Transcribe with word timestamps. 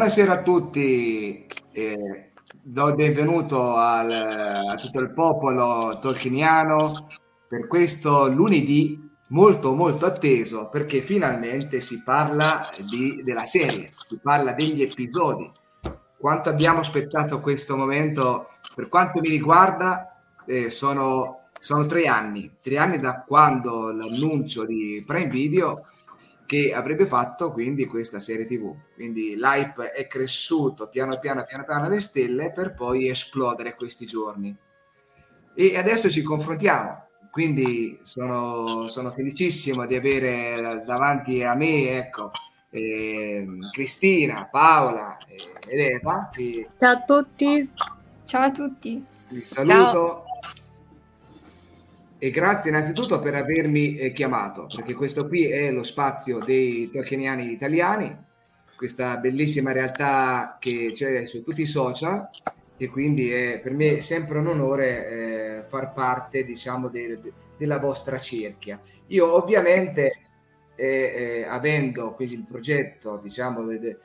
Buonasera 0.00 0.32
a 0.32 0.42
tutti, 0.42 1.46
eh, 1.72 2.32
do 2.62 2.88
il 2.88 2.94
benvenuto 2.94 3.76
al, 3.76 4.10
a 4.10 4.74
tutto 4.76 4.98
il 4.98 5.12
popolo 5.12 5.98
tolkieniano 6.00 7.06
per 7.46 7.66
questo 7.66 8.26
lunedì 8.32 8.98
molto 9.26 9.74
molto 9.74 10.06
atteso 10.06 10.70
perché 10.70 11.02
finalmente 11.02 11.80
si 11.80 12.02
parla 12.02 12.70
di, 12.88 13.20
della 13.22 13.44
serie, 13.44 13.92
si 13.94 14.18
parla 14.22 14.52
degli 14.52 14.80
episodi. 14.80 15.52
Quanto 16.16 16.48
abbiamo 16.48 16.80
aspettato 16.80 17.40
questo 17.40 17.76
momento, 17.76 18.46
per 18.74 18.88
quanto 18.88 19.20
mi 19.20 19.28
riguarda, 19.28 20.18
eh, 20.46 20.70
sono, 20.70 21.48
sono 21.58 21.84
tre 21.84 22.06
anni, 22.06 22.50
tre 22.62 22.78
anni 22.78 22.98
da 22.98 23.20
quando 23.20 23.92
l'annuncio 23.92 24.64
di 24.64 25.04
Prime 25.06 25.28
Video 25.28 25.84
che 26.50 26.74
avrebbe 26.74 27.06
fatto 27.06 27.52
quindi 27.52 27.86
questa 27.86 28.18
serie 28.18 28.44
TV. 28.44 28.74
Quindi 28.96 29.36
l'hype 29.36 29.92
è 29.92 30.08
cresciuto 30.08 30.88
piano 30.88 31.16
piano, 31.20 31.44
piano 31.44 31.62
piano 31.62 31.84
alle 31.84 32.00
stelle 32.00 32.50
per 32.50 32.74
poi 32.74 33.08
esplodere 33.08 33.76
questi 33.76 34.04
giorni. 34.04 34.52
E 35.54 35.76
adesso 35.78 36.10
ci 36.10 36.22
confrontiamo. 36.22 37.04
Quindi 37.30 38.00
sono, 38.02 38.88
sono 38.88 39.12
felicissimo 39.12 39.86
di 39.86 39.94
avere 39.94 40.82
davanti 40.84 41.44
a 41.44 41.54
me, 41.54 41.96
ecco, 41.96 42.32
eh, 42.70 43.46
Cristina, 43.70 44.48
Paola 44.50 45.18
ed 45.68 45.78
Eva. 45.78 46.30
Che... 46.32 46.68
Ciao 46.76 46.94
a 46.94 47.02
tutti. 47.02 47.70
Ciao 48.24 48.42
a 48.42 48.50
tutti. 48.50 49.04
Vi 49.28 49.40
saluto. 49.40 49.70
Ciao 49.70 50.29
e 52.22 52.28
grazie 52.28 52.68
innanzitutto 52.68 53.18
per 53.18 53.34
avermi 53.34 53.96
eh, 53.96 54.12
chiamato, 54.12 54.66
perché 54.66 54.92
questo 54.92 55.26
qui 55.26 55.46
è 55.46 55.70
lo 55.72 55.82
spazio 55.82 56.38
dei 56.38 56.90
tolkieniani 56.90 57.50
italiani, 57.50 58.14
questa 58.76 59.16
bellissima 59.16 59.72
realtà 59.72 60.58
che 60.60 60.90
c'è 60.92 61.24
su 61.24 61.42
tutti 61.42 61.62
i 61.62 61.66
social 61.66 62.28
e 62.76 62.88
quindi 62.88 63.30
è 63.30 63.58
per 63.58 63.72
me 63.72 64.02
sempre 64.02 64.38
un 64.38 64.48
onore 64.48 65.08
eh, 65.08 65.62
far 65.66 65.94
parte, 65.94 66.44
diciamo, 66.44 66.88
del, 66.88 67.32
della 67.56 67.78
vostra 67.78 68.18
cerchia. 68.18 68.78
Io 69.06 69.34
ovviamente, 69.42 70.20
eh, 70.74 71.14
eh 71.16 71.44
avendo 71.48 72.12
quindi 72.12 72.34
il 72.34 72.44
progetto, 72.46 73.18
diciamo, 73.22 73.64
de, 73.64 73.96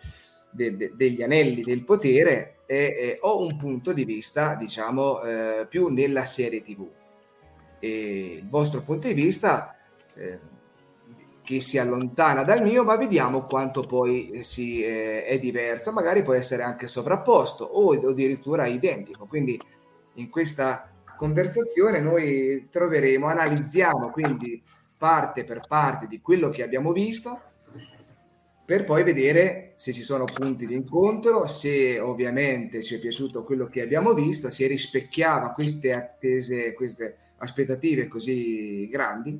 de, 0.51 0.77
de, 0.77 0.93
degli 0.95 1.21
anelli 1.21 1.63
del 1.63 1.83
potere, 1.83 2.59
ho 3.19 3.45
un 3.45 3.57
punto 3.57 3.91
di 3.91 4.05
vista, 4.05 4.55
diciamo, 4.55 5.21
eh, 5.21 5.67
più 5.67 5.89
nella 5.89 6.23
serie 6.23 6.61
TV 6.61 6.87
e 7.85 8.35
il 8.41 8.49
vostro 8.49 8.81
punto 8.81 9.07
di 9.07 9.13
vista 9.13 9.75
eh, 10.15 10.39
che 11.43 11.61
si 11.61 11.77
allontana 11.77 12.43
dal 12.43 12.63
mio, 12.63 12.83
ma 12.83 12.95
vediamo 12.95 13.45
quanto 13.45 13.81
poi 13.81 14.39
si, 14.41 14.81
eh, 14.81 15.23
è 15.23 15.37
diverso, 15.37 15.91
magari 15.91 16.23
può 16.23 16.33
essere 16.33 16.63
anche 16.63 16.87
sovrapposto 16.87 17.63
o, 17.63 17.91
addirittura 17.91 18.65
identico. 18.65 19.27
Quindi 19.27 19.59
in 20.15 20.29
questa 20.29 20.89
conversazione 21.15 21.99
noi 21.99 22.67
troveremo, 22.71 23.27
analizziamo 23.27 24.09
quindi 24.09 24.61
parte 24.97 25.43
per 25.43 25.61
parte 25.67 26.07
di 26.07 26.19
quello 26.19 26.49
che 26.49 26.63
abbiamo 26.63 26.91
visto 26.91 27.41
per 28.65 28.83
poi 28.83 29.03
vedere 29.03 29.73
se 29.75 29.93
ci 29.93 30.01
sono 30.01 30.25
punti 30.25 30.65
di 30.65 30.73
incontro, 30.73 31.45
se 31.45 31.99
ovviamente 31.99 32.81
ci 32.81 32.95
è 32.95 32.99
piaciuto 32.99 33.43
quello 33.43 33.67
che 33.67 33.81
abbiamo 33.81 34.13
visto, 34.13 34.49
se 34.49 34.65
rispecchiava 34.65 35.51
queste 35.51 35.93
attese, 35.93 36.73
queste 36.73 37.15
aspettative 37.45 38.07
così 38.07 38.87
grandi. 38.89 39.39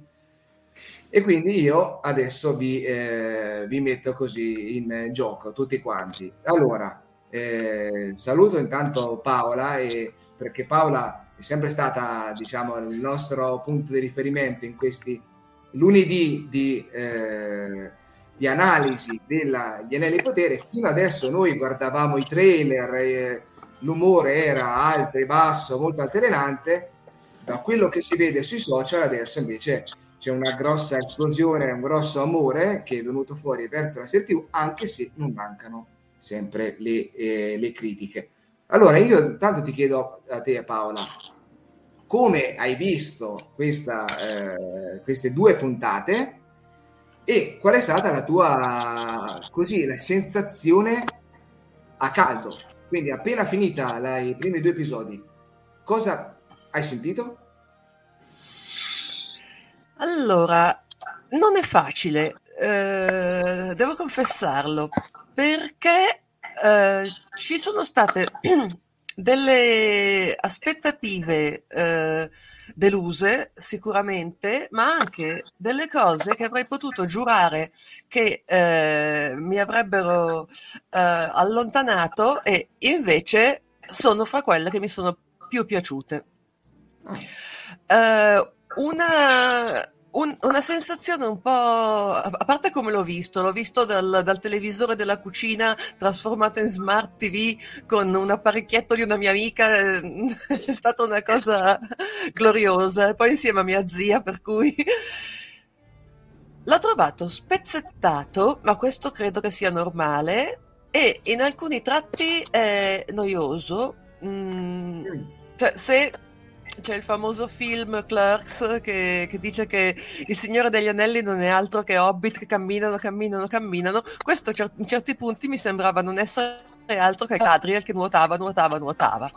E 1.10 1.22
quindi 1.22 1.62
io 1.62 2.00
adesso 2.02 2.56
vi, 2.56 2.84
eh, 2.84 3.66
vi 3.68 3.80
metto 3.80 4.14
così 4.14 4.76
in 4.76 5.10
gioco 5.12 5.54
tutti 5.54 5.80
quanti. 5.80 6.32
Allora, 6.44 7.02
eh, 7.30 8.14
saluto 8.16 8.58
intanto 8.58 9.18
Paola, 9.18 9.78
e, 9.78 10.14
perché 10.38 10.66
Paola 10.66 11.30
è 11.38 11.42
sempre 11.42 11.70
stata 11.70 12.34
diciamo, 12.36 12.78
il 12.78 13.00
nostro 13.00 13.62
punto 13.62 13.94
di 13.94 14.00
riferimento 14.00 14.66
in 14.66 14.76
questi 14.76 15.22
lunedì 15.72 16.48
di, 16.50 16.86
eh, 16.92 17.92
di 18.36 18.48
analisi 18.48 19.20
degli 19.26 19.54
anelli 19.54 20.22
potere. 20.22 20.62
Fino 20.70 20.88
adesso 20.88 21.30
noi 21.30 21.58
guardavamo 21.58 22.18
i 22.18 22.26
trailer, 22.26 23.44
l'umore 23.80 24.46
era 24.46 24.76
alto 24.76 25.18
e 25.18 25.26
basso, 25.26 25.80
molto 25.80 26.02
altalenante, 26.02 26.90
da 27.46 27.60
quello 27.60 27.88
che 27.90 28.02
si 28.02 28.18
vede 28.18 28.42
sui 28.42 28.60
social 28.60 29.04
adesso 29.04 29.40
invece 29.40 29.86
c'è 30.18 30.32
una 30.32 30.54
grossa 30.54 30.98
esplosione, 30.98 31.72
un 31.72 31.82
grosso 31.82 32.22
amore 32.22 32.82
che 32.84 32.98
è 32.98 33.04
venuto 33.04 33.36
fuori 33.36 33.68
verso 33.68 34.00
la 34.00 34.08
serie 34.08 34.26
TV, 34.26 34.48
anche 34.50 34.88
se 34.88 35.12
non 35.16 35.32
mancano 35.32 35.86
sempre 36.18 36.76
le, 36.80 37.12
eh, 37.12 37.58
le 37.60 37.72
critiche. 37.72 38.30
Allora 38.68 38.98
io 38.98 39.20
intanto 39.20 39.62
ti 39.62 39.72
chiedo 39.72 40.24
a 40.28 40.42
te 40.42 40.64
Paola, 40.64 41.06
come 42.08 42.56
hai 42.56 42.74
visto 42.76 43.52
questa, 43.54 44.06
eh, 44.18 45.02
queste 45.04 45.32
due 45.32 45.56
puntate 45.56 46.40
e 47.24 47.60
qual 47.62 47.76
è 47.76 47.82
stata 47.82 48.10
la 48.10 48.24
tua 48.24 49.48
così 49.52 49.86
la 49.86 49.98
sensazione 49.98 51.04
a 51.98 52.10
caldo? 52.10 52.58
Quindi 52.88 53.12
appena 53.12 53.46
finita 53.46 54.00
la, 54.00 54.18
i 54.18 54.36
primi 54.36 54.62
due 54.62 54.72
episodi, 54.72 55.22
cosa 55.84 56.35
hai 56.76 56.84
sentito? 56.84 57.38
Allora, 59.98 60.84
non 61.30 61.56
è 61.56 61.62
facile, 61.62 62.42
eh, 62.60 63.74
devo 63.76 63.96
confessarlo, 63.96 64.90
perché 65.34 66.24
eh, 66.62 67.10
ci 67.38 67.58
sono 67.58 67.86
state 67.86 68.28
delle 69.16 70.36
aspettative 70.38 71.64
eh, 71.66 72.30
deluse 72.74 73.52
sicuramente, 73.56 74.68
ma 74.72 74.98
anche 74.98 75.44
delle 75.56 75.88
cose 75.88 76.36
che 76.36 76.44
avrei 76.44 76.66
potuto 76.66 77.06
giurare 77.06 77.72
che 78.10 78.44
eh, 78.46 79.34
mi 79.38 79.60
avrebbero 79.60 80.50
eh, 80.50 81.00
allontanato 81.00 82.44
e 82.44 82.68
invece 82.80 83.62
sono 83.88 84.26
fra 84.26 84.42
quelle 84.42 84.70
che 84.70 84.82
mi 84.82 84.90
sono 84.90 85.18
più 85.48 85.64
piaciute. 85.66 86.26
Uh, 87.88 88.54
una 88.78 89.94
un, 90.16 90.36
una 90.42 90.62
sensazione 90.62 91.26
un 91.26 91.42
po', 91.42 91.50
a 91.50 92.46
parte 92.46 92.72
come 92.72 92.92
l'ho 92.92 93.04
visto, 93.04 93.42
l'ho 93.42 93.52
visto 93.52 93.86
dal, 93.86 94.22
dal, 94.24 94.40
televisore 94.40 94.96
della 94.96 95.20
cucina 95.20 95.78
trasformato 95.98 96.60
in 96.60 96.68
smart 96.68 97.18
TV 97.18 97.58
con 97.86 98.14
un 98.14 98.32
apparecchietto 98.32 98.96
di 98.96 99.02
una 99.02 99.18
mia 99.18 99.32
amica, 99.32 99.68
è 99.98 100.74
stata 100.74 101.04
una 101.04 101.22
cosa 101.22 101.80
gloriosa, 102.34 103.14
poi 103.14 103.32
insieme 103.32 103.60
a 103.60 103.64
mia 103.64 103.88
zia, 103.88 104.22
per 104.22 104.42
cui 104.42 104.74
l'ho 106.64 106.80
trovato 106.80 107.28
spezzettato, 107.28 108.60
ma 108.64 108.76
questo 108.78 109.12
credo 109.12 109.40
che 109.42 109.50
sia 109.50 109.70
normale, 109.70 110.60
e 110.92 111.20
in 111.24 111.42
alcuni 111.42 111.82
tratti 111.82 112.46
è 112.50 113.06
noioso. 113.10 113.96
Mm, 114.24 115.04
cioè, 115.58 115.74
se 115.76 116.12
c'è 116.82 116.96
il 116.96 117.04
famoso 117.04 117.48
film 117.48 118.06
Clerks 118.06 118.80
che, 118.82 119.28
che, 119.30 119.40
dice 119.40 119.68
che 119.68 119.96
il 120.28 120.36
Signore 120.36 120.70
degli 120.70 120.88
Anelli 120.88 121.22
non 121.22 121.40
è 121.40 121.48
altro 121.48 121.84
che 121.84 121.98
hobbit 121.98 122.38
che 122.38 122.46
camminano, 122.46 122.98
camminano, 122.98 123.48
camminano. 123.48 124.04
Questo 124.22 124.52
in 124.78 124.88
certi 124.88 125.16
punti 125.16 125.48
mi 125.48 125.58
sembrava 125.58 126.02
non 126.02 126.18
essere 126.18 126.64
altro 126.98 127.26
che 127.26 127.38
Cadriel 127.38 127.84
che 127.84 127.94
nuotava, 127.94 128.38
nuotava, 128.38 128.78
nuotava. 128.78 129.32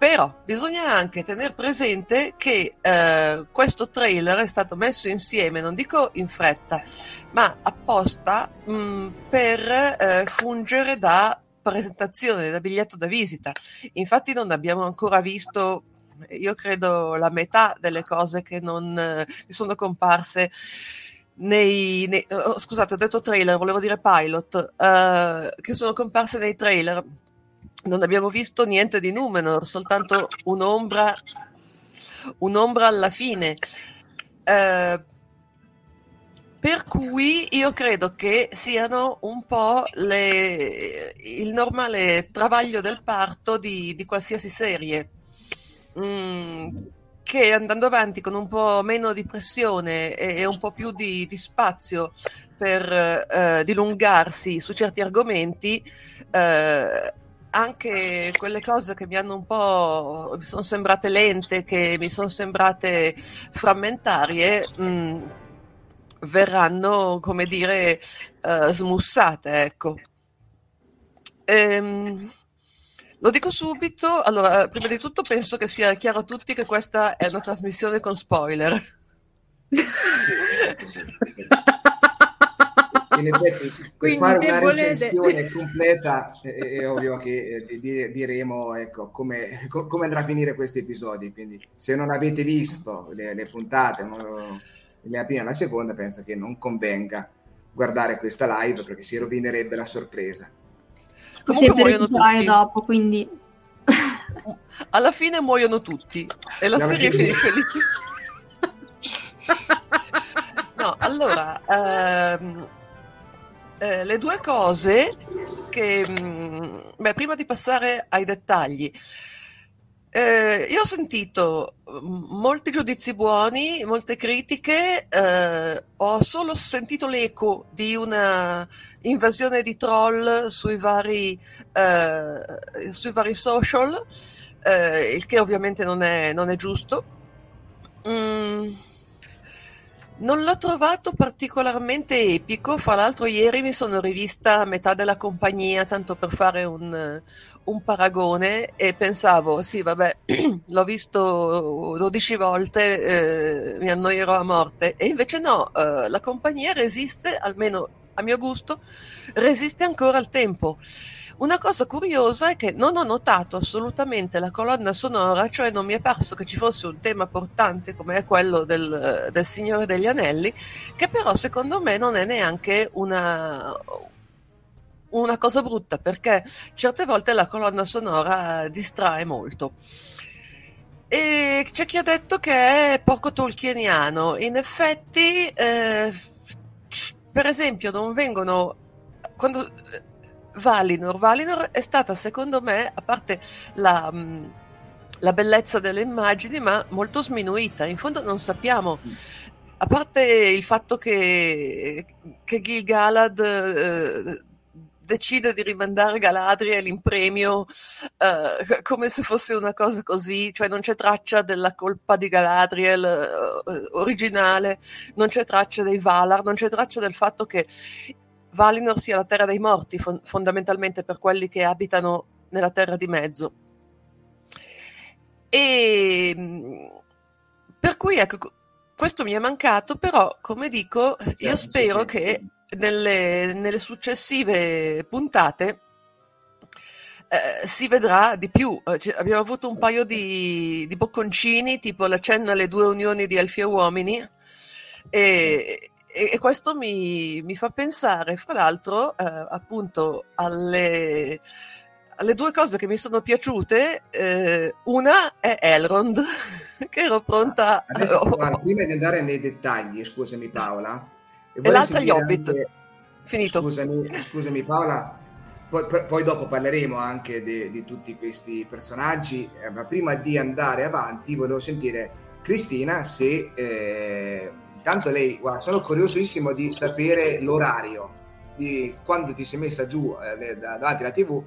Però 0.00 0.34
bisogna 0.46 0.94
anche 0.94 1.22
tenere 1.22 1.52
presente 1.52 2.32
che 2.38 2.74
eh, 2.80 3.46
questo 3.52 3.90
trailer 3.90 4.38
è 4.38 4.46
stato 4.46 4.74
messo 4.74 5.08
insieme, 5.10 5.60
non 5.60 5.74
dico 5.74 6.08
in 6.14 6.26
fretta, 6.26 6.82
ma 7.32 7.58
apposta 7.60 8.50
mh, 8.64 9.08
per 9.28 9.60
eh, 9.60 10.24
fungere 10.26 10.98
da 10.98 11.38
presentazione, 11.60 12.50
da 12.50 12.60
biglietto 12.60 12.96
da 12.96 13.06
visita. 13.06 13.52
Infatti 13.94 14.32
non 14.32 14.50
abbiamo 14.50 14.84
ancora 14.84 15.20
visto 15.20 15.84
io 16.30 16.54
credo 16.54 17.14
la 17.16 17.30
metà 17.30 17.74
delle 17.80 18.04
cose 18.04 18.42
che 18.42 18.60
non 18.60 19.24
che 19.26 19.52
sono 19.52 19.74
comparse 19.74 20.50
nei, 21.40 22.06
nei 22.08 22.26
oh, 22.30 22.58
scusate 22.58 22.94
ho 22.94 22.96
detto 22.96 23.20
trailer 23.20 23.56
volevo 23.56 23.80
dire 23.80 23.98
pilot 23.98 24.72
uh, 24.76 25.60
che 25.60 25.74
sono 25.74 25.92
comparse 25.92 26.38
nei 26.38 26.54
trailer. 26.54 27.02
Non 27.82 28.02
abbiamo 28.02 28.28
visto 28.28 28.64
niente 28.66 29.00
di 29.00 29.10
Numenor 29.10 29.66
soltanto 29.66 30.28
un'ombra 30.44 31.14
un'ombra 32.38 32.86
alla 32.86 33.10
fine. 33.10 33.56
Uh, 34.44 35.02
per 36.60 36.84
cui 36.84 37.46
io 37.52 37.72
credo 37.72 38.14
che 38.14 38.50
siano 38.52 39.18
un 39.22 39.44
po' 39.44 39.82
le, 39.92 41.14
il 41.16 41.52
normale 41.52 42.28
travaglio 42.30 42.82
del 42.82 43.02
parto 43.02 43.56
di, 43.56 43.94
di 43.94 44.04
qualsiasi 44.04 44.50
serie 44.50 45.08
Mm, 45.98 46.76
che 47.22 47.52
andando 47.52 47.86
avanti 47.86 48.20
con 48.20 48.34
un 48.34 48.48
po' 48.48 48.82
meno 48.82 49.12
di 49.12 49.24
pressione 49.24 50.14
e, 50.14 50.44
un 50.44 50.58
po' 50.58 50.72
più 50.72 50.90
di, 50.92 51.26
di 51.26 51.36
spazio 51.36 52.12
per 52.56 52.92
eh, 52.92 53.62
dilungarsi 53.64 54.60
su 54.60 54.72
certi 54.72 55.00
argomenti, 55.00 55.82
eh, 56.30 57.14
anche 57.50 58.32
quelle 58.36 58.60
cose 58.60 58.94
che 58.94 59.06
mi 59.06 59.16
hanno 59.16 59.34
un 59.34 59.46
po' 59.46 60.34
mi 60.36 60.44
sono 60.44 60.62
sembrate 60.62 61.08
lente, 61.08 61.64
che 61.64 61.96
mi 61.98 62.08
sono 62.08 62.28
sembrate 62.28 63.14
frammentarie, 63.16 64.66
mh, 64.76 64.84
mm, 64.84 65.22
verranno, 66.20 67.18
come 67.20 67.44
dire, 67.46 68.00
uh, 68.42 68.70
smussate, 68.70 69.62
ecco. 69.62 69.96
Ehm, 71.44 72.30
lo 73.22 73.30
dico 73.30 73.50
subito, 73.50 74.22
allora, 74.22 74.66
prima 74.68 74.86
di 74.86 74.98
tutto 74.98 75.20
penso 75.22 75.58
che 75.58 75.68
sia 75.68 75.92
chiaro 75.94 76.20
a 76.20 76.24
tutti 76.24 76.54
che 76.54 76.64
questa 76.64 77.16
è 77.16 77.26
una 77.28 77.40
trasmissione 77.40 78.00
con 78.00 78.16
spoiler. 78.16 78.72
In 83.18 83.26
effetti, 83.26 83.92
per 83.98 84.16
fare 84.18 84.48
una 84.48 84.60
volete... 84.60 84.88
recensione 84.88 85.50
completa 85.50 86.32
è, 86.42 86.48
è, 86.48 86.88
ovvio 86.88 87.18
che 87.18 87.66
eh, 87.68 88.10
diremo 88.10 88.74
ecco, 88.74 89.10
come, 89.10 89.66
come, 89.68 90.04
andrà 90.04 90.20
a 90.20 90.24
finire 90.24 90.54
questi 90.54 90.78
episodi. 90.78 91.30
Quindi, 91.30 91.62
se 91.74 91.94
non 91.96 92.10
avete 92.10 92.42
visto 92.42 93.10
le, 93.12 93.34
le 93.34 93.46
puntate, 93.46 94.02
la 95.02 95.24
prima 95.26 95.42
e 95.42 95.44
la 95.44 95.52
seconda, 95.52 95.92
penso 95.92 96.22
che 96.24 96.34
non 96.34 96.56
convenga 96.56 97.30
guardare 97.70 98.18
questa 98.18 98.62
live 98.62 98.82
perché 98.82 99.02
si 99.02 99.18
rovinerebbe 99.18 99.76
la 99.76 99.86
sorpresa. 99.86 100.50
Comunque 101.44 101.74
muoiono 101.74 102.06
tutti. 102.06 102.44
dopo, 102.44 102.82
quindi... 102.82 103.28
Alla 104.90 105.12
fine 105.12 105.40
muoiono 105.40 105.80
tutti 105.82 106.26
e 106.60 106.68
la, 106.68 106.78
la 106.78 106.84
serie 106.84 107.10
finisce 107.10 107.52
lì. 107.52 107.62
no, 110.76 110.94
allora, 110.98 111.60
ehm, 111.66 112.66
eh, 113.78 114.04
le 114.04 114.18
due 114.18 114.40
cose 114.40 115.16
che... 115.68 116.06
Mh, 116.08 116.22
mm, 116.22 116.78
beh, 116.96 117.14
prima 117.14 117.34
di 117.34 117.44
passare 117.44 118.06
ai 118.08 118.24
dettagli, 118.24 118.90
eh, 120.12 120.66
io 120.68 120.80
ho 120.80 120.84
sentito 120.84 121.74
mm, 121.88 122.24
molti 122.30 122.72
giudizi 122.72 123.14
buoni, 123.14 123.84
molte 123.84 124.16
critiche, 124.16 125.06
eh, 125.08 125.84
ho 125.96 126.22
solo 126.22 126.54
sentito 126.56 127.06
l'eco 127.06 127.64
di 127.70 127.94
una 127.94 128.66
invasione 129.02 129.62
di 129.62 129.76
troll 129.76 130.48
sui 130.48 130.76
vari, 130.78 131.38
eh, 131.72 132.92
sui 132.92 133.12
vari 133.12 133.34
social, 133.34 134.04
eh, 134.64 135.14
il 135.14 135.26
che 135.26 135.38
ovviamente 135.38 135.84
non 135.84 136.02
è, 136.02 136.32
non 136.32 136.50
è 136.50 136.56
giusto. 136.56 137.04
Mm 138.08 138.88
non 140.20 140.42
l'ho 140.42 140.56
trovato 140.58 141.12
particolarmente 141.12 142.20
epico, 142.20 142.76
fra 142.78 142.94
l'altro 142.94 143.26
ieri 143.26 143.62
mi 143.62 143.72
sono 143.72 144.00
rivista 144.00 144.60
a 144.60 144.64
metà 144.64 144.94
della 144.94 145.16
compagnia, 145.16 145.84
tanto 145.84 146.16
per 146.16 146.30
fare 146.30 146.64
un, 146.64 147.22
un 147.64 147.82
paragone, 147.82 148.76
e 148.76 148.94
pensavo, 148.94 149.62
sì 149.62 149.82
vabbè, 149.82 150.16
l'ho 150.66 150.84
visto 150.84 151.96
12 151.96 152.36
volte, 152.36 153.74
eh, 153.74 153.78
mi 153.78 153.90
annoierò 153.90 154.34
a 154.36 154.42
morte, 154.42 154.94
e 154.96 155.06
invece 155.06 155.38
no, 155.38 155.72
eh, 155.74 156.08
la 156.08 156.20
compagnia 156.20 156.72
resiste, 156.72 157.36
almeno 157.36 157.88
a 158.14 158.22
mio 158.22 158.36
gusto, 158.36 158.80
resiste 159.34 159.84
ancora 159.84 160.18
al 160.18 160.28
tempo. 160.28 160.76
Una 161.40 161.56
cosa 161.56 161.86
curiosa 161.86 162.50
è 162.50 162.56
che 162.56 162.72
non 162.72 162.98
ho 162.98 163.02
notato 163.02 163.56
assolutamente 163.56 164.38
la 164.40 164.50
colonna 164.50 164.92
sonora, 164.92 165.48
cioè 165.48 165.70
non 165.70 165.86
mi 165.86 165.94
è 165.94 166.00
parso 166.00 166.34
che 166.34 166.44
ci 166.44 166.58
fosse 166.58 166.86
un 166.86 167.00
tema 167.00 167.26
portante 167.26 167.94
come 167.94 168.16
è 168.16 168.26
quello 168.26 168.64
del, 168.64 169.30
del 169.32 169.44
Signore 169.46 169.86
degli 169.86 170.06
Anelli, 170.06 170.52
che 170.94 171.08
però 171.08 171.34
secondo 171.34 171.80
me 171.80 171.96
non 171.96 172.14
è 172.14 172.26
neanche 172.26 172.90
una, 172.92 173.74
una 175.10 175.38
cosa 175.38 175.62
brutta 175.62 175.96
perché 175.96 176.44
certe 176.74 177.06
volte 177.06 177.32
la 177.32 177.46
colonna 177.46 177.84
sonora 177.86 178.68
distrae 178.68 179.24
molto. 179.24 179.72
E 181.08 181.66
c'è 181.72 181.86
chi 181.86 181.96
ha 181.96 182.02
detto 182.02 182.38
che 182.38 182.52
è 182.94 183.00
poco 183.02 183.32
tolkieniano. 183.32 184.36
In 184.36 184.56
effetti, 184.56 185.46
eh, 185.46 186.12
per 187.32 187.46
esempio, 187.46 187.90
non 187.90 188.12
vengono. 188.12 188.76
Quando 189.36 189.66
Valinor. 190.60 191.18
Valinor 191.18 191.70
è 191.70 191.80
stata, 191.80 192.14
secondo 192.14 192.60
me, 192.60 192.90
a 192.94 193.02
parte 193.02 193.40
la, 193.74 194.10
mm, 194.12 194.44
la 195.20 195.32
bellezza 195.32 195.80
delle 195.80 196.02
immagini, 196.02 196.60
ma 196.60 196.84
molto 196.90 197.22
sminuita. 197.22 197.86
In 197.86 197.96
fondo 197.96 198.22
non 198.22 198.38
sappiamo 198.38 198.98
a 199.82 199.86
parte 199.86 200.22
il 200.22 200.62
fatto 200.62 200.98
che, 200.98 202.04
che 202.44 202.60
Gil 202.60 202.84
Galad 202.84 203.38
eh, 203.38 204.42
decide 205.10 205.54
di 205.54 205.62
rimandare 205.62 206.18
Galadriel 206.18 206.86
in 206.86 207.00
premio 207.00 207.64
eh, 208.18 208.82
come 208.82 209.08
se 209.08 209.22
fosse 209.22 209.54
una 209.54 209.72
cosa 209.72 210.02
così, 210.02 210.52
cioè 210.52 210.68
non 210.68 210.80
c'è 210.80 210.94
traccia 210.94 211.42
della 211.42 211.74
colpa 211.74 212.16
di 212.16 212.28
Galadriel 212.28 213.04
eh, 213.04 213.88
originale, 213.92 214.78
non 215.14 215.28
c'è 215.28 215.44
traccia 215.46 215.82
dei 215.82 215.98
Valar, 215.98 216.44
non 216.44 216.54
c'è 216.54 216.68
traccia 216.68 217.00
del 217.00 217.14
fatto 217.14 217.46
che 217.46 217.66
Valinor 218.52 218.98
sia 218.98 219.16
la 219.16 219.24
terra 219.24 219.44
dei 219.44 219.58
morti, 219.58 219.98
fon- 219.98 220.20
fondamentalmente 220.24 221.04
per 221.04 221.18
quelli 221.18 221.48
che 221.48 221.64
abitano 221.64 222.26
nella 222.50 222.70
terra 222.70 222.96
di 222.96 223.06
mezzo. 223.06 223.52
E 225.48 226.34
mm, 226.36 226.86
per 227.80 227.96
cui 227.96 228.16
ecco, 228.16 228.52
questo 228.96 229.24
mi 229.24 229.32
è 229.32 229.38
mancato, 229.38 229.96
però 229.96 230.38
come 230.40 230.68
dico, 230.68 231.16
io 231.38 231.56
spero 231.56 232.04
che 232.04 232.42
nelle, 232.78 233.52
nelle 233.54 233.78
successive 233.78 235.04
puntate 235.08 235.80
eh, 237.28 237.66
si 237.66 237.88
vedrà 237.88 238.36
di 238.36 238.50
più. 238.50 238.80
Eh, 238.84 238.98
cioè, 238.98 239.14
abbiamo 239.16 239.40
avuto 239.40 239.68
un 239.68 239.78
paio 239.78 240.04
di, 240.04 240.84
di, 240.88 240.96
bocconcini, 240.96 241.78
tipo 241.78 242.06
la 242.06 242.18
cenna 242.18 242.52
alle 242.52 242.68
due 242.68 242.84
unioni 242.84 243.26
di 243.26 243.36
elfi 243.36 243.60
e 243.60 243.64
uomini, 243.64 244.28
e, 245.08 245.89
e, 246.12 246.30
e 246.32 246.38
questo 246.38 246.74
mi, 246.74 247.40
mi, 247.42 247.56
fa 247.56 247.70
pensare, 247.70 248.36
fra 248.36 248.52
l'altro, 248.54 249.16
eh, 249.16 249.24
appunto 249.24 250.24
alle, 250.34 251.40
alle, 252.16 252.34
due 252.34 252.50
cose 252.52 252.76
che 252.76 252.86
mi 252.86 252.96
sono 252.96 253.20
piaciute. 253.20 254.02
Eh, 254.10 254.74
una 254.84 255.34
è 255.38 255.56
Elrond, 255.60 256.20
che 256.90 257.00
ero 257.00 257.20
pronta... 257.20 257.84
Adesso, 257.86 258.28
guarda, 258.28 258.58
prima 258.58 258.84
di 258.84 258.92
andare 258.92 259.22
nei 259.22 259.40
dettagli, 259.40 260.04
scusami 260.04 260.48
Paola, 260.48 261.06
e, 261.52 261.60
e 261.62 261.70
l'altra 261.70 262.00
gli 262.00 262.10
Hobbit. 262.10 262.48
Anche... 262.48 262.68
Finito. 263.22 263.60
Scusami, 263.60 264.12
scusami 264.12 264.62
Paola, 264.62 265.18
poi, 265.68 265.84
poi, 266.08 266.24
dopo 266.24 266.48
parleremo 266.48 266.96
anche 266.96 267.44
di, 267.44 267.70
di 267.70 267.84
tutti 267.84 268.16
questi 268.16 268.66
personaggi, 268.68 269.48
eh, 269.62 269.70
ma 269.70 269.84
prima 269.84 270.14
di 270.16 270.36
andare 270.36 270.84
avanti 270.84 271.36
volevo 271.36 271.60
sentire 271.60 272.10
Cristina 272.42 273.04
se... 273.04 273.52
Eh, 274.80 274.82
tanto 274.82 275.10
lei, 275.10 275.38
guarda, 275.38 275.60
sono 275.60 275.80
curiosissimo 275.82 276.52
di 276.52 276.72
sapere 276.72 277.40
l'orario 277.42 278.18
di 278.56 278.94
quando 279.04 279.32
ti 279.32 279.44
sei 279.44 279.58
messa 279.58 279.86
giù 279.86 280.16
eh, 280.20 280.56
davanti 280.56 281.02
alla 281.02 281.12
tv 281.12 281.42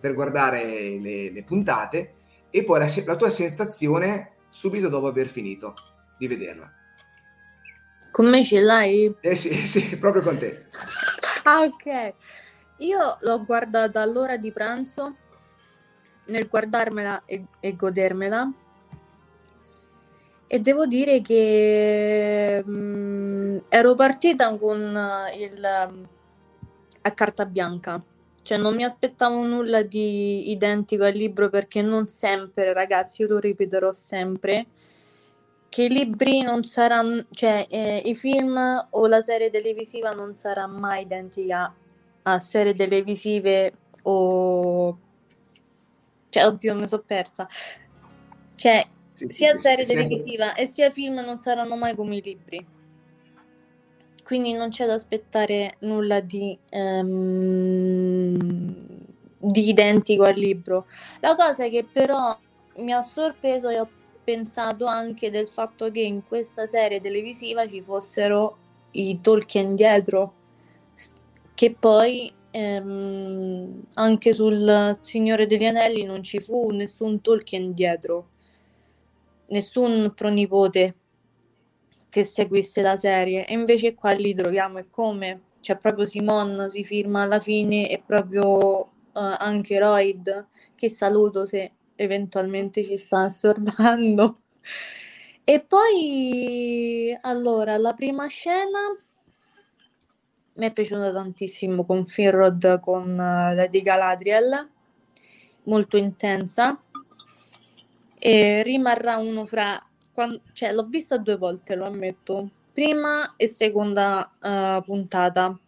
per 0.00 0.14
guardare 0.14 0.98
le, 0.98 1.30
le 1.30 1.42
puntate 1.42 2.14
e 2.50 2.64
poi 2.64 2.78
la, 2.80 2.88
la 3.04 3.16
tua 3.16 3.30
sensazione 3.30 4.32
subito 4.48 4.88
dopo 4.88 5.06
aver 5.06 5.28
finito 5.28 5.74
di 6.18 6.26
vederla. 6.26 6.72
Con 8.10 8.28
me 8.28 8.42
ce 8.42 8.60
l'hai? 8.60 9.14
Eh 9.20 9.34
sì, 9.34 9.66
sì, 9.66 9.96
proprio 9.98 10.22
con 10.22 10.38
te. 10.38 10.66
ah, 11.44 11.60
ok. 11.60 12.14
Io 12.78 13.16
l'ho 13.20 13.44
guardata 13.44 14.00
all'ora 14.00 14.36
di 14.36 14.50
pranzo, 14.50 15.16
nel 16.26 16.48
guardarmela 16.48 17.22
e, 17.24 17.44
e 17.60 17.76
godermela. 17.76 18.50
E 20.50 20.58
devo 20.60 20.86
dire 20.86 21.20
che 21.20 22.62
mh, 22.64 22.72
mm, 22.72 23.58
ero 23.68 23.94
partita 23.94 24.56
con 24.56 24.98
il 25.38 25.66
a 27.08 27.12
carta 27.12 27.46
bianca. 27.46 28.02
Cioè 28.42 28.56
non 28.56 28.74
mi 28.74 28.84
aspettavo 28.84 29.44
nulla 29.44 29.82
di 29.82 30.50
identico 30.50 31.04
al 31.04 31.12
libro 31.12 31.50
perché 31.50 31.82
non 31.82 32.06
sempre, 32.08 32.72
ragazzi, 32.72 33.22
io 33.22 33.28
lo 33.28 33.38
ripeterò 33.38 33.92
sempre, 33.92 34.66
che 35.68 35.84
i 35.84 35.88
libri 35.90 36.40
non 36.40 36.64
saranno, 36.64 37.26
cioè 37.30 37.66
eh, 37.68 38.02
i 38.06 38.14
film 38.14 38.86
o 38.90 39.06
la 39.06 39.20
serie 39.20 39.50
televisiva 39.50 40.12
non 40.12 40.34
sarà 40.34 40.66
mai 40.66 41.02
identica 41.02 41.74
a 42.22 42.40
serie 42.40 42.74
televisive 42.74 43.72
o... 44.02 44.98
Cioè, 46.30 46.46
oddio, 46.46 46.74
mi 46.74 46.88
sono 46.88 47.02
persa. 47.06 47.46
Cioè, 48.54 48.86
sì, 49.26 49.26
sia 49.30 49.52
sì, 49.54 49.60
serie 49.60 49.84
televisiva 49.84 50.54
e 50.54 50.66
sia 50.66 50.90
film 50.90 51.14
non 51.14 51.36
saranno 51.36 51.76
mai 51.76 51.94
come 51.94 52.16
i 52.16 52.22
libri. 52.22 52.66
Quindi 54.24 54.52
non 54.52 54.68
c'è 54.68 54.86
da 54.86 54.94
aspettare 54.94 55.76
nulla 55.80 56.20
di, 56.20 56.56
um, 56.70 58.36
di 59.38 59.68
identico 59.68 60.24
al 60.24 60.34
libro. 60.34 60.86
La 61.20 61.34
cosa 61.34 61.68
che 61.68 61.86
però 61.90 62.38
mi 62.76 62.92
ha 62.92 63.02
sorpreso 63.02 63.68
e 63.68 63.80
ho 63.80 63.88
pensato 64.22 64.84
anche 64.84 65.30
del 65.30 65.48
fatto 65.48 65.90
che 65.90 66.00
in 66.00 66.26
questa 66.26 66.66
serie 66.66 67.00
televisiva 67.00 67.66
ci 67.66 67.80
fossero 67.80 68.58
i 68.92 69.18
Tolkien 69.22 69.74
dietro, 69.74 70.34
che 71.54 71.74
poi 71.78 72.30
ehm, 72.50 73.84
anche 73.94 74.34
sul 74.34 74.98
Signore 75.00 75.46
degli 75.46 75.64
Anelli 75.64 76.04
non 76.04 76.22
ci 76.22 76.40
fu 76.40 76.70
nessun 76.70 77.20
Tolkien 77.20 77.72
dietro, 77.72 78.28
nessun 79.48 80.12
pronipote 80.14 80.94
che 82.08 82.24
seguisse 82.24 82.80
la 82.80 82.96
serie, 82.96 83.46
e 83.46 83.52
invece 83.52 83.94
qua 83.94 84.12
li 84.12 84.34
troviamo 84.34 84.78
e 84.78 84.88
come 84.90 85.42
c'è 85.60 85.76
proprio 85.76 86.06
Simon, 86.06 86.70
si 86.70 86.84
firma 86.84 87.22
alla 87.22 87.40
fine 87.40 87.90
e 87.90 88.02
proprio 88.04 88.46
uh, 88.46 88.88
anche 89.12 89.78
Royd, 89.78 90.46
che 90.74 90.88
saluto 90.88 91.46
se 91.46 91.72
eventualmente 91.96 92.82
ci 92.84 92.96
sta 92.96 93.24
assordando. 93.24 94.42
E 95.44 95.60
poi, 95.60 97.16
allora, 97.22 97.76
la 97.76 97.92
prima 97.92 98.26
scena 98.26 98.78
mi 100.54 100.66
è 100.66 100.72
piaciuta 100.72 101.12
tantissimo 101.12 101.84
con 101.84 102.06
Finrod, 102.06 102.80
con 102.80 103.10
uh, 103.12 103.54
Lady 103.54 103.82
Galadriel, 103.82 104.70
molto 105.64 105.96
intensa. 105.96 106.80
E 108.18 108.62
rimarrà 108.62 109.16
uno 109.16 109.46
fra... 109.46 109.82
Quando, 110.12 110.40
cioè, 110.52 110.72
l'ho 110.72 110.84
vista 110.84 111.16
due 111.16 111.36
volte, 111.36 111.74
lo 111.74 111.86
ammetto. 111.86 112.50
Prima 112.72 113.34
e 113.36 113.46
seconda 113.46 114.30
uh, 114.40 114.82
puntata 114.82 115.58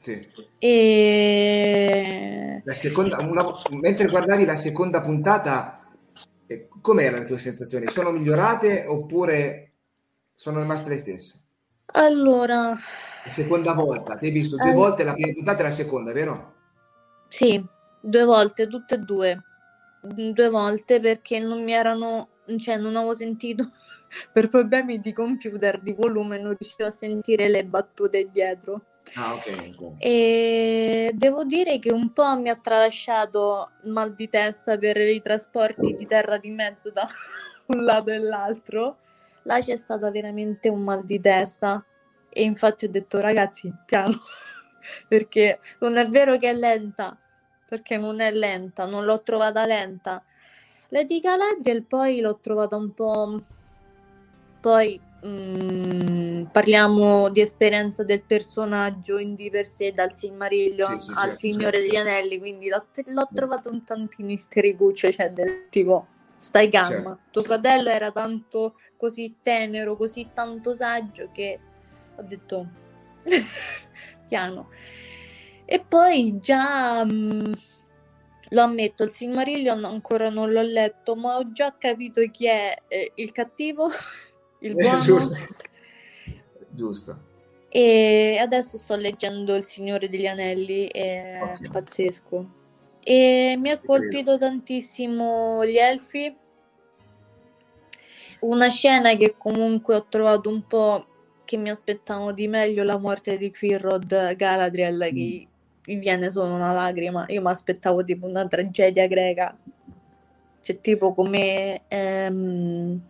sì. 0.00 0.18
E... 0.58 2.62
La 2.64 2.72
seconda, 2.72 3.18
una, 3.18 3.44
mentre 3.72 4.08
guardavi 4.08 4.46
la 4.46 4.54
seconda 4.54 5.02
puntata, 5.02 5.84
eh, 6.46 6.68
com'erano 6.80 7.18
le 7.18 7.26
tue 7.26 7.36
sensazioni? 7.36 7.86
Sono 7.86 8.10
migliorate 8.10 8.86
oppure 8.86 9.72
sono 10.34 10.60
rimaste 10.60 10.88
le 10.88 10.96
stesse? 10.96 11.44
Allora... 11.92 12.70
La 12.70 13.30
seconda 13.30 13.74
volta, 13.74 14.16
ti 14.16 14.24
hai 14.24 14.30
visto 14.30 14.56
due 14.56 14.70
eh... 14.70 14.74
volte 14.74 15.04
la 15.04 15.12
prima 15.12 15.34
puntata 15.34 15.60
e 15.60 15.64
la 15.64 15.70
seconda, 15.70 16.12
vero? 16.12 16.54
Sì, 17.28 17.62
due 18.00 18.24
volte, 18.24 18.68
tutte 18.68 18.94
e 18.94 18.98
due. 18.98 19.42
Due 20.00 20.48
volte 20.48 21.00
perché 21.00 21.38
non 21.38 21.62
mi 21.62 21.72
erano, 21.72 22.28
cioè 22.58 22.76
non 22.76 22.96
avevo 22.96 23.14
sentito 23.14 23.68
per 24.32 24.48
problemi 24.48 24.98
di 24.98 25.12
computer, 25.12 25.80
di 25.80 25.92
volume, 25.92 26.38
non 26.38 26.56
riuscivo 26.58 26.88
a 26.88 26.90
sentire 26.90 27.48
le 27.48 27.64
battute 27.64 28.28
dietro. 28.30 28.82
Ah, 29.14 29.34
ok. 29.34 29.94
E 29.98 31.10
devo 31.14 31.44
dire 31.44 31.78
che 31.78 31.92
un 31.92 32.12
po' 32.12 32.38
mi 32.38 32.48
ha 32.48 32.56
tralasciato 32.56 33.70
mal 33.84 34.14
di 34.14 34.28
testa 34.28 34.76
per 34.76 34.96
i 34.98 35.20
trasporti 35.22 35.96
di 35.96 36.06
terra 36.06 36.38
di 36.38 36.50
mezzo 36.50 36.90
da 36.90 37.06
un 37.66 37.84
lato 37.84 38.10
e 38.10 38.18
l'altro. 38.18 38.98
Là 39.44 39.58
c'è 39.58 39.76
stato 39.76 40.10
veramente 40.10 40.68
un 40.68 40.82
mal 40.82 41.04
di 41.04 41.20
testa. 41.20 41.84
E 42.28 42.42
infatti 42.42 42.84
ho 42.84 42.88
detto, 42.88 43.20
ragazzi, 43.20 43.72
piano, 43.84 44.16
perché 45.08 45.58
non 45.80 45.96
è 45.96 46.08
vero 46.08 46.38
che 46.38 46.50
è 46.50 46.54
lenta, 46.54 47.18
perché 47.70 47.96
non 47.96 48.20
è 48.20 48.32
lenta, 48.32 48.84
non 48.84 49.04
l'ho 49.04 49.22
trovata 49.22 49.64
lenta. 49.64 50.22
Lady 50.88 51.20
Galadriel 51.20 51.84
poi 51.84 52.20
l'ho 52.20 52.38
trovata 52.42 52.74
un 52.74 52.92
po'... 52.92 53.40
Poi 54.60 55.00
Mm, 55.26 56.44
parliamo 56.44 57.28
di 57.28 57.42
esperienza 57.42 58.02
del 58.04 58.22
personaggio 58.22 59.18
in 59.18 59.34
di 59.34 59.50
per 59.50 59.66
sé 59.66 59.92
dal 59.92 60.14
Silmarillion 60.14 60.98
sì, 60.98 61.08
sì, 61.08 61.10
al 61.10 61.18
certo, 61.18 61.36
Signore 61.36 61.76
certo. 61.76 61.80
degli 61.80 61.96
Anelli 61.96 62.38
quindi 62.38 62.68
l'ho, 62.68 62.86
l'ho 63.04 63.28
trovato 63.34 63.70
un 63.70 63.84
tantino 63.84 64.30
istericuccio 64.30 65.12
cioè 65.12 65.30
del 65.30 65.66
tipo 65.68 66.06
stai 66.38 66.70
calma 66.70 66.94
certo. 66.94 67.18
tuo 67.32 67.42
fratello 67.42 67.90
era 67.90 68.10
tanto 68.10 68.76
così 68.96 69.36
tenero 69.42 69.94
così 69.94 70.30
tanto 70.32 70.74
saggio 70.74 71.28
che 71.32 71.58
ho 72.16 72.22
detto 72.22 72.66
piano 74.26 74.70
e 75.72 75.78
poi 75.78 76.40
già 76.40 77.04
mh, 77.04 77.12
mm, 77.12 77.52
lo 78.48 78.60
ammetto 78.60 79.04
il 79.04 79.10
Silmarillion 79.10 79.84
ancora 79.84 80.28
non 80.28 80.50
l'ho 80.50 80.62
letto 80.62 81.14
ma 81.14 81.36
ho 81.36 81.52
già 81.52 81.76
capito 81.78 82.20
chi 82.32 82.46
è 82.46 82.76
eh, 82.88 83.12
il 83.14 83.30
cattivo 83.30 83.88
il 84.58 84.74
buono... 84.74 84.98
giusto. 84.98 85.36
giusto. 86.70 87.28
E 87.68 88.36
adesso 88.40 88.78
sto 88.78 88.96
leggendo 88.96 89.54
Il 89.54 89.62
Signore 89.62 90.08
degli 90.08 90.26
Anelli, 90.26 90.88
è 90.88 91.38
okay. 91.40 91.68
pazzesco. 91.68 92.50
E 93.04 93.54
mi 93.56 93.70
ha 93.70 93.78
colpito 93.78 94.38
tantissimo 94.38 95.64
gli 95.64 95.78
elfi. 95.78 96.36
Una 98.40 98.68
scena 98.68 99.14
che 99.14 99.36
comunque 99.38 99.94
ho 99.94 100.04
trovato 100.08 100.48
un 100.48 100.66
po' 100.66 101.06
che 101.44 101.56
mi 101.56 101.70
aspettavo 101.70 102.32
di 102.32 102.48
meglio 102.48 102.82
la 102.82 102.98
morte 102.98 103.38
di 103.38 103.52
Quirrod 103.52 104.34
Galadriel 104.34 105.08
mm. 105.12 105.14
che 105.14 105.48
mi 105.90 105.98
viene 105.98 106.30
solo 106.30 106.54
una 106.54 106.72
lacrima. 106.72 107.24
Io 107.28 107.40
mi 107.40 107.48
aspettavo 107.48 108.04
tipo 108.04 108.26
una 108.26 108.46
tragedia 108.46 109.06
greca. 109.08 109.56
Cioè 110.60 110.80
tipo 110.80 111.12
come 111.12 111.82
ehm, 111.88 113.00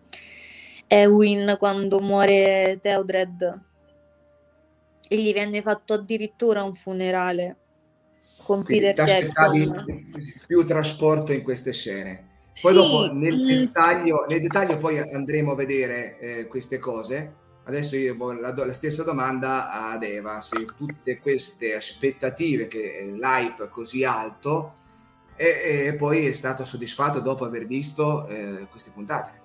Ewin 0.86 1.56
quando 1.58 2.00
muore 2.00 2.78
Theodred 2.80 3.60
e 5.08 5.16
gli 5.16 5.32
venne 5.32 5.60
fatto 5.60 5.94
addirittura 5.94 6.62
un 6.62 6.72
funerale 6.72 7.56
con 8.44 8.62
Quindi 8.62 8.86
Peter 8.86 9.06
Jackson. 9.06 9.84
più 10.46 10.64
trasporto 10.64 11.32
in 11.32 11.42
queste 11.42 11.72
scene. 11.72 12.28
Poi 12.62 12.72
sì, 12.72 12.78
dopo 12.78 13.12
nel, 13.12 13.36
mm. 13.36 13.46
dettaglio, 13.46 14.24
nel, 14.28 14.40
dettaglio, 14.40 14.78
poi 14.78 14.98
andremo 14.98 15.52
a 15.52 15.56
vedere 15.56 16.18
eh, 16.18 16.46
queste 16.46 16.78
cose. 16.78 17.34
Adesso 17.70 17.94
io 17.94 18.16
la, 18.32 18.52
la, 18.52 18.72
stessa 18.72 19.04
domanda 19.04 19.70
ad 19.70 20.02
Eva, 20.02 20.40
se 20.40 20.64
tutte 20.76 21.20
queste 21.20 21.76
aspettative, 21.76 22.66
che 22.66 22.98
eh, 22.98 23.12
l'hype 23.12 23.68
così 23.68 24.02
alto, 24.04 24.74
e, 25.36 25.86
e, 25.86 25.94
poi 25.94 26.26
è 26.26 26.32
stato 26.32 26.64
soddisfatto 26.64 27.20
dopo 27.20 27.44
aver 27.44 27.66
visto 27.66 28.26
eh, 28.26 28.66
queste 28.68 28.90
puntate. 28.90 29.38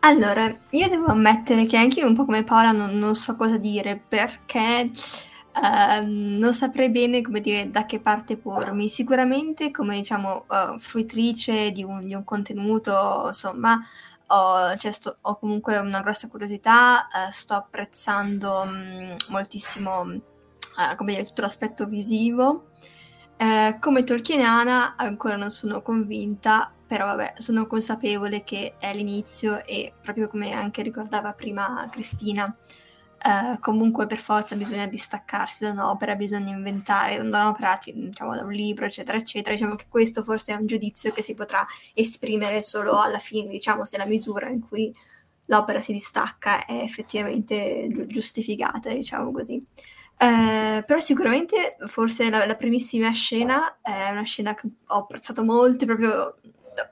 Allora, 0.00 0.54
io 0.70 0.88
devo 0.88 1.06
ammettere 1.06 1.66
che 1.66 1.76
anche 1.76 2.00
io 2.00 2.06
un 2.06 2.14
po' 2.14 2.24
come 2.24 2.44
Paola 2.44 2.72
non, 2.72 2.98
non 2.98 3.14
so 3.14 3.36
cosa 3.36 3.58
dire 3.58 4.02
perché 4.06 4.90
uh, 4.90 6.04
non 6.06 6.52
saprei 6.52 6.90
bene 6.90 7.20
come 7.20 7.40
dire 7.40 7.70
da 7.70 7.84
che 7.84 8.00
parte 8.00 8.36
pormi. 8.36 8.88
Sicuramente 8.88 9.70
come 9.70 9.96
diciamo 9.96 10.46
uh, 10.48 10.78
fruitrice 10.78 11.70
di 11.72 11.82
un, 11.82 12.06
di 12.06 12.14
un, 12.14 12.24
contenuto, 12.24 13.24
insomma, 13.28 13.82
ho, 14.26 14.76
cioè, 14.76 14.90
sto, 14.90 15.16
ho, 15.20 15.38
comunque 15.38 15.76
una 15.78 16.00
grossa 16.00 16.28
curiosità, 16.28 17.06
uh, 17.12 17.30
sto 17.30 17.54
apprezzando 17.54 18.60
um, 18.62 19.16
moltissimo 19.28 20.20
come 20.96 21.12
dire, 21.12 21.24
tutto 21.24 21.42
l'aspetto 21.42 21.86
visivo. 21.86 22.70
come 23.80 24.04
tolkieniana 24.04 24.96
ancora 24.96 25.36
non 25.36 25.50
sono 25.50 25.82
convinta 25.82 26.74
però 26.86 27.06
vabbè, 27.06 27.34
sono 27.38 27.66
consapevole 27.66 28.44
che 28.44 28.74
è 28.78 28.94
l'inizio 28.94 29.64
e 29.64 29.94
proprio 30.00 30.28
come 30.28 30.52
anche 30.52 30.82
ricordava 30.82 31.32
prima 31.32 31.88
Cristina, 31.90 32.54
eh, 33.24 33.58
comunque 33.58 34.04
per 34.06 34.18
forza 34.18 34.54
bisogna 34.54 34.86
distaccarsi 34.86 35.64
da 35.64 35.70
un'opera, 35.70 36.14
bisogna 36.14 36.54
inventare 36.54 37.16
da 37.16 37.22
un'opera, 37.22 37.78
diciamo 37.82 38.34
da 38.34 38.42
un 38.42 38.52
libro, 38.52 38.84
eccetera, 38.84 39.16
eccetera. 39.16 39.54
Diciamo 39.54 39.76
che 39.76 39.86
questo 39.88 40.22
forse 40.22 40.52
è 40.52 40.56
un 40.56 40.66
giudizio 40.66 41.10
che 41.10 41.22
si 41.22 41.32
potrà 41.32 41.64
esprimere 41.94 42.60
solo 42.60 43.00
alla 43.00 43.18
fine, 43.18 43.48
diciamo, 43.48 43.86
se 43.86 43.96
la 43.96 44.04
misura 44.04 44.50
in 44.50 44.60
cui 44.60 44.94
l'opera 45.46 45.80
si 45.80 45.92
distacca 45.92 46.66
è 46.66 46.82
effettivamente 46.82 47.88
giustificata, 48.08 48.90
diciamo 48.92 49.32
così. 49.32 49.66
Eh, 50.18 50.84
però 50.86 50.98
sicuramente 51.00 51.76
forse 51.86 52.28
la, 52.28 52.44
la, 52.44 52.54
primissima 52.56 53.10
scena 53.12 53.78
è 53.80 54.10
una 54.10 54.22
scena 54.22 54.54
che 54.54 54.68
ho 54.86 54.98
apprezzato 54.98 55.42
molto, 55.42 55.86
proprio 55.86 56.36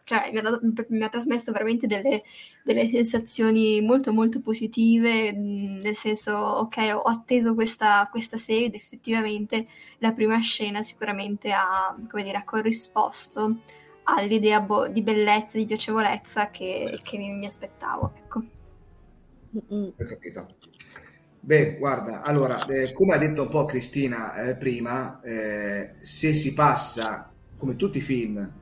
cioè, 0.04 0.30
mi, 0.32 0.38
ha 0.38 0.42
dato, 0.42 0.60
mi, 0.88 1.02
ha 1.02 1.08
trasmesso 1.08 1.52
veramente 1.52 1.86
delle, 1.86 2.22
delle, 2.62 2.88
sensazioni 2.88 3.80
molto 3.80 4.12
molto 4.12 4.40
positive, 4.40 5.32
nel 5.32 5.96
senso, 5.96 6.32
ok, 6.32 6.92
ho 6.94 7.02
atteso 7.02 7.54
questa, 7.54 8.08
questa, 8.10 8.36
serie 8.36 8.66
ed 8.66 8.74
effettivamente 8.74 9.66
la 9.98 10.12
prima 10.12 10.38
scena 10.40 10.82
sicuramente 10.82 11.52
ha, 11.52 11.96
come 12.08 12.22
dire, 12.22 12.38
ha 12.38 12.44
corrisposto 12.44 13.58
all'idea 14.04 14.60
bo- 14.60 14.88
di 14.88 15.02
bellezza, 15.02 15.58
di 15.58 15.66
piacevolezza 15.66 16.50
che, 16.50 17.00
che 17.02 17.18
mi, 17.18 17.30
mi, 17.32 17.46
aspettavo. 17.46 18.12
Ecco. 18.16 18.42
Ho 19.68 20.04
capito. 20.06 20.54
Beh, 21.44 21.76
guarda, 21.76 22.22
allora, 22.22 22.64
eh, 22.66 22.92
come 22.92 23.14
ha 23.14 23.18
detto 23.18 23.42
un 23.42 23.48
po' 23.48 23.64
Cristina 23.64 24.34
eh, 24.44 24.54
prima, 24.54 25.20
eh, 25.22 25.94
se 25.98 26.32
si 26.32 26.54
passa, 26.54 27.32
come 27.56 27.74
tutti 27.74 27.98
i 27.98 28.00
film, 28.00 28.60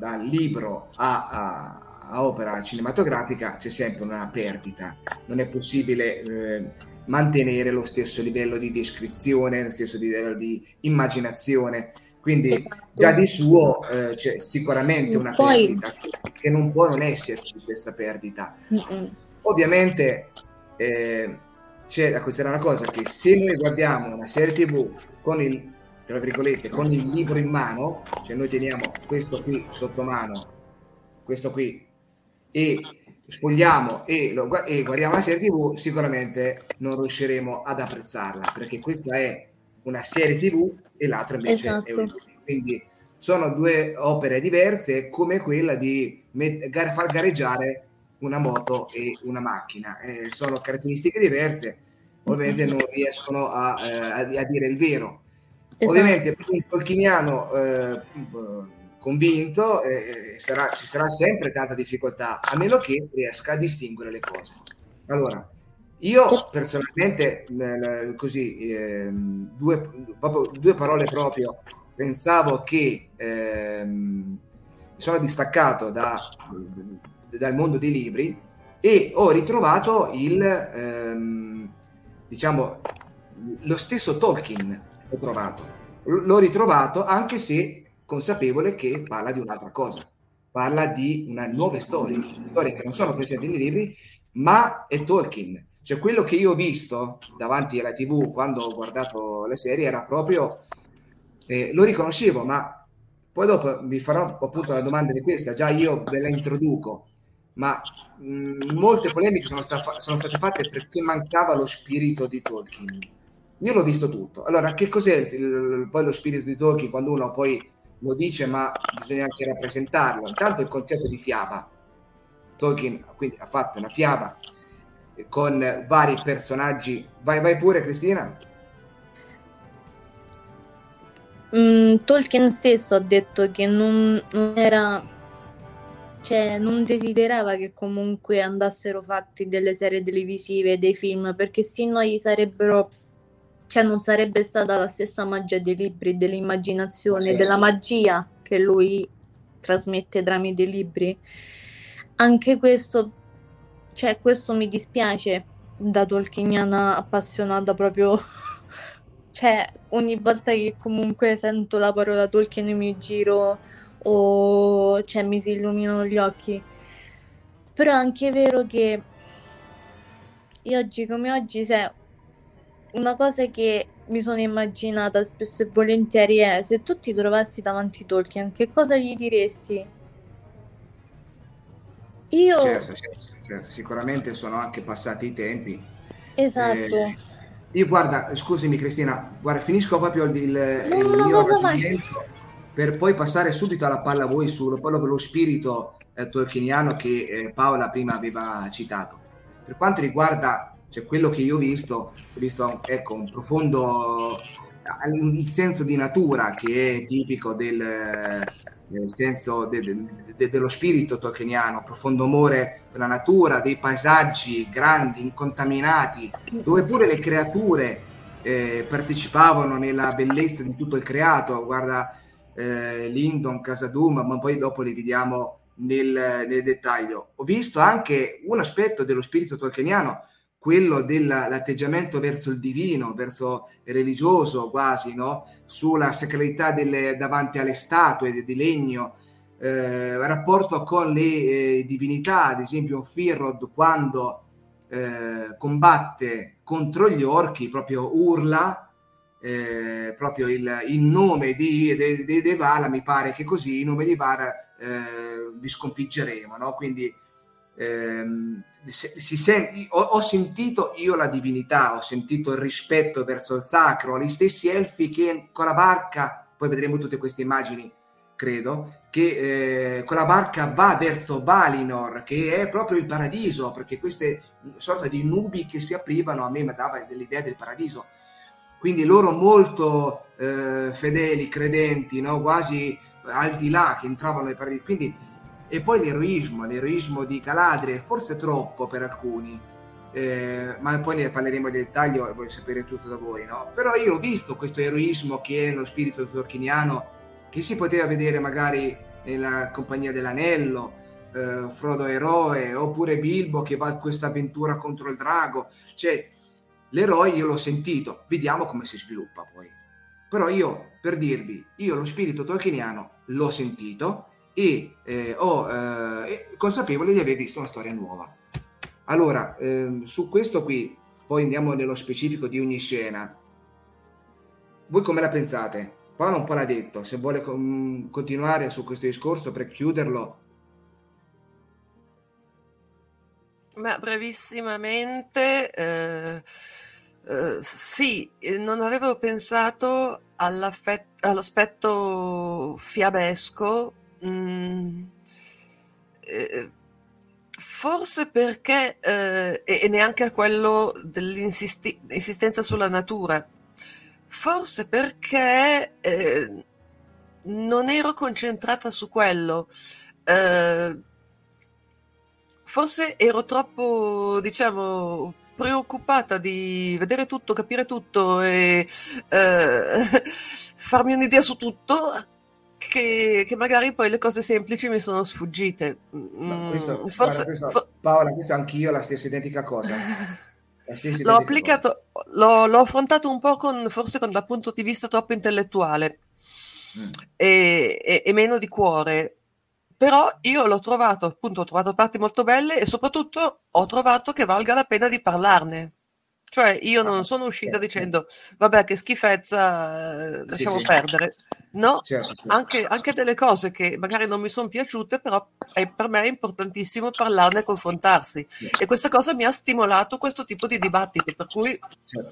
dal 0.00 0.24
libro 0.24 0.88
a, 0.96 1.28
a, 2.08 2.24
opera 2.24 2.60
cinematografica 2.62 3.52
c'è 3.52 3.68
sempre 3.68 4.06
una 4.06 4.26
perdita. 4.28 4.96
Non 5.26 5.38
è 5.38 5.46
possibile 5.46 6.22
eh, 6.22 6.70
mantenere 7.04 7.70
lo 7.70 7.84
stesso 7.84 8.22
livello 8.22 8.56
di 8.56 8.72
descrizione, 8.72 9.62
lo 9.62 9.70
stesso 9.70 9.98
livello 9.98 10.34
di 10.34 10.66
immaginazione. 10.80 11.92
Quindi 12.20 12.54
esatto. 12.54 12.86
già 12.94 13.12
di 13.12 13.26
suo 13.26 13.86
eh, 13.88 14.14
c'è 14.14 14.38
sicuramente 14.40 15.16
una 15.16 15.34
Poi... 15.34 15.76
perdita 15.78 15.94
che 16.32 16.50
non 16.50 16.72
può 16.72 16.88
non 16.88 17.02
esserci 17.02 17.60
questa 17.62 17.92
perdita. 17.92 18.56
Mm-mm. 18.72 19.14
Ovviamente 19.42 20.30
eh, 20.76 21.38
c'è 21.86 22.10
da 22.10 22.22
considerare 22.22 22.56
una 22.56 22.64
cosa 22.64 22.86
che 22.86 23.04
se 23.04 23.36
noi 23.36 23.56
guardiamo 23.56 24.14
una 24.14 24.26
serie 24.26 24.52
tv 24.52 24.88
con 25.22 25.40
il 25.40 25.78
tra 26.10 26.18
virgolette, 26.18 26.70
con 26.70 26.92
il 26.92 27.06
libro 27.06 27.38
in 27.38 27.48
mano, 27.48 28.02
cioè 28.24 28.34
noi 28.34 28.48
teniamo 28.48 28.82
questo 29.06 29.44
qui 29.44 29.64
sotto 29.70 30.02
mano, 30.02 31.22
questo 31.22 31.52
qui, 31.52 31.86
e 32.50 32.80
sfogliamo 33.28 34.04
e, 34.06 34.32
lo, 34.32 34.64
e 34.64 34.82
guardiamo 34.82 35.14
la 35.14 35.20
serie 35.20 35.46
tv, 35.48 35.76
sicuramente 35.76 36.66
non 36.78 36.96
riusciremo 36.96 37.62
ad 37.62 37.78
apprezzarla, 37.78 38.50
perché 38.52 38.80
questa 38.80 39.16
è 39.16 39.46
una 39.84 40.02
serie 40.02 40.36
tv 40.36 40.72
e 40.96 41.06
l'altra 41.06 41.36
invece 41.36 41.68
esatto. 41.68 41.86
è 41.88 41.92
un 41.92 42.02
libro. 42.02 42.18
Quindi 42.42 42.82
sono 43.16 43.50
due 43.50 43.94
opere 43.96 44.40
diverse, 44.40 45.10
come 45.10 45.38
quella 45.38 45.76
di 45.76 46.24
met- 46.32 46.68
far 46.92 47.06
gareggiare 47.06 47.86
una 48.18 48.38
moto 48.38 48.88
e 48.90 49.12
una 49.26 49.40
macchina. 49.40 50.00
Eh, 50.00 50.26
sono 50.30 50.56
caratteristiche 50.56 51.20
diverse, 51.20 51.78
ovviamente 52.24 52.64
non 52.64 52.80
riescono 52.92 53.48
a, 53.50 53.76
eh, 53.80 53.92
a, 53.92 54.40
a 54.40 54.44
dire 54.44 54.66
il 54.66 54.76
vero 54.76 55.20
Esatto. 55.80 55.98
Ovviamente 55.98 56.34
per 56.34 56.44
un 56.50 56.62
tolkieniano 56.68 57.52
eh, 57.54 58.00
convinto 58.98 59.80
eh, 59.82 60.38
sarà, 60.38 60.68
ci 60.74 60.86
sarà 60.86 61.08
sempre 61.08 61.50
tanta 61.52 61.74
difficoltà, 61.74 62.38
a 62.42 62.54
meno 62.54 62.76
che 62.76 63.08
riesca 63.10 63.52
a 63.52 63.56
distinguere 63.56 64.10
le 64.10 64.20
cose. 64.20 64.52
Allora, 65.06 65.50
io 66.00 66.48
personalmente, 66.50 67.46
così, 68.14 68.58
eh, 68.58 69.08
due, 69.10 69.90
due, 70.52 70.74
parole 70.74 71.06
proprio, 71.06 71.62
pensavo 71.94 72.62
che 72.62 73.08
eh, 73.16 73.82
mi 73.82 74.38
sono 74.98 75.18
distaccato 75.18 75.88
da, 75.88 76.20
dal 77.30 77.54
mondo 77.54 77.78
dei 77.78 77.90
libri 77.90 78.38
e 78.80 79.12
ho 79.14 79.30
ritrovato 79.30 80.10
il, 80.12 80.42
ehm, 80.42 81.72
diciamo, 82.28 82.80
lo 83.62 83.76
stesso 83.78 84.18
Tolkien 84.18 84.88
ho 85.10 85.16
trovato. 85.18 85.78
L'ho 86.04 86.38
ritrovato 86.38 87.04
anche 87.04 87.38
se 87.38 87.92
consapevole 88.04 88.74
che 88.74 89.02
parla 89.06 89.32
di 89.32 89.40
un'altra 89.40 89.70
cosa. 89.70 90.08
Parla 90.50 90.86
di 90.86 91.26
una 91.28 91.46
nuove 91.46 91.80
storie, 91.80 92.18
storie 92.48 92.72
che 92.72 92.82
non 92.82 92.92
sono 92.92 93.14
presenti 93.14 93.48
nei 93.48 93.58
libri, 93.58 93.94
ma 94.32 94.86
è 94.86 95.04
Tolkien. 95.04 95.66
Cioè 95.82 95.98
quello 95.98 96.24
che 96.24 96.36
io 96.36 96.52
ho 96.52 96.54
visto 96.54 97.18
davanti 97.38 97.78
alla 97.80 97.92
TV 97.92 98.32
quando 98.32 98.62
ho 98.62 98.74
guardato 98.74 99.46
le 99.46 99.56
serie 99.56 99.86
era 99.86 100.02
proprio, 100.04 100.60
eh, 101.46 101.72
lo 101.72 101.84
riconoscevo, 101.84 102.44
ma 102.44 102.84
poi 103.32 103.46
dopo 103.46 103.80
vi 103.86 104.00
farò 104.00 104.38
appunto 104.40 104.72
la 104.72 104.82
domanda 104.82 105.12
di 105.12 105.20
questa, 105.20 105.54
già 105.54 105.68
io 105.70 106.02
ve 106.04 106.20
la 106.20 106.28
introduco, 106.28 107.06
ma 107.54 107.80
mh, 108.18 108.72
molte 108.74 109.10
polemiche 109.12 109.46
sono, 109.46 109.62
sta- 109.62 109.82
sono 109.98 110.16
state 110.16 110.38
fatte 110.38 110.68
perché 110.68 111.00
mancava 111.00 111.54
lo 111.54 111.66
spirito 111.66 112.26
di 112.26 112.42
Tolkien 112.42 112.98
io 113.62 113.72
l'ho 113.72 113.82
visto 113.82 114.08
tutto. 114.08 114.44
Allora, 114.44 114.74
che 114.74 114.88
cos'è 114.88 115.16
il, 115.16 115.88
poi 115.90 116.04
lo 116.04 116.12
spirito 116.12 116.44
di 116.44 116.56
Tolkien 116.56 116.90
quando 116.90 117.12
uno 117.12 117.30
poi 117.30 117.70
lo 117.98 118.14
dice, 118.14 118.46
ma 118.46 118.72
bisogna 118.98 119.24
anche 119.24 119.44
rappresentarlo? 119.44 120.26
Intanto 120.26 120.62
il 120.62 120.68
concetto 120.68 121.06
di 121.06 121.18
fiaba. 121.18 121.68
Tolkien 122.56 123.04
quindi 123.16 123.36
ha 123.38 123.46
fatto 123.46 123.78
una 123.78 123.88
fiaba 123.88 124.38
con 125.28 125.84
vari 125.86 126.18
personaggi. 126.22 127.06
Vai, 127.22 127.40
vai 127.40 127.56
pure, 127.56 127.82
Cristina. 127.82 128.38
Mm, 131.54 131.96
Tolkien 132.04 132.48
stesso 132.50 132.94
ha 132.94 133.00
detto 133.00 133.50
che 133.50 133.66
non, 133.66 134.22
non 134.32 134.52
era 134.56 135.18
cioè 136.22 136.58
non 136.58 136.84
desiderava 136.84 137.56
che 137.56 137.72
comunque 137.72 138.40
andassero 138.40 139.02
fatti 139.02 139.48
delle 139.48 139.74
serie 139.74 140.02
televisive, 140.02 140.78
dei 140.78 140.94
film, 140.94 141.34
perché 141.34 141.62
sennò 141.62 142.02
gli 142.02 142.18
sarebbero 142.18 142.90
cioè 143.70 143.84
non 143.84 144.00
sarebbe 144.00 144.42
stata 144.42 144.76
la 144.76 144.88
stessa 144.88 145.24
magia 145.24 145.60
dei 145.60 145.76
libri, 145.76 146.16
dell'immaginazione, 146.16 147.22
sì. 147.22 147.36
della 147.36 147.56
magia 147.56 148.28
che 148.42 148.58
lui 148.58 149.08
trasmette 149.60 150.24
tramite 150.24 150.62
i 150.62 150.68
libri. 150.68 151.16
Anche 152.16 152.58
questo, 152.58 153.12
cioè 153.92 154.18
questo 154.20 154.54
mi 154.54 154.66
dispiace 154.66 155.44
da 155.76 156.04
tolkieniana 156.04 156.96
appassionata 156.96 157.72
proprio 157.74 158.20
cioè 159.30 159.64
ogni 159.90 160.16
volta 160.16 160.50
che 160.50 160.74
comunque 160.76 161.36
sento 161.36 161.78
la 161.78 161.92
parola 161.92 162.26
Tolkien 162.26 162.76
mi 162.76 162.98
giro 162.98 163.58
o 164.02 165.04
cioè, 165.04 165.22
mi 165.22 165.40
si 165.40 165.52
illuminano 165.52 166.04
gli 166.06 166.18
occhi. 166.18 166.60
Però 167.72 167.92
è 167.92 167.94
anche 167.94 168.32
vero 168.32 168.66
che 168.66 169.02
io 170.60 170.78
oggi 170.78 171.06
come 171.06 171.30
oggi, 171.30 171.64
se 171.64 171.98
una 172.92 173.14
cosa 173.14 173.46
che 173.46 173.86
mi 174.06 174.22
sono 174.22 174.40
immaginata 174.40 175.22
spesso 175.22 175.62
e 175.62 175.68
volentieri 175.72 176.38
è 176.38 176.62
se 176.62 176.82
tu 176.82 176.98
ti 176.98 177.14
trovassi 177.14 177.60
davanti 177.60 178.06
Tolkien, 178.06 178.52
che 178.52 178.72
cosa 178.72 178.96
gli 178.96 179.14
diresti? 179.14 179.86
Io... 182.28 182.60
Certo, 182.60 182.92
certo, 182.94 183.26
certo. 183.40 183.66
sicuramente 183.66 184.34
sono 184.34 184.56
anche 184.56 184.82
passati 184.82 185.26
i 185.26 185.32
tempi. 185.32 185.82
Esatto. 186.34 186.76
Eh, 186.76 187.16
io 187.72 187.86
guarda, 187.86 188.34
scusami 188.34 188.76
Cristina, 188.76 189.36
guarda, 189.40 189.60
finisco 189.60 189.98
proprio 189.98 190.24
il, 190.24 190.36
il, 190.36 190.86
no, 190.88 191.24
mio 191.26 191.46
ragionamento 191.46 192.38
per 192.72 192.94
poi 192.94 193.14
passare 193.14 193.52
subito 193.52 193.84
alla 193.84 194.00
palla 194.00 194.24
a 194.24 194.26
voi 194.26 194.48
sullo 194.48 194.78
lo 194.80 195.18
spirito 195.18 195.96
eh, 196.14 196.28
tolkieniano 196.28 196.94
che 196.94 197.26
eh, 197.28 197.52
Paola 197.52 197.90
prima 197.90 198.14
aveva 198.14 198.66
citato. 198.70 199.18
Per 199.64 199.76
quanto 199.76 200.00
riguarda 200.00 200.74
cioè, 200.90 201.06
quello 201.06 201.30
che 201.30 201.40
io 201.40 201.56
ho 201.56 201.58
visto, 201.58 201.94
ho 201.94 202.38
visto 202.38 202.80
ecco, 202.84 203.14
un 203.14 203.30
profondo 203.30 204.38
il 205.12 205.48
senso 205.48 205.84
di 205.84 205.94
natura 205.96 206.54
che 206.54 206.96
è 206.96 207.06
tipico 207.06 207.54
del, 207.54 207.78
del 208.86 209.14
senso 209.14 209.66
de, 209.66 209.80
de, 209.80 210.04
de, 210.36 210.50
dello 210.50 210.68
spirito 210.68 211.18
tolkieniano, 211.18 211.84
profondo 211.84 212.24
amore 212.24 212.82
per 212.90 213.00
la 213.00 213.06
natura, 213.06 213.60
dei 213.60 213.78
paesaggi 213.78 214.68
grandi, 214.68 215.20
incontaminati, 215.20 216.30
dove 216.50 216.84
pure 216.84 217.06
le 217.06 217.18
creature 217.18 218.02
eh, 218.42 218.84
partecipavano 218.88 219.76
nella 219.76 220.12
bellezza 220.12 220.62
di 220.62 220.74
tutto 220.74 220.96
il 220.96 221.02
creato. 221.02 221.64
Guarda, 221.64 222.18
eh, 222.54 223.08
Lindon, 223.08 223.60
Casadum, 223.60 224.26
ma 224.26 224.38
poi 224.38 224.58
dopo 224.58 224.82
li 224.82 224.94
vediamo 224.94 225.60
nel, 225.76 226.46
nel, 226.48 226.62
dettaglio. 226.62 227.32
Ho 227.36 227.44
visto 227.44 227.80
anche 227.80 228.40
un 228.46 228.58
aspetto 228.58 229.04
dello 229.04 229.22
spirito 229.22 229.56
tolkieniano, 229.56 230.24
quello 230.60 231.00
dell'atteggiamento 231.00 232.20
verso 232.20 232.50
il 232.50 232.60
divino, 232.60 233.14
verso 233.14 233.70
il 233.84 233.94
religioso 233.94 234.68
quasi, 234.68 235.14
no? 235.14 235.46
sulla 235.64 236.12
sacralità 236.12 236.70
delle, 236.70 237.16
davanti 237.16 237.58
alle 237.58 237.72
statue 237.72 238.30
di 238.30 238.54
legno, 238.54 239.16
eh, 239.58 240.18
rapporto 240.18 240.82
con 240.82 241.14
le 241.14 241.22
eh, 241.22 241.84
divinità, 241.88 242.44
ad 242.48 242.60
esempio 242.60 243.02
Firrod 243.02 243.70
quando 243.72 244.42
eh, 244.90 245.56
combatte 245.56 246.56
contro 246.62 247.08
gli 247.08 247.22
orchi, 247.22 247.70
proprio 247.70 248.14
urla 248.14 248.90
eh, 249.40 250.14
proprio 250.18 250.46
il, 250.48 250.82
il, 250.88 251.00
nome 251.00 251.54
di, 251.54 251.96
de, 251.96 252.26
de, 252.26 252.42
de, 252.42 252.56
Vala, 252.56 252.90
mi 252.90 253.02
pare 253.02 253.32
che 253.32 253.44
così, 253.44 253.80
in 253.80 253.86
nome 253.86 254.04
di 254.04 254.14
Vala 254.14 254.52
eh, 254.78 255.50
vi 255.58 255.68
sconfiggeremo, 255.68 256.58
no? 256.58 256.74
Quindi 256.74 257.10
ehm, 257.76 258.62
si 258.86 259.36
senti, 259.36 259.86
ho, 259.90 260.00
ho, 260.00 260.20
sentito 260.20 260.92
io 260.96 261.14
la 261.16 261.26
divinità, 261.26 261.96
ho 261.96 262.02
sentito 262.02 262.52
il 262.52 262.58
rispetto 262.58 263.24
verso 263.24 263.56
il 263.56 263.62
sacro, 263.62 264.18
gli 264.18 264.28
stessi 264.28 264.68
elfi 264.68 265.08
che 265.08 265.48
con 265.52 265.66
la 265.66 265.74
barca, 265.74 266.46
poi 266.56 266.68
vedremo 266.68 266.98
tutte 266.98 267.18
queste 267.18 267.42
immagini, 267.42 267.92
credo, 268.36 269.02
che 269.10 269.98
eh, 269.98 270.04
con 270.04 270.16
la 270.16 270.24
barca 270.24 270.66
va 270.66 270.96
verso 270.96 271.42
Valinor, 271.42 272.22
che 272.22 272.56
è 272.56 272.68
proprio 272.68 272.98
il 272.98 273.06
paradiso, 273.06 273.70
perché 273.70 273.98
queste 273.98 274.42
sorte 274.76 275.08
di 275.08 275.22
nubi 275.24 275.66
che 275.66 275.80
si 275.80 275.94
aprivano 275.94 276.44
a 276.44 276.50
me 276.50 276.62
mi 276.62 276.74
dava 276.74 277.00
dell'idea 277.00 277.42
del 277.42 277.56
paradiso 277.56 278.06
quindi 278.80 279.04
loro 279.04 279.30
molto 279.30 280.24
eh, 280.38 280.90
fedeli, 280.94 281.48
credenti, 281.48 282.22
no? 282.22 282.40
quasi 282.40 282.98
al 283.24 283.56
di 283.56 283.68
là 283.68 283.98
che 284.00 284.06
entravano 284.06 284.46
nei 284.46 284.54
paradisi. 284.54 284.82
Quindi, 284.82 285.14
e 285.70 285.80
poi 285.80 286.04
l'eroismo, 286.04 286.66
l'eroismo 286.66 287.24
di 287.24 287.40
Galadriel, 287.40 288.00
forse 288.00 288.36
troppo 288.36 288.86
per 288.86 289.02
alcuni, 289.02 289.58
eh, 290.12 290.76
ma 290.80 290.98
poi 290.98 291.16
ne 291.16 291.30
parleremo 291.30 291.68
in 291.68 291.72
dettaglio 291.72 292.28
e 292.28 292.32
voglio 292.32 292.50
sapere 292.50 292.84
tutto 292.84 293.08
da 293.08 293.16
voi. 293.16 293.46
No? 293.46 293.70
Però 293.74 293.94
io 293.94 294.16
ho 294.16 294.18
visto 294.18 294.56
questo 294.56 294.80
eroismo 294.80 295.40
che 295.40 295.68
è 295.68 295.72
lo 295.72 295.84
spirito 295.84 296.26
tolkieniano, 296.26 297.18
che 297.48 297.62
si 297.62 297.76
poteva 297.76 298.06
vedere 298.06 298.40
magari 298.40 298.94
nella 299.24 299.70
compagnia 299.70 300.12
dell'anello, 300.12 300.98
eh, 301.32 301.68
Frodo 301.70 302.06
eroe, 302.06 302.74
oppure 302.74 303.18
Bilbo 303.18 303.62
che 303.62 303.76
va 303.76 303.90
in 303.90 303.98
questa 303.98 304.26
avventura 304.26 304.76
contro 304.76 305.08
il 305.08 305.16
drago. 305.16 305.68
Cioè, 305.94 306.28
L'eroe 306.90 307.30
io 307.30 307.46
l'ho 307.46 307.56
sentito, 307.56 308.24
vediamo 308.28 308.66
come 308.66 308.84
si 308.84 308.98
sviluppa 308.98 309.46
poi. 309.52 309.70
Però 310.28 310.48
io, 310.48 310.90
per 311.00 311.16
dirvi, 311.18 311.64
io 311.76 311.94
lo 311.94 312.04
spirito 312.04 312.42
tolkieniano 312.44 313.10
l'ho 313.26 313.50
sentito 313.50 314.29
e 314.60 314.96
eh, 315.04 315.34
ho 315.38 315.70
eh, 315.70 316.54
consapevole 316.58 317.14
di 317.14 317.18
aver 317.18 317.36
visto 317.36 317.60
una 317.60 317.68
storia 317.68 317.94
nuova. 317.94 318.36
Allora, 319.06 319.56
eh, 319.56 320.00
su 320.04 320.28
questo 320.28 320.62
qui, 320.62 320.94
poi 321.26 321.44
andiamo 321.44 321.72
nello 321.72 321.94
specifico 321.94 322.46
di 322.46 322.60
ogni 322.60 322.78
scena. 322.78 323.34
Voi 324.88 325.02
come 325.02 325.22
la 325.22 325.28
pensate? 325.28 325.96
Paolo 326.14 326.36
un 326.36 326.44
po' 326.44 326.52
l'ha 326.52 326.66
detto, 326.66 327.04
se 327.04 327.16
vuole 327.16 327.40
com- 327.40 328.10
continuare 328.10 328.68
su 328.68 328.84
questo 328.84 329.06
discorso 329.06 329.50
per 329.50 329.68
chiuderlo. 329.68 330.38
Ma 333.76 333.98
brevissimamente... 333.98 335.70
Eh 335.70 336.42
Uh, 337.22 337.58
sì, 337.60 338.28
non 338.60 338.80
avevo 338.80 339.18
pensato 339.18 340.22
all'aspetto 340.36 341.04
fiabesco, 342.78 343.92
mm, 344.26 345.02
eh, 346.20 346.70
forse 347.58 348.26
perché, 348.26 348.98
eh, 349.00 349.62
e, 349.64 349.88
neanche 349.88 350.24
a 350.24 350.32
quello 350.32 350.92
dell'insistenza 351.04 352.62
sulla 352.62 352.88
natura, 352.88 353.46
forse 354.28 354.86
perché 354.86 355.94
eh, 356.00 356.64
non 357.44 357.88
ero 357.88 358.14
concentrata 358.14 358.90
su 358.90 359.08
quello. 359.08 359.68
Eh, 360.24 360.98
forse 362.64 363.16
ero 363.18 363.44
troppo, 363.44 364.40
diciamo, 364.40 365.34
preoccupata 365.56 366.38
di 366.38 366.96
vedere 366.98 367.26
tutto, 367.26 367.52
capire 367.52 367.84
tutto 367.84 368.40
e 368.40 368.86
eh, 369.28 370.22
farmi 370.76 371.14
un'idea 371.14 371.42
su 371.42 371.56
tutto 371.56 372.14
che, 372.88 373.44
che, 373.46 373.56
magari 373.56 373.92
poi 373.92 374.08
le 374.08 374.16
cose 374.16 374.40
semplici 374.40 374.88
mi 374.88 374.98
sono 374.98 375.22
sfuggite. 375.22 375.98
Questo, 376.08 377.02
mm, 377.02 377.06
Forse, 377.08 377.14
guarda, 377.14 377.44
questo, 377.44 377.68
for... 377.68 377.88
Paola, 378.00 378.32
questa 378.32 378.54
anch'io 378.54 378.90
la 378.90 379.02
stessa 379.02 379.26
identica 379.26 379.62
cosa. 379.62 379.94
l'ho 381.22 381.34
applicato, 381.34 382.04
l'ho, 382.32 382.66
l'ho, 382.66 382.78
affrontato 382.78 383.30
un 383.30 383.38
po' 383.38 383.58
con, 383.58 383.86
forse 383.90 384.18
con, 384.18 384.30
dal 384.30 384.46
punto 384.46 384.72
di 384.74 384.82
vista 384.82 385.08
troppo 385.08 385.34
intellettuale 385.34 386.20
mm. 386.98 387.10
e, 387.36 388.00
e, 388.02 388.22
e, 388.24 388.32
meno 388.32 388.56
di 388.56 388.66
cuore. 388.66 389.36
Però 389.94 390.30
io 390.40 390.66
l'ho 390.66 390.80
trovato, 390.80 391.26
appunto, 391.26 391.60
ho 391.60 391.64
trovato 391.64 391.92
parti 391.92 392.16
molto 392.16 392.44
belle 392.44 392.80
e 392.80 392.86
soprattutto 392.86 393.64
ho 393.70 393.86
trovato 393.86 394.32
che 394.32 394.46
valga 394.46 394.72
la 394.72 394.84
pena 394.84 395.10
di 395.10 395.20
parlarne. 395.20 395.92
Cioè, 396.44 396.78
io 396.80 397.02
non 397.02 397.18
ah, 397.18 397.24
sono 397.24 397.44
uscita 397.44 397.76
dicendo, 397.76 398.26
vabbè, 398.56 398.84
che 398.84 398.96
schifezza, 398.96 400.44
lasciamo 400.46 400.78
sì. 400.78 400.84
perdere. 400.84 401.36
No, 401.72 402.00
certo, 402.02 402.34
certo. 402.34 402.52
Anche, 402.52 402.84
anche, 402.84 403.12
delle 403.12 403.34
cose 403.34 403.70
che 403.70 403.96
magari 403.96 404.26
non 404.26 404.40
mi 404.40 404.48
sono 404.48 404.66
piaciute, 404.66 405.20
però 405.20 405.46
è, 405.72 405.88
per 405.88 406.08
me 406.08 406.22
è 406.22 406.26
importantissimo 406.26 407.10
parlarne 407.10 407.60
e 407.60 407.64
confrontarsi. 407.64 408.44
E 408.78 408.86
questa 408.86 409.08
cosa 409.08 409.34
mi 409.34 409.44
ha 409.44 409.52
stimolato 409.52 410.18
questo 410.18 410.44
tipo 410.44 410.66
di 410.66 410.78
dibattiti, 410.78 411.34
per 411.34 411.46
cui 411.46 411.78
certo. 412.06 412.30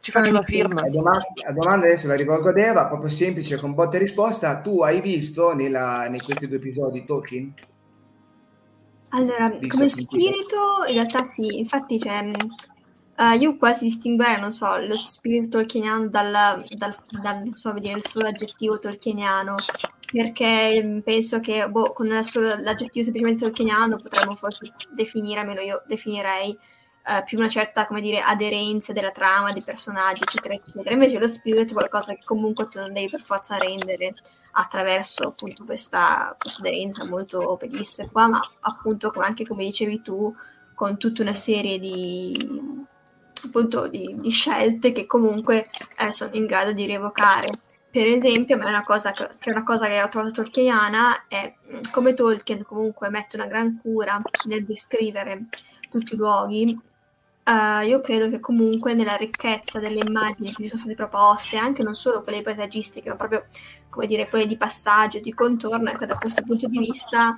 ci 0.00 0.10
faccio 0.10 0.32
la 0.32 0.42
firma. 0.42 0.82
La 0.82 0.90
domanda, 0.90 1.26
la 1.46 1.52
domanda, 1.52 1.86
adesso 1.86 2.08
la 2.08 2.16
rivolgo 2.16 2.50
a 2.50 2.60
Eva, 2.60 2.86
proprio 2.86 3.08
semplice, 3.08 3.56
con 3.56 3.72
botta 3.72 3.96
e 3.96 4.00
risposta. 4.00 4.60
Tu 4.60 4.82
hai 4.82 5.00
visto 5.00 5.54
nella, 5.54 6.04
in 6.06 6.22
questi 6.22 6.46
due 6.46 6.58
episodi 6.58 7.04
Tolkien? 7.06 7.54
Allora, 9.14 9.48
Visto 9.48 9.76
come 9.76 9.88
spirito, 9.88 10.84
in 10.88 10.94
realtà 10.94 11.24
sì, 11.24 11.58
infatti 11.58 11.98
c'è 11.98 12.30
Uh, 13.16 13.38
io 13.38 13.56
quasi 13.56 13.84
distinguerei, 13.84 14.40
non 14.40 14.50
so, 14.50 14.76
lo 14.76 14.96
spirito 14.96 15.58
tolkieniano 15.58 16.08
dal, 16.08 16.64
dal, 16.76 16.96
dal 17.22 17.52
so, 17.54 17.72
vedere 17.72 17.98
il 17.98 18.04
solo 18.04 18.26
aggettivo 18.26 18.80
tolkieniano, 18.80 19.54
perché 20.10 20.82
mm, 20.82 20.98
penso 20.98 21.38
che 21.38 21.68
boh, 21.70 21.92
con 21.92 22.24
solo, 22.24 22.56
l'aggettivo 22.56 23.04
semplicemente 23.04 23.44
tolkieniano 23.44 23.98
potremmo 23.98 24.34
forse 24.34 24.72
definire, 24.90 25.40
almeno 25.40 25.60
io 25.60 25.84
definirei, 25.86 26.58
uh, 27.06 27.22
più 27.24 27.38
una 27.38 27.48
certa, 27.48 27.86
come 27.86 28.00
dire, 28.00 28.20
aderenza 28.20 28.92
della 28.92 29.12
trama, 29.12 29.52
dei 29.52 29.62
personaggi, 29.62 30.24
eccetera, 30.24 30.54
eccetera. 30.54 30.94
Invece 30.94 31.20
lo 31.20 31.28
spirito 31.28 31.70
è 31.70 31.72
qualcosa 31.72 32.14
che 32.14 32.22
comunque 32.24 32.66
tu 32.68 32.80
non 32.80 32.92
devi 32.92 33.08
per 33.08 33.22
forza 33.22 33.56
rendere 33.58 34.12
attraverso 34.54 35.22
appunto 35.28 35.64
questa, 35.64 36.34
questa 36.36 36.58
aderenza 36.58 37.06
molto 37.06 37.56
pedissequa, 37.56 38.26
ma 38.26 38.40
appunto 38.60 39.12
anche 39.18 39.46
come 39.46 39.64
dicevi 39.64 40.02
tu, 40.02 40.34
con 40.74 40.98
tutta 40.98 41.22
una 41.22 41.34
serie 41.34 41.78
di 41.78 42.92
appunto 43.46 43.86
di, 43.88 44.14
di 44.18 44.30
scelte 44.30 44.92
che 44.92 45.06
comunque 45.06 45.66
eh, 45.98 46.10
sono 46.10 46.30
in 46.34 46.46
grado 46.46 46.72
di 46.72 46.86
rievocare. 46.86 47.48
Per 47.90 48.06
esempio, 48.08 48.58
è 48.58 48.68
una 48.68 48.82
cosa 48.82 49.12
che, 49.12 49.28
che, 49.38 49.50
una 49.50 49.62
cosa 49.62 49.86
che 49.86 50.02
ho 50.02 50.08
trovato 50.08 50.34
tolkieniana 50.34 51.26
è 51.28 51.54
mm, 51.72 51.78
come 51.92 52.14
Tolkien 52.14 52.64
comunque 52.64 53.08
mette 53.08 53.36
una 53.36 53.46
gran 53.46 53.78
cura 53.80 54.20
nel 54.46 54.64
descrivere 54.64 55.46
tutti 55.90 56.14
i 56.14 56.16
luoghi. 56.16 56.76
Uh, 57.46 57.84
io 57.84 58.00
credo 58.00 58.30
che 58.30 58.40
comunque 58.40 58.94
nella 58.94 59.16
ricchezza 59.16 59.78
delle 59.78 60.00
immagini 60.02 60.48
che 60.48 60.62
ci 60.62 60.68
sono 60.68 60.80
state 60.80 60.94
proposte, 60.94 61.58
anche 61.58 61.82
non 61.82 61.94
solo 61.94 62.22
quelle 62.22 62.42
paesaggistiche, 62.42 63.10
ma 63.10 63.16
proprio 63.16 63.44
come 63.90 64.06
dire 64.06 64.28
quelle 64.28 64.46
di 64.46 64.56
passaggio, 64.56 65.20
di 65.20 65.32
contorno, 65.32 65.90
ecco, 65.90 66.06
da 66.06 66.16
questo 66.16 66.42
punto 66.42 66.66
di 66.66 66.78
vista 66.78 67.36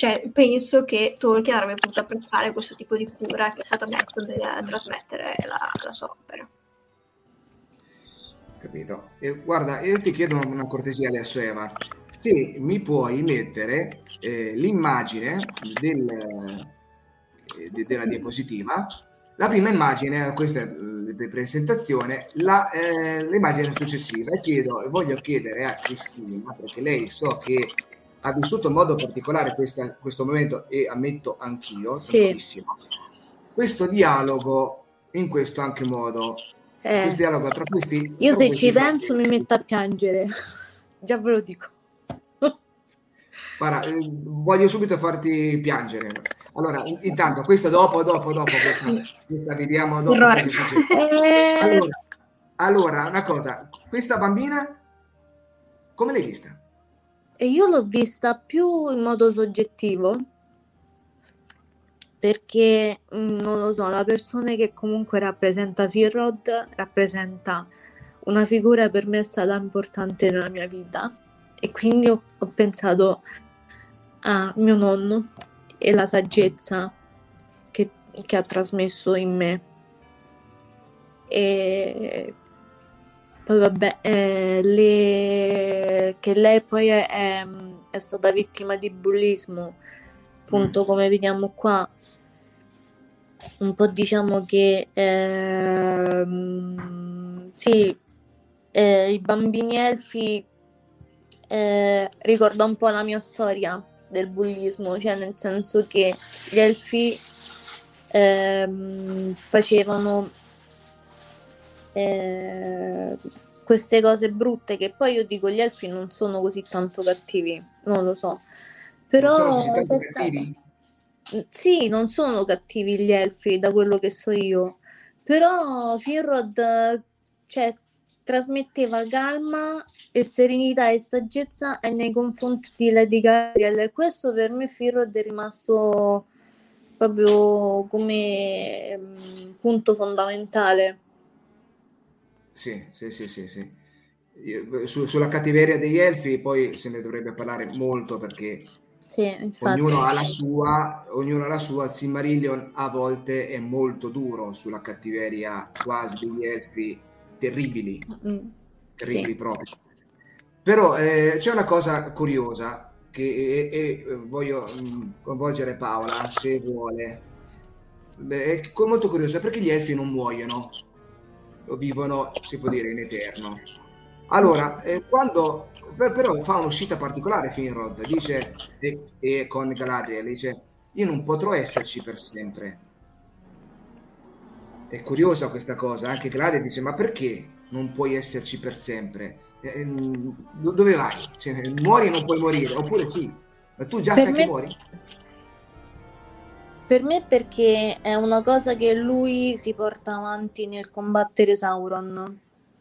cioè, 0.00 0.18
penso 0.32 0.86
che 0.86 1.14
Tolkien 1.18 1.56
avrebbe 1.56 1.74
potuto 1.74 2.00
apprezzare 2.00 2.54
questo 2.54 2.74
tipo 2.74 2.96
di 2.96 3.06
cura 3.06 3.52
che 3.52 3.60
è 3.60 3.64
stata 3.64 3.84
messa 3.84 4.22
nel 4.22 4.66
trasmettere 4.66 5.34
la, 5.44 5.58
la 5.84 5.92
sua 5.92 6.06
opera. 6.06 6.48
Capito? 8.58 9.10
E 9.18 9.32
guarda, 9.40 9.82
io 9.82 10.00
ti 10.00 10.10
chiedo 10.12 10.38
una 10.38 10.64
cortesia 10.64 11.10
adesso, 11.10 11.38
Eva. 11.38 11.70
Se 12.18 12.54
mi 12.56 12.80
puoi 12.80 13.20
mettere 13.20 14.00
eh, 14.20 14.54
l'immagine 14.54 15.44
del, 15.78 16.08
eh, 17.58 17.70
de, 17.70 17.84
della 17.84 18.06
diapositiva, 18.06 18.86
la 19.36 19.48
prima 19.48 19.68
immagine, 19.68 20.32
questa 20.32 20.60
è 20.60 20.66
di 20.66 21.28
presentazione, 21.28 22.28
la, 22.36 22.70
eh, 22.70 23.28
l'immagine 23.28 23.70
successiva. 23.70 24.32
E 24.32 24.40
chiedo, 24.40 24.82
voglio 24.88 25.16
chiedere 25.16 25.66
a 25.66 25.74
Cristina, 25.74 26.56
perché 26.58 26.80
lei 26.80 27.10
so 27.10 27.36
che 27.36 27.68
ha 28.20 28.32
vissuto 28.32 28.68
in 28.68 28.74
modo 28.74 28.94
particolare 28.96 29.54
questa, 29.54 29.94
questo 29.94 30.24
momento 30.24 30.68
e 30.68 30.86
ammetto 30.88 31.36
anch'io, 31.38 31.94
sì. 31.94 32.36
questo 33.54 33.86
dialogo 33.86 34.84
in 35.12 35.28
questo 35.28 35.60
anche 35.60 35.84
modo. 35.84 36.36
Eh, 36.82 37.00
questo 37.00 37.16
dialogo 37.16 37.48
tra 37.48 37.64
questi... 37.64 38.14
Io 38.18 38.34
se 38.34 38.52
ci 38.54 38.72
penso 38.72 39.14
mi 39.14 39.26
metto 39.26 39.54
a 39.54 39.58
piangere, 39.58 40.26
già 41.00 41.18
ve 41.18 41.30
lo 41.30 41.40
dico. 41.40 41.66
Guarda, 43.58 43.82
eh, 43.82 44.10
voglio 44.10 44.68
subito 44.68 44.96
farti 44.96 45.58
piangere. 45.62 46.22
Allora, 46.54 46.82
intanto, 47.02 47.42
questa 47.42 47.68
dopo, 47.68 48.02
dopo, 48.02 48.32
dopo, 48.32 48.50
questa, 48.50 48.90
questa 49.26 49.54
vediamo 49.54 50.02
dopo. 50.02 50.14
Eh. 50.14 51.58
Allora, 51.60 51.98
allora, 52.56 53.06
una 53.06 53.22
cosa, 53.22 53.68
questa 53.88 54.18
bambina, 54.18 54.78
come 55.94 56.12
l'hai 56.12 56.22
vista? 56.22 56.59
E 57.42 57.46
io 57.46 57.66
l'ho 57.68 57.84
vista 57.84 58.36
più 58.36 58.90
in 58.90 59.00
modo 59.00 59.32
soggettivo 59.32 60.14
perché 62.18 63.00
mm, 63.14 63.38
non 63.38 63.58
lo 63.58 63.72
so, 63.72 63.88
la 63.88 64.04
persona 64.04 64.54
che 64.56 64.74
comunque 64.74 65.20
rappresenta 65.20 65.88
Firrod 65.88 66.68
rappresenta 66.76 67.66
una 68.26 68.44
figura 68.44 68.90
per 68.90 69.06
me 69.06 69.22
stata 69.22 69.54
importante 69.54 70.30
nella 70.30 70.50
mia 70.50 70.66
vita 70.66 71.16
e 71.58 71.70
quindi 71.72 72.10
ho, 72.10 72.22
ho 72.36 72.46
pensato 72.48 73.22
a 74.20 74.52
mio 74.56 74.76
nonno 74.76 75.30
e 75.78 75.92
la 75.94 76.06
saggezza 76.06 76.92
che, 77.70 77.90
che 78.26 78.36
ha 78.36 78.42
trasmesso 78.42 79.14
in 79.14 79.34
me. 79.34 79.62
E 81.26 82.34
poi 83.50 83.58
vabbè, 83.58 83.96
eh, 84.02 84.60
le... 84.62 86.14
che 86.20 86.34
lei 86.34 86.60
poi 86.60 86.86
è, 86.86 87.08
è, 87.08 87.44
è, 87.90 87.98
stata 87.98 88.30
vittima 88.30 88.76
di 88.76 88.90
bullismo, 88.90 89.74
appunto 90.42 90.82
mm. 90.82 90.86
come 90.86 91.08
vediamo 91.08 91.50
qua. 91.50 91.90
Un 93.58 93.74
po' 93.74 93.88
diciamo 93.88 94.44
che 94.44 94.86
ehm, 94.92 96.30
sì, 97.52 97.98
eh, 98.70 99.12
i 99.12 99.18
bambini 99.18 99.76
elfi 99.76 100.44
eh, 101.48 102.08
ricorda 102.18 102.62
un 102.64 102.76
po' 102.76 102.90
la 102.90 103.02
mia 103.02 103.18
storia 103.18 103.84
del 104.08 104.28
bullismo, 104.28 104.96
cioè 105.00 105.16
nel 105.16 105.32
senso 105.34 105.84
che 105.88 106.14
gli 106.50 106.58
elfi 106.60 107.18
ehm, 108.12 109.34
facevano 109.34 110.38
eh, 111.92 113.16
queste 113.64 114.00
cose 114.00 114.28
brutte 114.30 114.76
che 114.76 114.92
poi 114.96 115.14
io 115.14 115.24
dico 115.24 115.48
gli 115.48 115.60
elfi 115.60 115.88
non 115.88 116.10
sono 116.10 116.40
così 116.40 116.64
tanto 116.68 117.02
cattivi, 117.02 117.60
non 117.84 118.04
lo 118.04 118.14
so. 118.14 118.40
Però 119.06 119.62
questa... 119.86 120.24
sì, 121.48 121.88
non 121.88 122.08
sono 122.08 122.44
cattivi 122.44 122.98
gli 122.98 123.12
elfi 123.12 123.58
da 123.58 123.72
quello 123.72 123.98
che 123.98 124.10
so 124.10 124.30
io. 124.30 124.78
Però 125.24 125.96
Firrod 125.98 127.02
cioè, 127.46 127.72
trasmetteva 128.24 129.04
calma 129.06 129.84
e 130.12 130.24
serenità 130.24 130.90
e 130.90 131.00
saggezza 131.00 131.78
nei 131.92 132.12
confronti 132.12 132.70
di 132.76 132.90
Lady 132.90 133.20
Gabriel 133.20 133.78
e 133.78 133.92
questo 133.92 134.32
per 134.32 134.50
me 134.50 134.66
Firrod 134.66 135.14
è 135.14 135.22
rimasto 135.22 136.26
proprio 136.96 137.84
come 137.88 138.96
mm, 138.98 139.50
punto 139.60 139.94
fondamentale 139.94 140.98
sì, 142.60 142.84
sì, 142.90 143.10
sì, 143.10 143.26
sì, 143.26 143.48
sì. 143.48 143.72
Su, 144.84 145.06
sulla 145.06 145.28
cattiveria 145.28 145.78
degli 145.78 145.96
elfi 145.96 146.38
poi 146.38 146.76
se 146.76 146.90
ne 146.90 147.00
dovrebbe 147.00 147.32
parlare 147.32 147.64
molto 147.72 148.18
perché 148.18 148.64
sì, 149.06 149.34
ognuno 149.60 150.02
ha 150.02 150.12
la 150.12 150.24
sua, 150.24 151.06
ognuno 151.12 151.44
ha 151.44 151.48
la 151.48 151.58
sua. 151.58 151.88
Silmarillion 151.88 152.72
a 152.74 152.90
volte 152.90 153.48
è 153.48 153.58
molto 153.58 154.10
duro 154.10 154.52
sulla 154.52 154.82
cattiveria 154.82 155.70
quasi 155.84 156.26
degli 156.26 156.44
elfi 156.44 157.00
terribili, 157.38 158.04
mm, 158.26 158.38
terribili 158.94 159.30
sì. 159.30 159.36
proprio. 159.36 159.78
Però 160.62 160.98
eh, 160.98 161.36
c'è 161.38 161.52
una 161.52 161.64
cosa 161.64 162.12
curiosa 162.12 162.92
che 163.10 163.22
e, 163.22 163.70
e, 163.72 164.14
voglio 164.26 164.66
mh, 164.66 164.82
mm, 164.82 165.02
coinvolgere 165.22 165.76
Paola 165.76 166.28
se 166.28 166.60
vuole. 166.60 167.22
Beh, 168.18 168.60
è 168.60 168.72
molto 168.86 169.08
curiosa 169.08 169.40
perché 169.40 169.60
gli 169.60 169.70
elfi 169.70 169.94
non 169.94 170.10
muoiono 170.10 170.88
vivono, 171.76 172.32
si 172.42 172.58
può 172.58 172.68
dire, 172.68 172.90
in 172.90 172.98
eterno. 172.98 173.60
Allora, 174.28 174.80
eh, 174.82 175.02
quando 175.08 175.70
però 175.96 176.34
fa 176.42 176.56
un'uscita 176.56 176.96
particolare 176.96 177.50
Finrod, 177.50 178.06
dice, 178.06 178.54
e, 178.78 179.04
e 179.18 179.46
con 179.46 179.72
Galadriel, 179.72 180.24
dice, 180.24 180.62
io 180.92 181.06
non 181.06 181.22
potrò 181.24 181.52
esserci 181.52 182.02
per 182.02 182.18
sempre. 182.18 182.78
È 184.88 185.02
curiosa 185.02 185.50
questa 185.50 185.74
cosa, 185.74 186.08
anche 186.08 186.28
Galadriel 186.28 186.62
dice, 186.62 186.80
ma 186.80 186.94
perché 186.94 187.48
non 187.70 187.92
puoi 187.92 188.14
esserci 188.14 188.58
per 188.58 188.76
sempre? 188.76 189.38
Eh, 189.60 189.84
mm, 189.84 190.30
dove 190.58 190.94
vai? 190.94 191.16
Cioè, 191.36 191.60
muori 191.80 192.06
e 192.06 192.10
non 192.10 192.24
puoi 192.24 192.38
morire, 192.38 192.74
oppure 192.74 193.08
sì, 193.08 193.32
ma 193.76 193.84
tu 193.84 194.00
già 194.00 194.14
per 194.14 194.24
sai 194.24 194.32
me... 194.32 194.38
che 194.38 194.46
muori? 194.46 194.76
Per 196.90 197.04
me 197.04 197.22
perché 197.22 198.00
è 198.00 198.16
una 198.16 198.42
cosa 198.42 198.74
che 198.74 198.94
lui 198.94 199.56
si 199.56 199.74
porta 199.74 200.16
avanti 200.16 200.66
nel 200.66 200.90
combattere 200.90 201.54
Sauron 201.54 202.40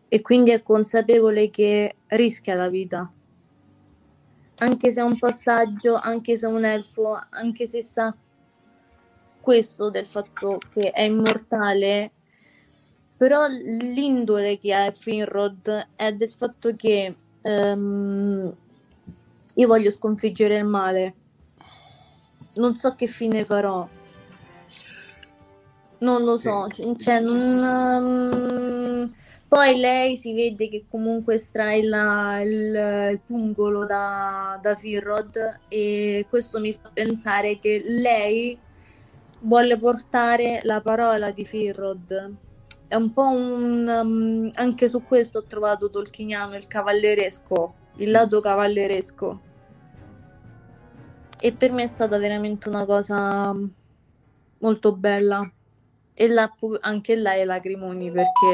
e 0.10 0.22
quindi 0.22 0.50
è 0.50 0.64
consapevole 0.64 1.52
che 1.52 1.96
rischia 2.08 2.56
la 2.56 2.70
vita. 2.70 3.14
Anche 4.58 4.90
se 4.90 5.02
è 5.02 5.04
un 5.04 5.16
passaggio, 5.16 5.94
anche 5.94 6.38
se 6.38 6.48
è 6.48 6.50
un 6.50 6.66
elfo, 6.66 7.22
anche 7.30 7.68
se 7.68 7.84
sa 7.84 8.12
questo 9.40 9.92
del 9.92 10.08
fatto 10.08 10.58
che 10.74 10.90
è 10.90 11.04
immortale, 11.04 12.12
però 13.16 13.46
l'indole 13.48 14.58
che 14.58 14.74
ha 14.74 14.90
Finrod 14.90 15.90
è 15.96 16.14
del 16.14 16.32
fatto 16.32 16.76
che 16.76 17.16
um, 17.44 18.56
io 19.54 19.68
voglio 19.68 19.92
sconfiggere 19.92 20.58
il 20.58 20.66
male. 20.66 21.14
Non 22.56 22.76
so 22.76 22.96
che 22.96 23.06
fine 23.06 23.46
farò, 23.46 23.88
non 26.00 26.24
lo 26.24 26.38
so, 26.38 26.68
sì. 26.72 26.96
cioè, 26.98 27.20
non, 27.20 27.58
um, 27.58 29.14
poi 29.48 29.78
lei 29.78 30.16
si 30.16 30.34
vede 30.34 30.70
che 30.70 30.86
comunque 30.90 31.36
estrae 31.36 31.80
il, 31.80 33.12
il, 33.12 33.20
pungolo 33.26 33.86
da, 33.86 34.60
da 34.62 34.76
Firrod 34.76 35.60
e 35.68 36.26
questo 36.30 36.60
mi 36.60 36.72
fa 36.72 36.90
pensare 36.94 37.60
che 37.60 37.82
lei 37.84 38.58
vuole 39.42 39.78
portare 39.78 40.60
la 40.64 40.82
parola 40.82 41.32
di 41.32 41.46
Firrod. 41.46 42.36
È 42.88 42.96
un 42.96 43.12
po' 43.12 43.30
un... 43.30 43.88
Um, 43.88 44.50
anche 44.54 44.88
su 44.88 45.04
questo 45.04 45.40
ho 45.40 45.44
trovato 45.44 45.90
Tolkieniano 45.90 46.56
il 46.56 46.68
cavalleresco, 46.68 47.74
il 47.98 48.12
lato 48.12 48.40
cavalleresco. 48.40 49.42
E 51.42 51.54
per 51.54 51.72
me 51.72 51.84
è 51.84 51.88
stata 51.88 52.18
veramente 52.20 52.70
una 52.70 52.86
cosa 52.86 53.56
molto 54.60 54.96
bella 54.96 55.52
e 56.22 56.28
là, 56.28 56.54
anche 56.82 57.16
là 57.16 57.32
è 57.32 57.46
lacrimoni 57.46 58.12
perché 58.12 58.54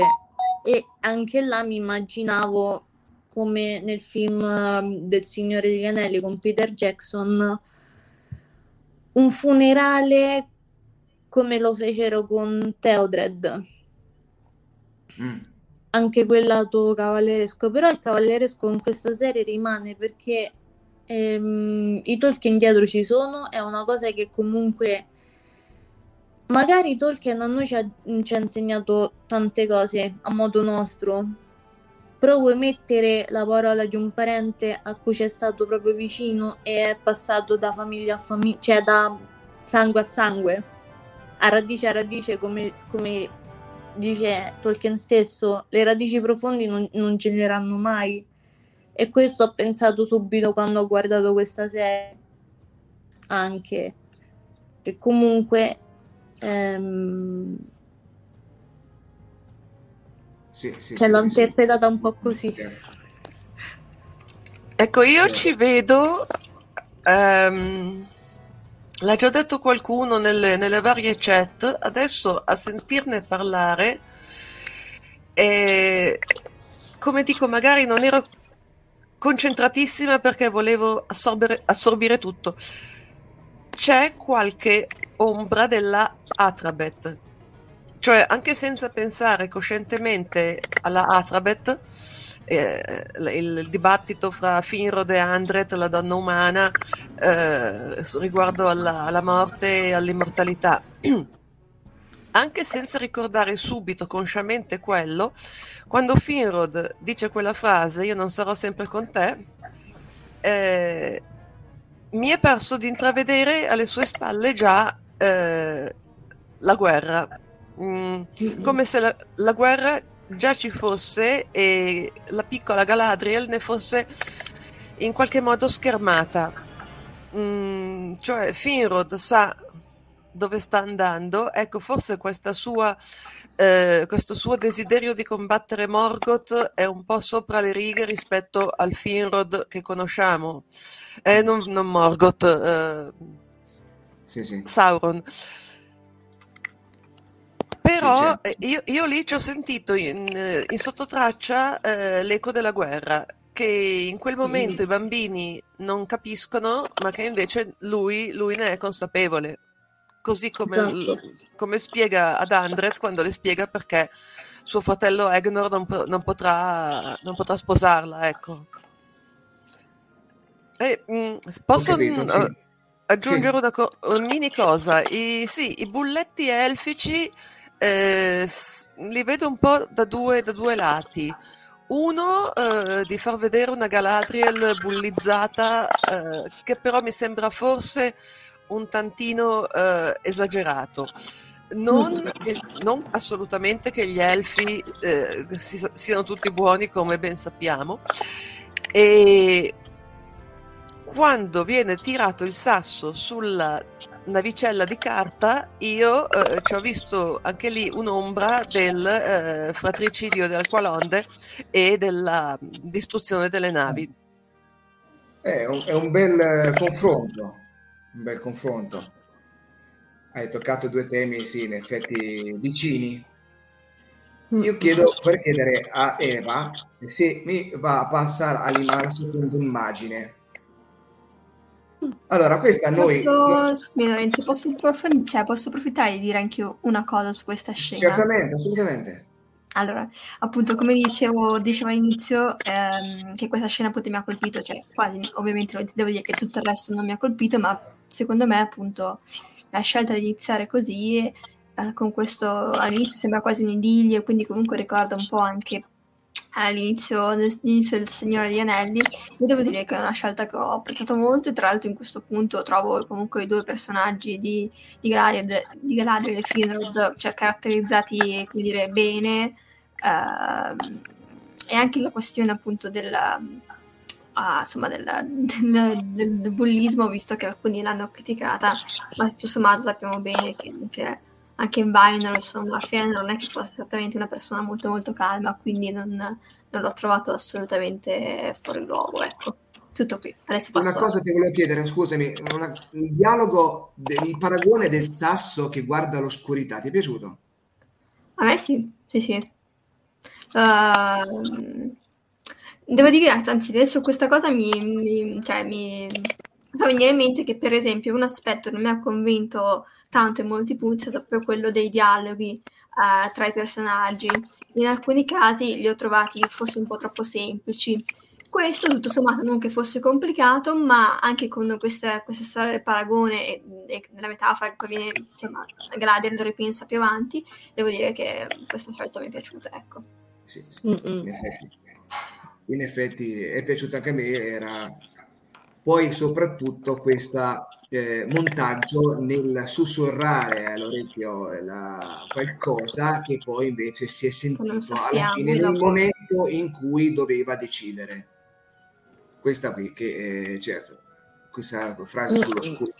e 0.63 0.85
anche 0.99 1.41
là 1.41 1.63
mi 1.63 1.77
immaginavo 1.77 2.85
come 3.33 3.79
nel 3.79 4.01
film 4.01 4.39
um, 4.39 4.99
del 5.07 5.25
Signore 5.25 5.69
degli 5.69 5.85
Anelli 5.85 6.21
con 6.21 6.37
Peter 6.37 6.71
Jackson 6.71 7.59
un 9.13 9.31
funerale 9.31 10.47
come 11.27 11.57
lo 11.57 11.73
fecero 11.73 12.23
con 12.23 12.75
Theodred 12.79 13.63
Mm. 15.17 15.37
anche 15.91 16.25
quel 16.25 16.45
lato 16.45 16.93
cavalleresco, 16.93 17.71
però 17.71 17.89
il 17.89 17.99
cavalleresco 17.99 18.69
in 18.69 18.81
questa 18.81 19.15
serie 19.15 19.43
rimane 19.43 19.95
perché 19.95 20.51
ehm, 21.05 22.01
i 22.03 22.17
Tolkien 22.17 22.57
dietro 22.57 22.85
ci 22.85 23.05
sono, 23.05 23.49
è 23.49 23.59
una 23.59 23.85
cosa 23.85 24.11
che 24.11 24.29
comunque 24.29 25.05
magari 26.47 26.95
Tolkien 26.97 27.41
a 27.41 27.47
noi 27.47 27.65
ci 27.65 27.75
ha, 27.75 27.87
ci 28.23 28.35
ha 28.35 28.39
insegnato 28.39 29.13
tante 29.27 29.67
cose 29.67 30.15
a 30.21 30.33
modo 30.33 30.61
nostro, 30.61 31.25
però 32.19 32.39
vuoi 32.39 32.57
mettere 32.57 33.25
la 33.29 33.45
parola 33.45 33.85
di 33.85 33.95
un 33.95 34.11
parente 34.11 34.79
a 34.81 34.95
cui 34.95 35.13
c'è 35.13 35.27
stato 35.27 35.65
proprio 35.65 35.93
vicino 35.95 36.57
e 36.63 36.89
è 36.89 36.97
passato 37.01 37.57
da 37.57 37.71
famiglia 37.71 38.15
a 38.15 38.17
famiglia, 38.17 38.59
cioè 38.59 38.81
da 38.81 39.17
sangue 39.63 40.01
a 40.01 40.03
sangue, 40.03 40.63
a 41.37 41.49
radice 41.49 41.87
a 41.87 41.91
radice, 41.91 42.37
come, 42.37 42.71
come 42.89 43.29
dice 43.95 44.53
Tolkien 44.61 44.97
stesso, 44.97 45.65
le 45.69 45.83
radici 45.83 46.19
profondi 46.19 46.65
non, 46.65 46.87
non 46.93 47.17
genereranno 47.17 47.75
mai. 47.77 48.25
E 48.97 49.09
questo 49.09 49.43
ho 49.43 49.53
pensato 49.53 50.05
subito 50.05 50.53
quando 50.53 50.79
ho 50.79 50.87
guardato 50.87 51.33
questa 51.33 51.67
serie, 51.67 52.17
anche. 53.27 53.93
Che 54.81 54.97
comunque 54.97 55.79
ehm, 56.45 57.57
Sì, 60.51 60.73
sì, 60.79 60.95
cioè, 60.95 61.07
sì, 61.07 61.11
l'ho 61.11 61.21
sì, 61.23 61.29
sì. 61.31 61.41
interpretata 61.41 61.87
un 61.87 61.99
po' 61.99 62.13
così. 62.13 62.53
Ecco, 64.77 65.03
io 65.03 65.25
Sì. 65.25 65.33
ci 65.33 65.53
vedo, 65.55 66.25
ehm, 67.03 68.07
l'ha 69.01 69.15
già 69.15 69.29
detto 69.29 69.59
qualcuno 69.59 70.17
nelle, 70.17 70.57
nelle 70.57 70.81
varie 70.81 71.15
chat, 71.19 71.77
adesso 71.81 72.37
a 72.37 72.55
sentirne 72.55 73.21
parlare, 73.23 73.99
eh, 75.33 76.19
come 76.99 77.23
dico, 77.23 77.47
magari 77.47 77.85
non 77.85 78.03
ero 78.03 78.23
concentratissima 79.17 80.19
perché 80.19 80.49
volevo 80.49 81.03
assorbire, 81.07 81.61
assorbire 81.65 82.17
tutto. 82.17 82.55
C'è 83.75 84.15
qualche 84.15 84.87
ombra 85.17 85.67
della 85.67 86.15
Atrabet, 86.27 87.17
cioè 87.99 88.25
anche 88.27 88.55
senza 88.55 88.87
pensare 88.89 89.49
coscientemente 89.49 90.61
alla 90.81 91.05
Atrabet, 91.05 91.79
eh, 92.45 93.05
il, 93.31 93.67
dibattito 93.69 94.31
fra 94.31 94.61
Finrod 94.61 95.09
e 95.09 95.17
Andret, 95.17 95.73
la 95.73 95.89
donna 95.89 96.15
umana, 96.15 96.71
eh, 97.19 98.01
riguardo 98.19 98.69
alla, 98.69 99.01
alla 99.03 99.21
morte 99.21 99.87
e 99.87 99.93
all'immortalità. 99.93 100.81
Anche 102.31 102.63
senza 102.63 102.97
ricordare 102.97 103.57
subito 103.57 104.07
consciamente 104.07 104.79
quello, 104.79 105.33
quando 105.87 106.15
Finrod 106.15 106.95
dice 106.99 107.29
quella 107.29 107.53
frase, 107.53 108.05
io 108.05 108.15
non 108.15 108.31
sarò 108.31 108.53
sempre 108.53 108.87
con 108.87 109.11
te, 109.11 109.45
eh, 110.39 111.21
mi 112.15 112.29
è 112.29 112.39
parso 112.39 112.77
di 112.77 112.87
intravedere 112.87 113.67
alle 113.67 113.85
sue 113.85 114.05
spalle 114.05 114.53
già 114.53 114.97
eh, 115.17 115.95
la 116.59 116.75
guerra, 116.75 117.27
Mm, 117.79 118.21
come 118.61 118.85
se 118.85 118.99
la, 119.01 119.13
la 119.35 119.51
guerra 119.51 120.01
già 120.27 120.53
ci 120.53 120.69
fosse 120.69 121.47
e 121.51 122.11
la 122.27 122.43
piccola 122.43 122.85
Galadriel 122.85 123.47
ne 123.49 123.59
fosse 123.59 124.07
in 124.99 125.11
qualche 125.11 125.41
modo 125.41 125.67
schermata. 125.67 126.53
Mm, 127.35 128.13
cioè 128.19 128.53
Finrod 128.53 129.15
sa 129.15 129.55
dove 130.31 130.59
sta 130.59 130.79
andando, 130.79 131.51
ecco 131.51 131.79
forse 131.79 132.17
questa 132.17 132.53
sua, 132.53 132.95
eh, 133.55 134.05
questo 134.07 134.35
suo 134.35 134.55
desiderio 134.57 135.13
di 135.13 135.23
combattere 135.23 135.87
Morgoth 135.87 136.73
è 136.73 136.85
un 136.85 137.05
po' 137.05 137.19
sopra 137.21 137.61
le 137.61 137.71
righe 137.71 138.05
rispetto 138.05 138.67
al 138.67 138.93
Finrod 138.93 139.67
che 139.67 139.81
conosciamo, 139.81 140.65
eh, 141.23 141.41
non, 141.41 141.63
non 141.67 141.87
Morgoth, 141.87 142.43
eh, 142.43 143.13
Sì, 144.25 144.43
sì. 144.43 144.61
Sauron. 144.65 145.21
Però 147.81 148.39
Sì, 148.41 148.49
eh, 148.49 148.55
io, 148.67 148.81
io 148.85 149.05
lì 149.05 149.25
ci 149.25 149.35
ho 149.35 149.39
sentito 149.39 149.93
in, 149.93 150.27
eh, 150.35 150.65
in 150.67 150.77
sottotraccia 150.77 151.79
l'eco 152.23 152.51
della 152.51 152.71
guerra, 152.71 153.25
che 153.53 153.63
in 153.63 154.17
quel 154.17 154.35
momento 154.35 154.81
i 154.81 154.87
bambini 154.87 155.61
non 155.77 156.05
capiscono, 156.05 156.85
ma 157.01 157.11
che 157.11 157.23
invece 157.23 157.75
lui, 157.79 158.33
lui 158.33 158.55
ne 158.55 158.71
è 158.71 158.77
consapevole. 158.77 159.59
Così 160.25 160.49
come, 160.49 160.77
Esatto. 160.77 161.19
come 161.55 161.77
spiega 161.77 162.39
ad 162.39 162.51
Andret 162.51 162.97
quando 162.97 163.21
le 163.21 163.31
spiega 163.31 163.67
perché 163.67 164.09
suo 164.63 164.81
fratello 164.81 165.29
Egnor 165.29 165.69
non, 165.69 165.85
non 166.07 166.23
potrà, 166.23 167.15
non 167.21 167.35
potrà 167.35 167.55
sposarla, 167.55 168.27
ecco. 168.27 168.65
E, 170.77 171.03
mm, 171.11 171.35
posso 171.63 171.91
capito, 171.91 172.21
sì. 172.27 172.55
aggiungere 173.05 173.51
Sì. 173.51 173.57
una, 173.57 173.69
co- 173.69 173.91
una 174.05 174.17
mini 174.17 174.51
cosa? 174.51 175.03
I, 175.03 175.45
sì, 175.45 175.79
i 175.83 175.85
bulletti 175.85 176.49
elfici 176.49 177.29
eh, 177.77 178.49
li 178.95 179.23
vedo 179.23 179.47
un 179.47 179.57
po' 179.57 179.85
da 179.91 180.05
due, 180.05 180.41
da 180.41 180.53
due 180.53 180.73
lati. 180.75 181.31
Uno 181.87 182.51
eh, 182.51 183.05
di 183.05 183.19
far 183.19 183.37
vedere 183.37 183.69
una 183.69 183.85
Galadriel 183.85 184.75
bullizzata, 184.81 185.87
eh, 185.87 186.51
che 186.63 186.77
però 186.77 186.99
mi 187.01 187.11
sembra 187.11 187.51
forse 187.51 188.15
un 188.67 188.87
tantino 188.89 189.69
eh, 189.69 190.17
esagerato. 190.21 191.07
Non, 191.71 192.23
che- 192.43 192.59
non 192.83 193.03
assolutamente 193.11 193.91
che 193.91 194.07
gli 194.07 194.19
elfi 194.19 194.83
eh, 195.01 195.45
si- 195.57 195.85
siano 195.93 196.23
tutti 196.23 196.51
buoni, 196.51 196.89
come 196.89 197.19
ben 197.19 197.37
sappiamo. 197.37 197.99
E 198.91 199.73
quando 201.03 201.63
viene 201.63 201.95
tirato 201.95 202.43
il 202.43 202.53
sasso 202.53 203.13
sulla 203.13 203.81
navicella 204.25 204.85
di 204.85 204.97
carta, 204.97 205.69
io 205.79 206.29
eh, 206.29 206.59
ci 206.63 206.73
ho 206.73 206.79
visto 206.81 207.39
anche 207.43 207.69
lì 207.69 207.89
un'ombra 207.93 208.65
del 208.69 209.05
eh, 209.05 209.71
fratricidio 209.73 210.47
delle 210.47 210.61
Aqualonde 210.61 211.25
e 211.69 211.97
della 211.97 212.57
distruzione 212.59 213.49
delle 213.49 213.69
navi. 213.69 214.11
È 215.41 215.65
un, 215.65 215.83
è 215.85 215.93
un 215.93 216.09
bel 216.09 216.39
eh, 216.39 216.73
confronto, 216.75 217.53
un 218.15 218.23
bel 218.23 218.39
confronto. 218.39 219.11
Hai 220.33 220.49
toccato 220.49 220.87
due 220.87 221.07
temi, 221.07 221.45
sì, 221.45 221.65
in 221.65 221.73
effetti 221.73 222.57
vicini. 222.57 223.23
Io 224.49 224.77
chiedo 224.77 225.11
per 225.23 225.41
chiedere 225.41 225.89
a 225.91 226.15
Eva 226.19 226.71
se 227.05 227.41
mi 227.45 227.71
va 227.75 228.01
a 228.01 228.07
passare 228.07 228.59
all'immagine 228.59 229.11
secondo 229.11 229.57
immagine. 229.57 230.33
Allora, 232.27 232.59
questa 232.59 232.89
noi 232.89 233.23
Posso, 233.23 233.75
scusami 233.75 234.09
Lorenzo, 234.09 234.43
posso, 234.43 234.69
approf- 234.69 235.23
cioè, 235.23 235.43
posso 235.43 235.69
approfittare 235.69 236.13
di 236.13 236.19
dire 236.19 236.37
anche 236.37 236.61
io 236.61 236.77
una 236.81 237.03
cosa 237.03 237.31
su 237.31 237.43
questa 237.43 237.71
scena? 237.71 237.99
certamente, 237.99 238.55
assolutamente. 238.55 239.25
Allora, 239.77 240.07
appunto, 240.39 240.75
come 240.75 240.93
dicevo, 240.93 241.59
dicevo 241.59 241.89
all'inizio, 241.89 242.57
ehm, 242.59 243.35
che 243.35 243.47
questa 243.47 243.67
scena 243.67 243.89
appunto 243.89 244.09
mi 244.09 244.15
ha 244.15 244.23
colpito, 244.23 244.61
cioè 244.61 244.83
quasi, 244.93 245.19
ovviamente 245.33 245.75
non 245.75 245.85
ti 245.85 245.91
devo 245.95 246.09
dire 246.09 246.21
che 246.21 246.33
tutto 246.33 246.59
il 246.59 246.65
resto 246.65 246.93
non 246.93 247.03
mi 247.03 247.11
ha 247.11 247.17
colpito, 247.17 247.59
ma 247.59 247.77
secondo 248.15 248.47
me 248.47 248.57
appunto 248.59 249.19
la 249.71 249.81
scelta 249.81 250.13
di 250.13 250.19
iniziare 250.19 250.67
così, 250.67 251.17
eh, 251.17 251.93
con 251.93 252.13
questo, 252.13 252.71
all'inizio 252.71 253.17
sembra 253.17 253.41
quasi 253.41 253.63
un 253.63 253.69
idillio, 253.69 254.23
quindi 254.23 254.45
comunque 254.45 254.77
ricorda 254.77 255.15
un 255.15 255.27
po' 255.27 255.39
anche 255.39 255.83
all'inizio, 256.51 257.27
all'inizio 257.27 257.97
del 257.97 258.07
Signore 258.07 258.47
degli 258.47 258.59
Anelli, 258.59 258.99
io 258.99 259.45
devo 259.45 259.61
dire 259.61 259.83
che 259.83 259.95
è 259.95 259.99
una 259.99 260.11
scelta 260.11 260.45
che 260.45 260.55
ho 260.55 260.71
apprezzato 260.71 261.13
molto 261.17 261.49
e 261.49 261.53
tra 261.53 261.67
l'altro 261.67 261.89
in 261.89 261.95
questo 261.95 262.21
punto 262.21 262.63
trovo 262.63 263.05
comunque 263.05 263.43
i 263.43 263.47
due 263.47 263.63
personaggi 263.63 264.39
di, 264.39 264.71
di 265.01 265.09
Galadriel, 265.09 265.61
di 265.73 265.95
Galadriel 265.95 266.37
e 266.37 266.41
Finrod 266.43 267.15
cioè, 267.17 267.33
caratterizzati, 267.33 268.47
come 268.49 268.63
dire, 268.63 268.87
bene, 268.87 269.53
ehm, 270.01 271.01
e 271.67 271.75
anche 271.75 271.99
la 271.99 272.11
questione 272.11 272.51
appunto 272.51 272.89
della, 272.89 273.41
ah, 274.35 274.59
insomma, 274.61 274.87
della- 274.87 275.21
del, 275.23 276.01
del- 276.13 276.39
del 276.39 276.51
bullismo, 276.51 277.07
visto 277.09 277.35
che 277.35 277.45
alcuni 277.47 277.81
l'hanno 277.81 278.09
criticata, 278.11 278.81
ma 279.15 279.27
tutto 279.29 279.47
sommato 279.47 279.81
sappiamo 279.83 280.19
bene 280.21 280.55
che 280.55 280.69
anche, 280.69 281.19
anche 281.55 281.79
in 281.79 281.91
Valinor, 281.91 282.35
insomma, 282.35 282.79
Fëanor 282.79 283.13
non 283.21 283.29
è 283.31 283.37
che 283.37 283.47
fosse 283.47 283.71
esattamente 283.81 284.17
una 284.17 284.27
persona 284.27 284.61
molto 284.61 284.89
molto 284.89 285.13
calma, 285.13 285.55
quindi 285.55 285.91
non, 285.91 286.09
non 286.09 286.81
l'ho 286.81 286.93
trovato 286.93 287.31
assolutamente 287.31 288.55
fuori 288.61 288.85
luogo, 288.85 289.21
ecco. 289.23 289.57
Tutto 289.93 290.19
qui, 290.19 290.35
adesso 290.45 290.71
Una 290.73 290.93
passo. 290.93 290.95
cosa 290.95 291.21
ti 291.21 291.31
volevo 291.31 291.51
chiedere, 291.51 291.87
scusami, 291.87 292.33
una- 292.53 292.71
il 292.91 293.15
dialogo, 293.15 293.93
del, 293.95 294.27
il 294.27 294.37
paragone 294.37 294.89
del 294.89 295.11
sasso 295.11 295.69
che 295.69 295.83
guarda 295.83 296.19
l'oscurità, 296.19 296.79
ti 296.79 296.89
è 296.89 296.91
piaciuto? 296.91 297.37
A 298.37 298.45
me 298.45 298.57
sì, 298.57 298.93
sì, 299.07 299.19
sì. 299.19 299.51
Ehm, 300.55 301.95
devo 302.85 303.09
dire, 303.09 303.29
anzi, 303.29 303.71
adesso 303.71 304.01
questa 304.01 304.27
cosa 304.27 304.49
mi, 304.51 304.71
mi- 304.81 305.41
cioè, 305.43 305.63
mi 305.63 306.09
fa 306.77 306.85
venire 306.87 307.11
in 307.11 307.15
mente 307.17 307.43
che, 307.43 307.57
per 307.57 307.73
esempio, 307.73 308.13
un 308.13 308.23
aspetto 308.23 308.69
che 308.69 308.75
non 308.75 308.83
mi 308.83 308.89
ha 308.89 308.99
convinto 308.99 309.85
tanto 310.09 310.41
in 310.41 310.47
molti 310.47 310.75
punti 310.75 311.07
è 311.07 311.11
proprio 311.11 311.43
quello 311.43 311.71
dei 311.71 311.89
dialoghi 311.89 312.61
uh, 312.95 313.31
tra 313.33 313.47
i 313.47 313.53
personaggi. 313.53 314.29
In 314.75 314.87
alcuni 314.87 315.25
casi 315.25 315.75
li 315.75 315.87
ho 315.87 315.95
trovati 315.95 316.41
forse 316.47 316.79
un 316.79 316.87
po' 316.87 316.97
troppo 316.97 317.23
semplici. 317.23 318.03
Questo 318.49 318.87
tutto 318.87 319.09
sommato 319.09 319.43
non 319.43 319.59
che 319.59 319.69
fosse 319.69 319.99
complicato, 319.99 320.77
ma 320.77 321.17
anche 321.19 321.49
con 321.49 321.75
questa, 321.77 322.21
questa 322.21 322.45
storia 322.45 322.71
del 322.71 322.83
paragone 322.83 323.45
e, 323.45 323.63
e 323.87 324.03
della 324.09 324.29
metafora 324.29 324.69
che 324.69 324.77
poi 324.77 324.87
viene 324.87 325.11
insomma, 325.29 325.65
Gladiator 325.97 326.37
lo 326.37 326.43
ripensa 326.43 326.85
più 326.85 327.01
avanti, 327.01 327.43
devo 327.73 327.89
dire 327.89 328.13
che 328.13 328.47
questa 328.65 328.93
scelta 328.93 329.19
mi 329.19 329.27
è 329.27 329.29
piaciuta, 329.29 329.69
ecco. 329.73 330.01
Sì, 330.45 330.63
sì. 330.69 330.87
In, 332.67 332.81
effetti, 332.81 333.43
è 333.43 333.63
piaciuta 333.63 333.97
anche 333.97 334.09
a 334.09 334.13
me, 334.13 334.31
era 334.31 334.97
poi 335.83 336.11
soprattutto 336.11 336.95
questo 336.95 337.67
eh, 337.89 338.25
montaggio 338.27 339.19
nel 339.19 339.63
sussurrare 339.67 340.65
all'orecchio 340.65 341.61
la, 341.63 342.25
qualcosa 342.27 343.21
che 343.21 343.39
poi 343.43 343.67
invece 343.67 344.07
si 344.07 344.25
è 344.25 344.29
sentito 344.31 344.93
alla 344.95 345.31
fine 345.35 345.53
nel 345.53 345.71
momento 345.73 346.47
in 346.47 346.71
cui 346.71 347.13
doveva 347.13 347.55
decidere. 347.55 348.27
Questa 349.39 349.73
qui, 349.73 349.93
che 349.93 350.53
eh, 350.53 350.59
certo, 350.59 350.99
questa 351.51 351.95
frase 352.05 352.37
sullo 352.37 352.61
scudo. 352.63 352.93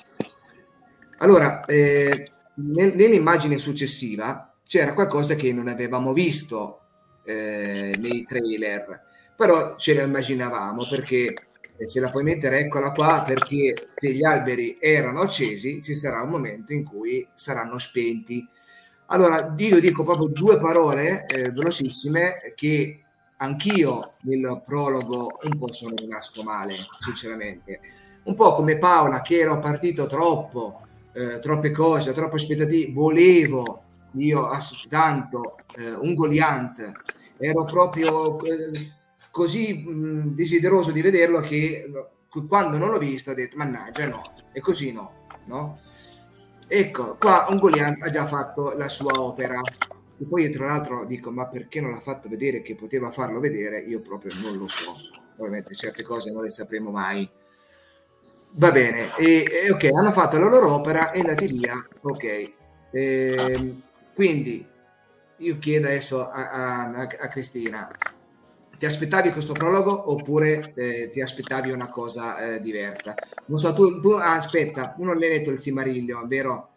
Allora, 1.18 1.66
eh, 1.66 2.32
nel, 2.56 2.94
nell'immagine 2.96 3.58
successiva 3.58 4.54
c'era 4.64 4.94
qualcosa 4.94 5.36
che 5.36 5.52
non 5.52 5.68
avevamo 5.68 6.14
visto 6.14 6.82
eh, 7.24 7.96
nei 7.98 8.24
trailer, 8.26 9.05
però 9.36 9.76
ce 9.78 9.94
lo 9.94 10.02
immaginavamo 10.02 10.88
perché 10.90 11.34
ce 11.88 12.00
la 12.00 12.10
puoi 12.10 12.24
mettere, 12.24 12.60
eccola 12.60 12.92
qua, 12.92 13.24
perché 13.26 13.88
se 13.96 14.14
gli 14.14 14.24
alberi 14.24 14.78
erano 14.80 15.22
accesi 15.22 15.82
ci 15.84 15.96
sarà 15.96 16.22
un 16.22 16.30
momento 16.30 16.72
in 16.72 16.86
cui 16.86 17.28
saranno 17.36 17.78
spenti. 17.78 18.48
Allora, 19.08 19.54
io 19.58 19.80
dico 19.80 20.04
proprio 20.04 20.28
due 20.28 20.58
parole 20.58 21.26
eh, 21.26 21.52
velocissime 21.52 22.54
che 22.56 23.02
anch'io 23.38 24.14
nel 24.22 24.64
prologo 24.66 25.40
un 25.44 25.58
po' 25.58 25.72
sono 25.74 25.96
rimasto 25.96 26.44
male, 26.44 26.76
sinceramente. 27.00 27.80
Un 28.24 28.36
po' 28.36 28.54
come 28.54 28.78
Paola, 28.78 29.22
che 29.22 29.40
ero 29.40 29.60
partito 29.60 30.08
troppo, 30.08 30.82
eh, 31.14 31.40
troppe 31.40 31.72
cose, 31.72 32.14
troppe 32.14 32.38
aspettative, 32.38 32.92
volevo 32.92 33.84
io 34.14 34.50
tanto 34.88 35.58
eh, 35.76 35.92
un 35.92 36.16
Goliant, 36.16 36.92
ero 37.38 37.66
proprio 37.66 38.42
eh, 38.44 38.72
così 39.36 39.84
mh, 39.86 40.34
desideroso 40.34 40.94
di 40.94 41.02
vederlo 41.02 41.42
che 41.42 41.92
quando 42.48 42.78
non 42.78 42.90
l'ho 42.90 42.98
visto 42.98 43.32
ho 43.32 43.34
detto 43.34 43.58
mannaggia 43.58 44.08
no, 44.08 44.34
e 44.54 44.62
così 44.62 44.94
no, 44.94 45.28
no? 45.48 45.80
Ecco, 46.66 47.18
qua 47.18 47.46
Ungolian 47.50 47.98
ha 48.00 48.10
già 48.10 48.26
fatto 48.26 48.72
la 48.72 48.88
sua 48.88 49.20
opera. 49.20 49.60
E 50.18 50.26
poi 50.26 50.50
tra 50.50 50.68
l'altro 50.68 51.06
dico, 51.06 51.32
ma 51.32 51.48
perché 51.48 51.82
non 51.82 51.92
l'ha 51.92 52.00
fatto 52.00 52.30
vedere 52.30 52.62
che 52.62 52.76
poteva 52.76 53.12
farlo 53.12 53.42
vedere? 53.42 53.80
Io 53.80 54.00
proprio 54.00 54.34
non 54.40 54.56
lo 54.56 54.68
so. 54.68 54.94
Ovviamente 55.36 55.76
certe 55.76 56.02
cose 56.02 56.32
non 56.32 56.44
le 56.44 56.50
sapremo 56.50 56.90
mai. 56.92 57.30
Va 58.52 58.72
bene, 58.72 59.18
e, 59.18 59.46
e 59.66 59.70
ok, 59.70 59.84
hanno 59.94 60.12
fatto 60.12 60.40
la 60.40 60.48
loro 60.48 60.72
opera 60.72 61.12
e 61.12 61.20
andati 61.20 61.48
via. 61.48 61.86
Ok, 62.04 62.24
e, 62.24 62.54
ehm, 62.92 63.82
quindi 64.14 64.66
io 65.40 65.58
chiedo 65.60 65.88
adesso 65.88 66.30
a, 66.30 66.50
a, 66.50 67.02
a 67.02 67.28
Cristina, 67.28 67.86
ti 68.78 68.86
aspettavi 68.86 69.32
questo 69.32 69.54
prologo 69.54 70.12
oppure 70.12 70.74
eh, 70.76 71.10
ti 71.12 71.22
aspettavi 71.22 71.72
una 71.72 71.88
cosa 71.88 72.56
eh, 72.56 72.60
diversa? 72.60 73.14
Non 73.46 73.58
so, 73.58 73.74
tu, 73.74 74.00
tu 74.00 74.12
ah, 74.12 74.34
aspetta, 74.34 74.90
tu 74.90 75.04
non 75.04 75.18
l'hai 75.18 75.30
letto 75.30 75.52
il 75.52 75.60
Simarillion, 75.60 76.28
vero? 76.28 76.70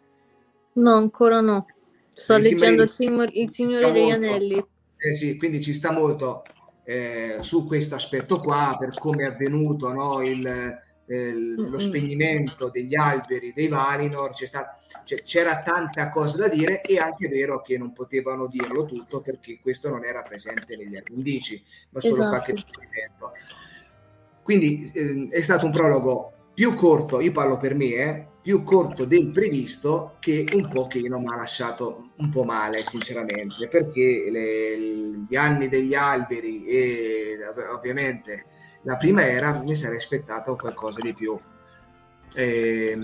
No, 0.73 0.93
ancora 0.93 1.41
no. 1.41 1.65
Sto 2.09 2.35
il 2.35 2.43
leggendo 2.43 2.83
il, 2.83 3.29
il 3.33 3.49
Signore 3.49 3.91
degli 3.91 4.09
molto. 4.09 4.15
Anelli. 4.15 4.65
Eh 4.97 5.13
sì, 5.13 5.37
quindi 5.37 5.61
ci 5.61 5.73
sta 5.73 5.91
molto 5.91 6.43
eh, 6.83 7.37
su 7.41 7.65
questo 7.67 7.95
aspetto 7.95 8.39
qua, 8.39 8.75
per 8.77 8.97
come 8.97 9.23
è 9.23 9.27
avvenuto 9.27 9.93
no? 9.93 10.21
il, 10.21 10.81
eh, 11.09 11.33
lo 11.33 11.79
spegnimento 11.79 12.69
degli 12.69 12.95
alberi 12.95 13.51
dei 13.51 13.67
Valinor, 13.67 14.31
c'è 14.31 14.45
stata, 14.45 14.75
cioè, 15.03 15.23
c'era 15.23 15.63
tanta 15.63 16.09
cosa 16.09 16.37
da 16.37 16.47
dire 16.47 16.81
e 16.81 16.99
anche 16.99 17.25
è 17.25 17.29
vero 17.29 17.61
che 17.61 17.79
non 17.79 17.93
potevano 17.93 18.45
dirlo 18.45 18.83
tutto 18.83 19.19
perché 19.19 19.59
questo 19.59 19.89
non 19.89 20.05
era 20.05 20.21
presente 20.21 20.77
negli 20.77 20.95
appendici, 20.95 21.61
ma 21.89 21.99
solo 21.99 22.13
esatto. 22.13 22.29
qualche 22.29 22.53
documento. 22.53 23.31
Quindi 24.43 24.91
eh, 24.93 25.27
è 25.31 25.41
stato 25.41 25.65
un 25.65 25.71
prologo 25.71 26.33
più 26.53 26.75
corto, 26.75 27.21
io 27.21 27.31
parlo 27.31 27.57
per 27.57 27.73
me, 27.73 27.85
eh, 27.85 28.27
più 28.39 28.61
corto 28.61 29.05
del 29.05 29.31
previsto 29.31 30.17
che 30.19 30.45
un 30.53 30.69
pochino 30.69 31.19
mi 31.19 31.27
ha 31.27 31.37
lasciato 31.37 32.11
un 32.17 32.29
po' 32.29 32.43
male 32.43 32.83
sinceramente 32.85 33.67
perché 33.67 34.27
le, 34.29 35.25
gli 35.27 35.35
anni 35.35 35.69
degli 35.69 35.93
alberi 35.93 36.65
e 36.65 37.37
ovviamente 37.73 38.45
la 38.83 38.97
prima 38.97 39.25
era 39.25 39.59
mi 39.61 39.75
sarei 39.75 39.97
aspettato 39.97 40.55
qualcosa 40.55 40.99
di 41.01 41.13
più. 41.13 41.37
Eh, 42.33 42.97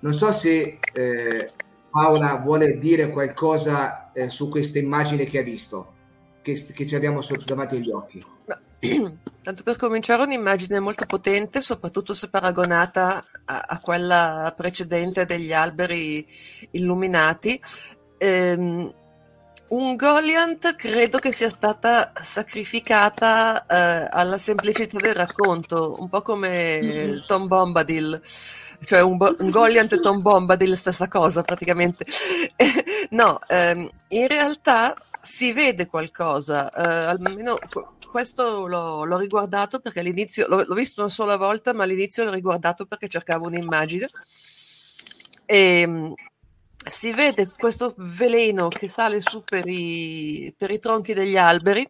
non 0.00 0.12
so 0.12 0.30
se 0.32 0.78
eh, 0.92 1.52
Paola 1.90 2.36
vuole 2.36 2.78
dire 2.78 3.10
qualcosa 3.10 4.12
eh, 4.12 4.30
su 4.30 4.48
questa 4.48 4.78
immagine 4.78 5.24
che 5.24 5.38
ha 5.38 5.42
visto, 5.42 5.94
che, 6.42 6.52
che 6.72 6.86
ci 6.86 6.94
abbiamo 6.94 7.20
sotto 7.22 7.44
davanti 7.44 7.76
agli 7.76 7.90
occhi. 7.90 8.24
Tanto 9.42 9.62
per 9.62 9.76
cominciare, 9.76 10.22
un'immagine 10.22 10.78
molto 10.78 11.06
potente, 11.06 11.60
soprattutto 11.60 12.14
se 12.14 12.28
paragonata 12.28 13.24
a, 13.44 13.60
a 13.66 13.80
quella 13.80 14.52
precedente 14.56 15.24
degli 15.24 15.52
alberi 15.52 16.24
illuminati. 16.72 17.60
Ehm, 18.18 18.92
un 19.68 19.96
Goliant 19.96 20.76
credo 20.76 21.18
che 21.18 21.32
sia 21.32 21.48
stata 21.48 22.12
sacrificata 22.20 23.66
eh, 23.66 24.08
alla 24.10 24.38
semplicità 24.38 24.96
del 24.98 25.14
racconto, 25.14 25.96
un 25.98 26.08
po' 26.08 26.22
come 26.22 26.80
mm-hmm. 26.80 27.18
Tom 27.26 27.46
Bombadil, 27.46 28.20
cioè 28.80 29.02
un, 29.02 29.16
bo- 29.16 29.34
un 29.38 29.50
Goliant 29.50 29.92
e 29.92 30.00
Tom 30.00 30.22
Bombadil, 30.22 30.76
stessa 30.76 31.08
cosa 31.08 31.42
praticamente. 31.42 32.06
no, 33.10 33.40
ehm, 33.46 33.90
in 34.08 34.28
realtà 34.28 34.94
si 35.20 35.52
vede 35.52 35.86
qualcosa, 35.86 36.70
eh, 36.70 37.10
almeno 37.10 37.58
questo 38.10 38.66
l'ho, 38.66 39.04
l'ho, 39.04 39.18
riguardato 39.18 39.80
perché 39.80 40.00
all'inizio, 40.00 40.46
l'ho, 40.48 40.64
l'ho 40.66 40.74
visto 40.74 41.02
una 41.02 41.10
sola 41.10 41.36
volta, 41.36 41.74
ma 41.74 41.84
all'inizio 41.84 42.24
l'ho 42.24 42.32
riguardato 42.32 42.86
perché 42.86 43.08
cercavo 43.08 43.46
un'immagine. 43.46 44.08
E, 45.44 45.80
ehm, 45.80 46.14
si 46.88 47.12
vede 47.12 47.50
questo 47.56 47.94
veleno 47.96 48.68
che 48.68 48.88
sale 48.88 49.20
su 49.20 49.42
per 49.44 49.66
i, 49.66 50.52
per 50.56 50.70
i 50.70 50.78
tronchi 50.78 51.14
degli 51.14 51.36
alberi 51.36 51.88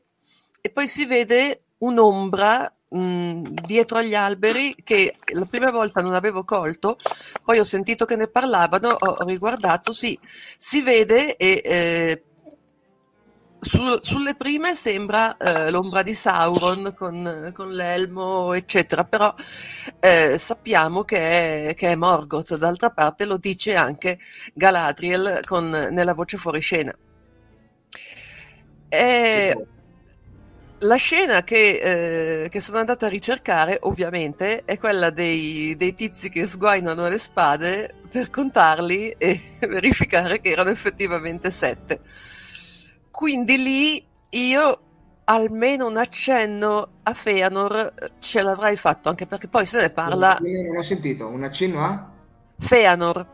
e 0.60 0.70
poi 0.70 0.88
si 0.88 1.06
vede 1.06 1.62
un'ombra 1.78 2.72
mh, 2.88 3.42
dietro 3.66 3.98
agli 3.98 4.14
alberi 4.14 4.74
che 4.82 5.16
la 5.34 5.46
prima 5.46 5.70
volta 5.70 6.00
non 6.00 6.14
avevo 6.14 6.44
colto, 6.44 6.96
poi 7.44 7.58
ho 7.58 7.64
sentito 7.64 8.04
che 8.04 8.16
ne 8.16 8.28
parlavano, 8.28 8.88
ho, 8.88 9.10
ho 9.10 9.24
riguardato, 9.24 9.92
sì, 9.92 10.18
si 10.56 10.82
vede 10.82 11.36
e 11.36 11.60
eh, 11.64 12.22
su, 13.68 13.98
sulle 14.00 14.34
prime 14.34 14.74
sembra 14.74 15.36
eh, 15.36 15.70
l'ombra 15.70 16.02
di 16.02 16.14
Sauron 16.14 16.94
con, 16.96 17.52
con, 17.54 17.70
l'elmo, 17.70 18.54
eccetera, 18.54 19.04
però 19.04 19.32
eh, 20.00 20.38
sappiamo 20.38 21.04
che 21.04 21.68
è, 21.68 21.74
che 21.74 21.92
è, 21.92 21.94
Morgoth, 21.94 22.56
d'altra 22.56 22.90
parte 22.90 23.26
lo 23.26 23.36
dice 23.36 23.74
anche 23.74 24.18
Galadriel 24.54 25.40
con, 25.44 25.68
nella 25.68 26.14
voce 26.14 26.38
fuoriscena. 26.38 26.96
E 28.88 29.66
la 30.78 30.96
scena 30.96 31.42
che, 31.42 32.44
eh, 32.44 32.48
che, 32.48 32.60
sono 32.60 32.78
andata 32.78 33.04
a 33.04 33.10
ricercare, 33.10 33.76
ovviamente, 33.82 34.64
è 34.64 34.78
quella 34.78 35.10
dei, 35.10 35.76
dei 35.76 35.94
tizi 35.94 36.30
che 36.30 36.46
sguainano 36.46 37.06
le 37.06 37.18
spade 37.18 37.94
per 38.10 38.30
contarli 38.30 39.10
e 39.18 39.38
verificare 39.68 40.40
che 40.40 40.50
erano 40.50 40.70
effettivamente 40.70 41.50
sette 41.50 42.00
quindi 43.18 43.60
lì 43.60 44.06
io 44.30 44.80
almeno 45.24 45.88
un 45.88 45.96
accenno 45.96 47.00
a 47.02 47.12
Feanor 47.14 47.92
eh, 48.00 48.10
ce 48.20 48.42
l'avrei 48.42 48.76
fatto, 48.76 49.08
anche 49.08 49.26
perché 49.26 49.48
poi 49.48 49.66
se 49.66 49.80
ne 49.80 49.90
parla... 49.90 50.38
Non 50.40 50.76
ho 50.76 50.82
sentito, 50.84 51.26
un 51.26 51.42
accenno 51.42 51.84
a? 51.84 52.12
Feanor. 52.60 53.26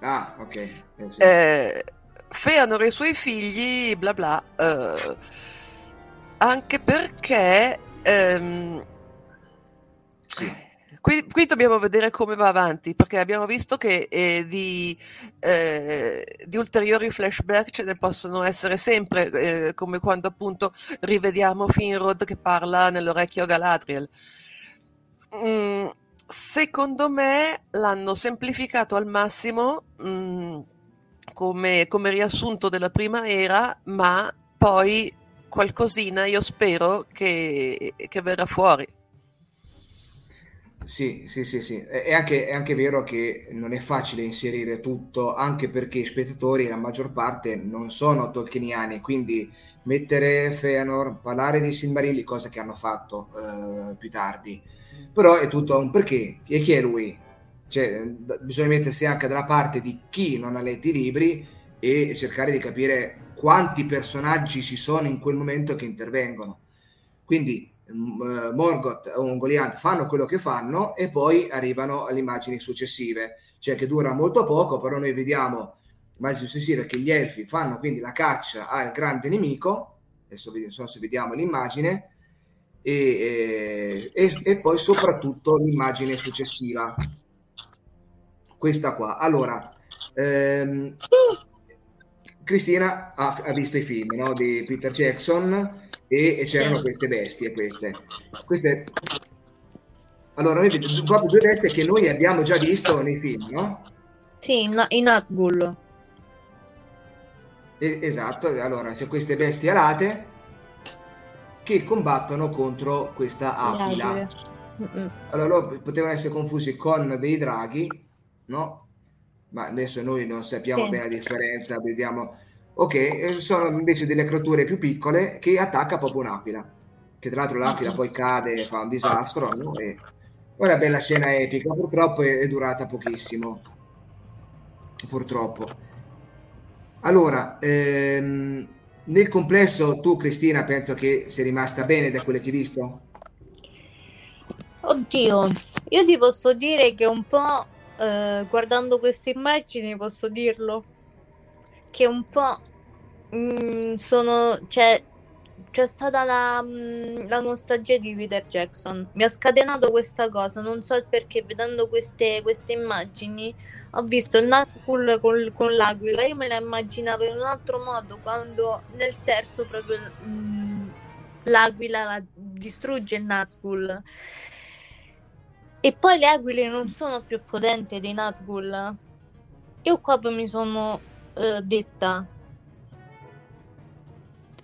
Ah, 0.00 0.34
ok. 0.40 0.56
Eh, 0.56 0.72
sì. 1.06 1.20
eh, 1.20 1.84
Feanor 2.30 2.82
e 2.82 2.86
i 2.88 2.90
suoi 2.90 3.14
figli, 3.14 3.94
bla 3.94 4.12
bla. 4.12 4.42
Eh, 4.56 5.16
anche 6.38 6.80
perché... 6.80 7.78
Ehm, 8.02 8.84
sì 10.26 10.70
Qui, 11.02 11.26
qui, 11.26 11.46
dobbiamo 11.46 11.80
vedere 11.80 12.10
come 12.10 12.36
va 12.36 12.46
avanti, 12.46 12.94
perché 12.94 13.18
abbiamo 13.18 13.44
visto 13.44 13.76
che 13.76 14.06
eh, 14.08 14.46
di, 14.46 14.96
eh, 15.40 16.24
di, 16.46 16.56
ulteriori 16.56 17.10
flashback 17.10 17.70
ce 17.70 17.82
ne 17.82 17.96
possono 17.96 18.44
essere 18.44 18.76
sempre, 18.76 19.30
eh, 19.30 19.74
come 19.74 19.98
quando 19.98 20.28
appunto 20.28 20.72
rivediamo 21.00 21.66
Finrod 21.66 22.22
che 22.22 22.36
parla 22.36 22.90
nell'orecchio 22.90 23.42
a 23.42 23.46
Galadriel. 23.46 24.08
Mm, 25.34 25.88
secondo 26.28 27.10
me 27.10 27.62
l'hanno 27.70 28.14
semplificato 28.14 28.94
al 28.94 29.06
massimo. 29.06 29.82
Mm, 30.06 30.60
come, 31.34 31.88
come 31.88 32.10
riassunto 32.10 32.68
della 32.68 32.90
prima 32.90 33.26
era, 33.26 33.76
ma 33.86 34.32
poi 34.56 35.12
qualcosina 35.48 36.26
io 36.26 36.40
spero 36.40 37.06
che, 37.12 37.94
che 37.96 38.22
verrà 38.22 38.46
fuori. 38.46 38.86
Sì, 40.84 41.24
sì, 41.26 41.44
sì, 41.44 41.62
sì. 41.62 41.78
È 41.78 42.12
anche, 42.12 42.46
è 42.48 42.52
anche, 42.54 42.74
vero 42.74 43.02
che 43.04 43.48
non 43.52 43.72
è 43.72 43.78
facile 43.78 44.22
inserire 44.22 44.80
tutto, 44.80 45.34
anche 45.34 45.70
perché 45.70 45.98
i 45.98 46.04
spettatori, 46.04 46.66
la 46.66 46.76
maggior 46.76 47.12
parte, 47.12 47.56
non 47.56 47.90
sono 47.90 48.30
tolkieniani, 48.30 49.00
quindi 49.00 49.50
mettere 49.84 50.50
Feanor, 50.52 51.20
parlare 51.20 51.60
dei 51.60 51.72
Silmarilli, 51.72 52.24
cosa 52.24 52.48
che 52.48 52.60
hanno 52.60 52.74
fatto 52.74 53.30
eh, 53.36 53.94
più 53.96 54.10
tardi. 54.10 54.60
Però 55.12 55.36
è 55.38 55.48
tutto 55.48 55.78
un 55.78 55.90
perché. 55.90 56.40
E 56.46 56.60
chi 56.60 56.72
è 56.72 56.80
lui? 56.82 57.16
Cioè, 57.68 58.02
bisogna 58.40 58.68
mettersi 58.68 59.06
anche 59.06 59.28
dalla 59.28 59.44
parte 59.44 59.80
di 59.80 60.00
chi 60.10 60.38
non 60.38 60.56
ha 60.56 60.60
letto 60.62 60.88
i 60.88 60.92
libri 60.92 61.46
e 61.78 62.14
cercare 62.14 62.52
di 62.52 62.58
capire 62.58 63.32
quanti 63.34 63.84
personaggi 63.86 64.62
ci 64.62 64.76
sono 64.76 65.06
in 65.08 65.18
quel 65.18 65.36
momento 65.36 65.74
che 65.74 65.84
intervengono. 65.84 66.60
Quindi 67.24 67.71
Morgoth 67.90 69.12
o 69.16 69.36
Goliath 69.36 69.78
fanno 69.78 70.06
quello 70.06 70.24
che 70.24 70.38
fanno 70.38 70.94
e 70.96 71.10
poi 71.10 71.50
arrivano 71.50 72.06
alle 72.06 72.20
immagini 72.20 72.58
successive, 72.58 73.36
cioè 73.58 73.74
che 73.74 73.86
dura 73.86 74.12
molto 74.12 74.44
poco, 74.44 74.80
però 74.80 74.98
noi 74.98 75.12
vediamo 75.12 75.76
immagini 76.16 76.46
successive 76.46 76.86
che 76.86 76.98
gli 76.98 77.10
elfi 77.10 77.44
fanno 77.44 77.78
quindi 77.78 78.00
la 78.00 78.12
caccia 78.12 78.68
al 78.68 78.92
grande 78.92 79.28
nemico, 79.28 79.98
adesso 80.26 80.52
non 80.54 80.70
so 80.70 80.86
se 80.86 81.00
vediamo 81.00 81.34
l'immagine, 81.34 82.10
e, 82.82 84.10
e, 84.12 84.40
e 84.42 84.60
poi 84.60 84.78
soprattutto 84.78 85.56
l'immagine 85.56 86.16
successiva, 86.16 86.94
questa 88.56 88.94
qua. 88.94 89.18
Allora, 89.18 89.74
ehm, 90.14 90.96
Cristina 92.44 93.14
ha, 93.14 93.34
ha, 93.44 93.52
visto 93.52 93.76
i 93.76 93.82
film 93.82 94.14
no, 94.16 94.32
di 94.32 94.64
Peter 94.66 94.90
Jackson 94.90 95.81
e, 96.12 96.40
e 96.40 96.44
c'erano 96.44 96.78
queste 96.80 97.08
bestie. 97.08 97.52
Queste. 97.52 97.96
queste... 98.44 98.84
Allora, 100.34 100.60
noi 100.60 100.78
proprio 101.04 101.28
due 101.30 101.40
bestie 101.40 101.70
che 101.70 101.84
noi 101.84 102.08
abbiamo 102.08 102.42
già 102.42 102.58
visto 102.58 103.00
nei 103.00 103.18
film, 103.18 103.48
no? 103.50 103.82
Sì, 104.38 104.64
in, 104.64 104.84
in 104.88 105.04
Nazgul. 105.04 105.76
esatto, 107.78 108.48
allora, 108.60 108.92
c'è 108.92 109.06
queste 109.06 109.36
bestie 109.36 109.70
alate 109.70 110.26
che 111.62 111.84
combattono 111.84 112.50
contro 112.50 113.12
questa 113.14 113.56
aquila. 113.56 114.28
Allora, 115.30 115.48
loro 115.48 115.80
potevano 115.80 116.12
essere 116.12 116.32
confusi 116.32 116.76
con 116.76 117.16
dei 117.18 117.38
draghi, 117.38 117.88
no? 118.46 118.86
ma 119.50 119.66
adesso 119.66 120.02
noi 120.02 120.26
non 120.26 120.44
sappiamo 120.44 120.84
sì. 120.84 120.90
bene 120.90 121.04
la 121.04 121.08
differenza, 121.08 121.78
vediamo. 121.80 122.36
Ok, 122.74 122.94
eh, 122.94 123.40
sono 123.40 123.68
invece 123.68 124.06
delle 124.06 124.24
creature 124.24 124.64
più 124.64 124.78
piccole 124.78 125.38
che 125.38 125.58
attacca 125.58 125.98
proprio 125.98 126.22
un'aquila, 126.22 126.64
che 127.18 127.30
tra 127.30 127.42
l'altro 127.42 127.58
l'aquila 127.58 127.92
poi 127.92 128.10
cade 128.10 128.54
e 128.54 128.64
fa 128.64 128.80
un 128.80 128.88
disastro. 128.88 129.52
No? 129.52 129.76
E 129.78 129.98
una 130.56 130.76
bella 130.76 130.98
scena 130.98 131.34
epica, 131.34 131.72
purtroppo 131.72 132.22
è, 132.22 132.46
durata 132.48 132.86
pochissimo. 132.86 133.60
Purtroppo. 135.08 135.68
Allora, 137.00 137.58
ehm, 137.58 138.66
nel 139.04 139.28
complesso 139.28 140.00
tu 140.00 140.16
Cristina 140.16 140.64
penso 140.64 140.94
che 140.94 141.26
sia 141.28 141.42
rimasta 141.42 141.84
bene 141.84 142.10
da 142.10 142.22
quello 142.22 142.38
che 142.38 142.46
hai 142.46 142.50
visto? 142.52 143.00
Oddio, 144.80 145.48
io 145.88 146.04
ti 146.04 146.18
posso 146.18 146.54
dire 146.54 146.94
che 146.94 147.04
un 147.06 147.24
po' 147.24 147.66
eh, 147.98 148.46
guardando 148.48 148.98
queste 148.98 149.30
immagini 149.30 149.96
posso 149.96 150.28
dirlo 150.28 150.84
che 151.92 152.06
un 152.06 152.28
po' 152.28 152.58
mh, 153.30 153.36
mm, 153.36 153.94
sono 153.94 154.58
cioè 154.66 155.04
c'è 155.70 155.86
stata 155.86 156.24
la, 156.24 156.62
mm, 156.62 157.28
la, 157.28 157.40
nostalgia 157.40 157.96
di 157.98 158.14
Peter 158.16 158.44
Jackson. 158.46 159.08
Mi 159.14 159.22
ha 159.22 159.28
scatenato 159.28 159.90
questa 159.90 160.28
cosa 160.28 160.60
non 160.60 160.82
so 160.82 160.94
il 160.96 161.06
perché 161.08 161.42
vedendo 161.46 161.88
queste, 161.88 162.42
queste 162.42 162.72
immagini 162.72 163.54
ho 163.92 164.02
visto 164.02 164.38
il 164.38 164.48
Nazgul 164.48 165.20
con, 165.20 165.52
con, 165.54 165.74
l'aquila. 165.74 166.24
Io 166.24 166.34
me 166.34 166.48
la 166.48 166.56
immaginavo 166.56 167.24
in 167.24 167.36
un 167.36 167.42
altro 167.44 167.78
modo 167.78 168.18
quando 168.22 168.82
nel 168.96 169.14
terzo 169.22 169.64
proprio 169.66 169.98
mh, 170.22 170.28
mm, 170.28 170.88
l'aquila 171.44 172.04
la 172.04 172.22
distrugge 172.34 173.16
il 173.16 173.24
Nazgul 173.24 174.02
e 175.84 175.92
poi 175.92 176.18
le 176.18 176.26
aquile 176.26 176.68
non 176.68 176.88
sono 176.88 177.22
più 177.22 177.42
potenti 177.42 177.98
dei 177.98 178.12
Nazgul. 178.12 178.96
Io 179.82 179.98
qua 179.98 180.18
mi 180.30 180.46
sono 180.46 181.00
uh, 181.34 181.60
detta. 181.62 182.26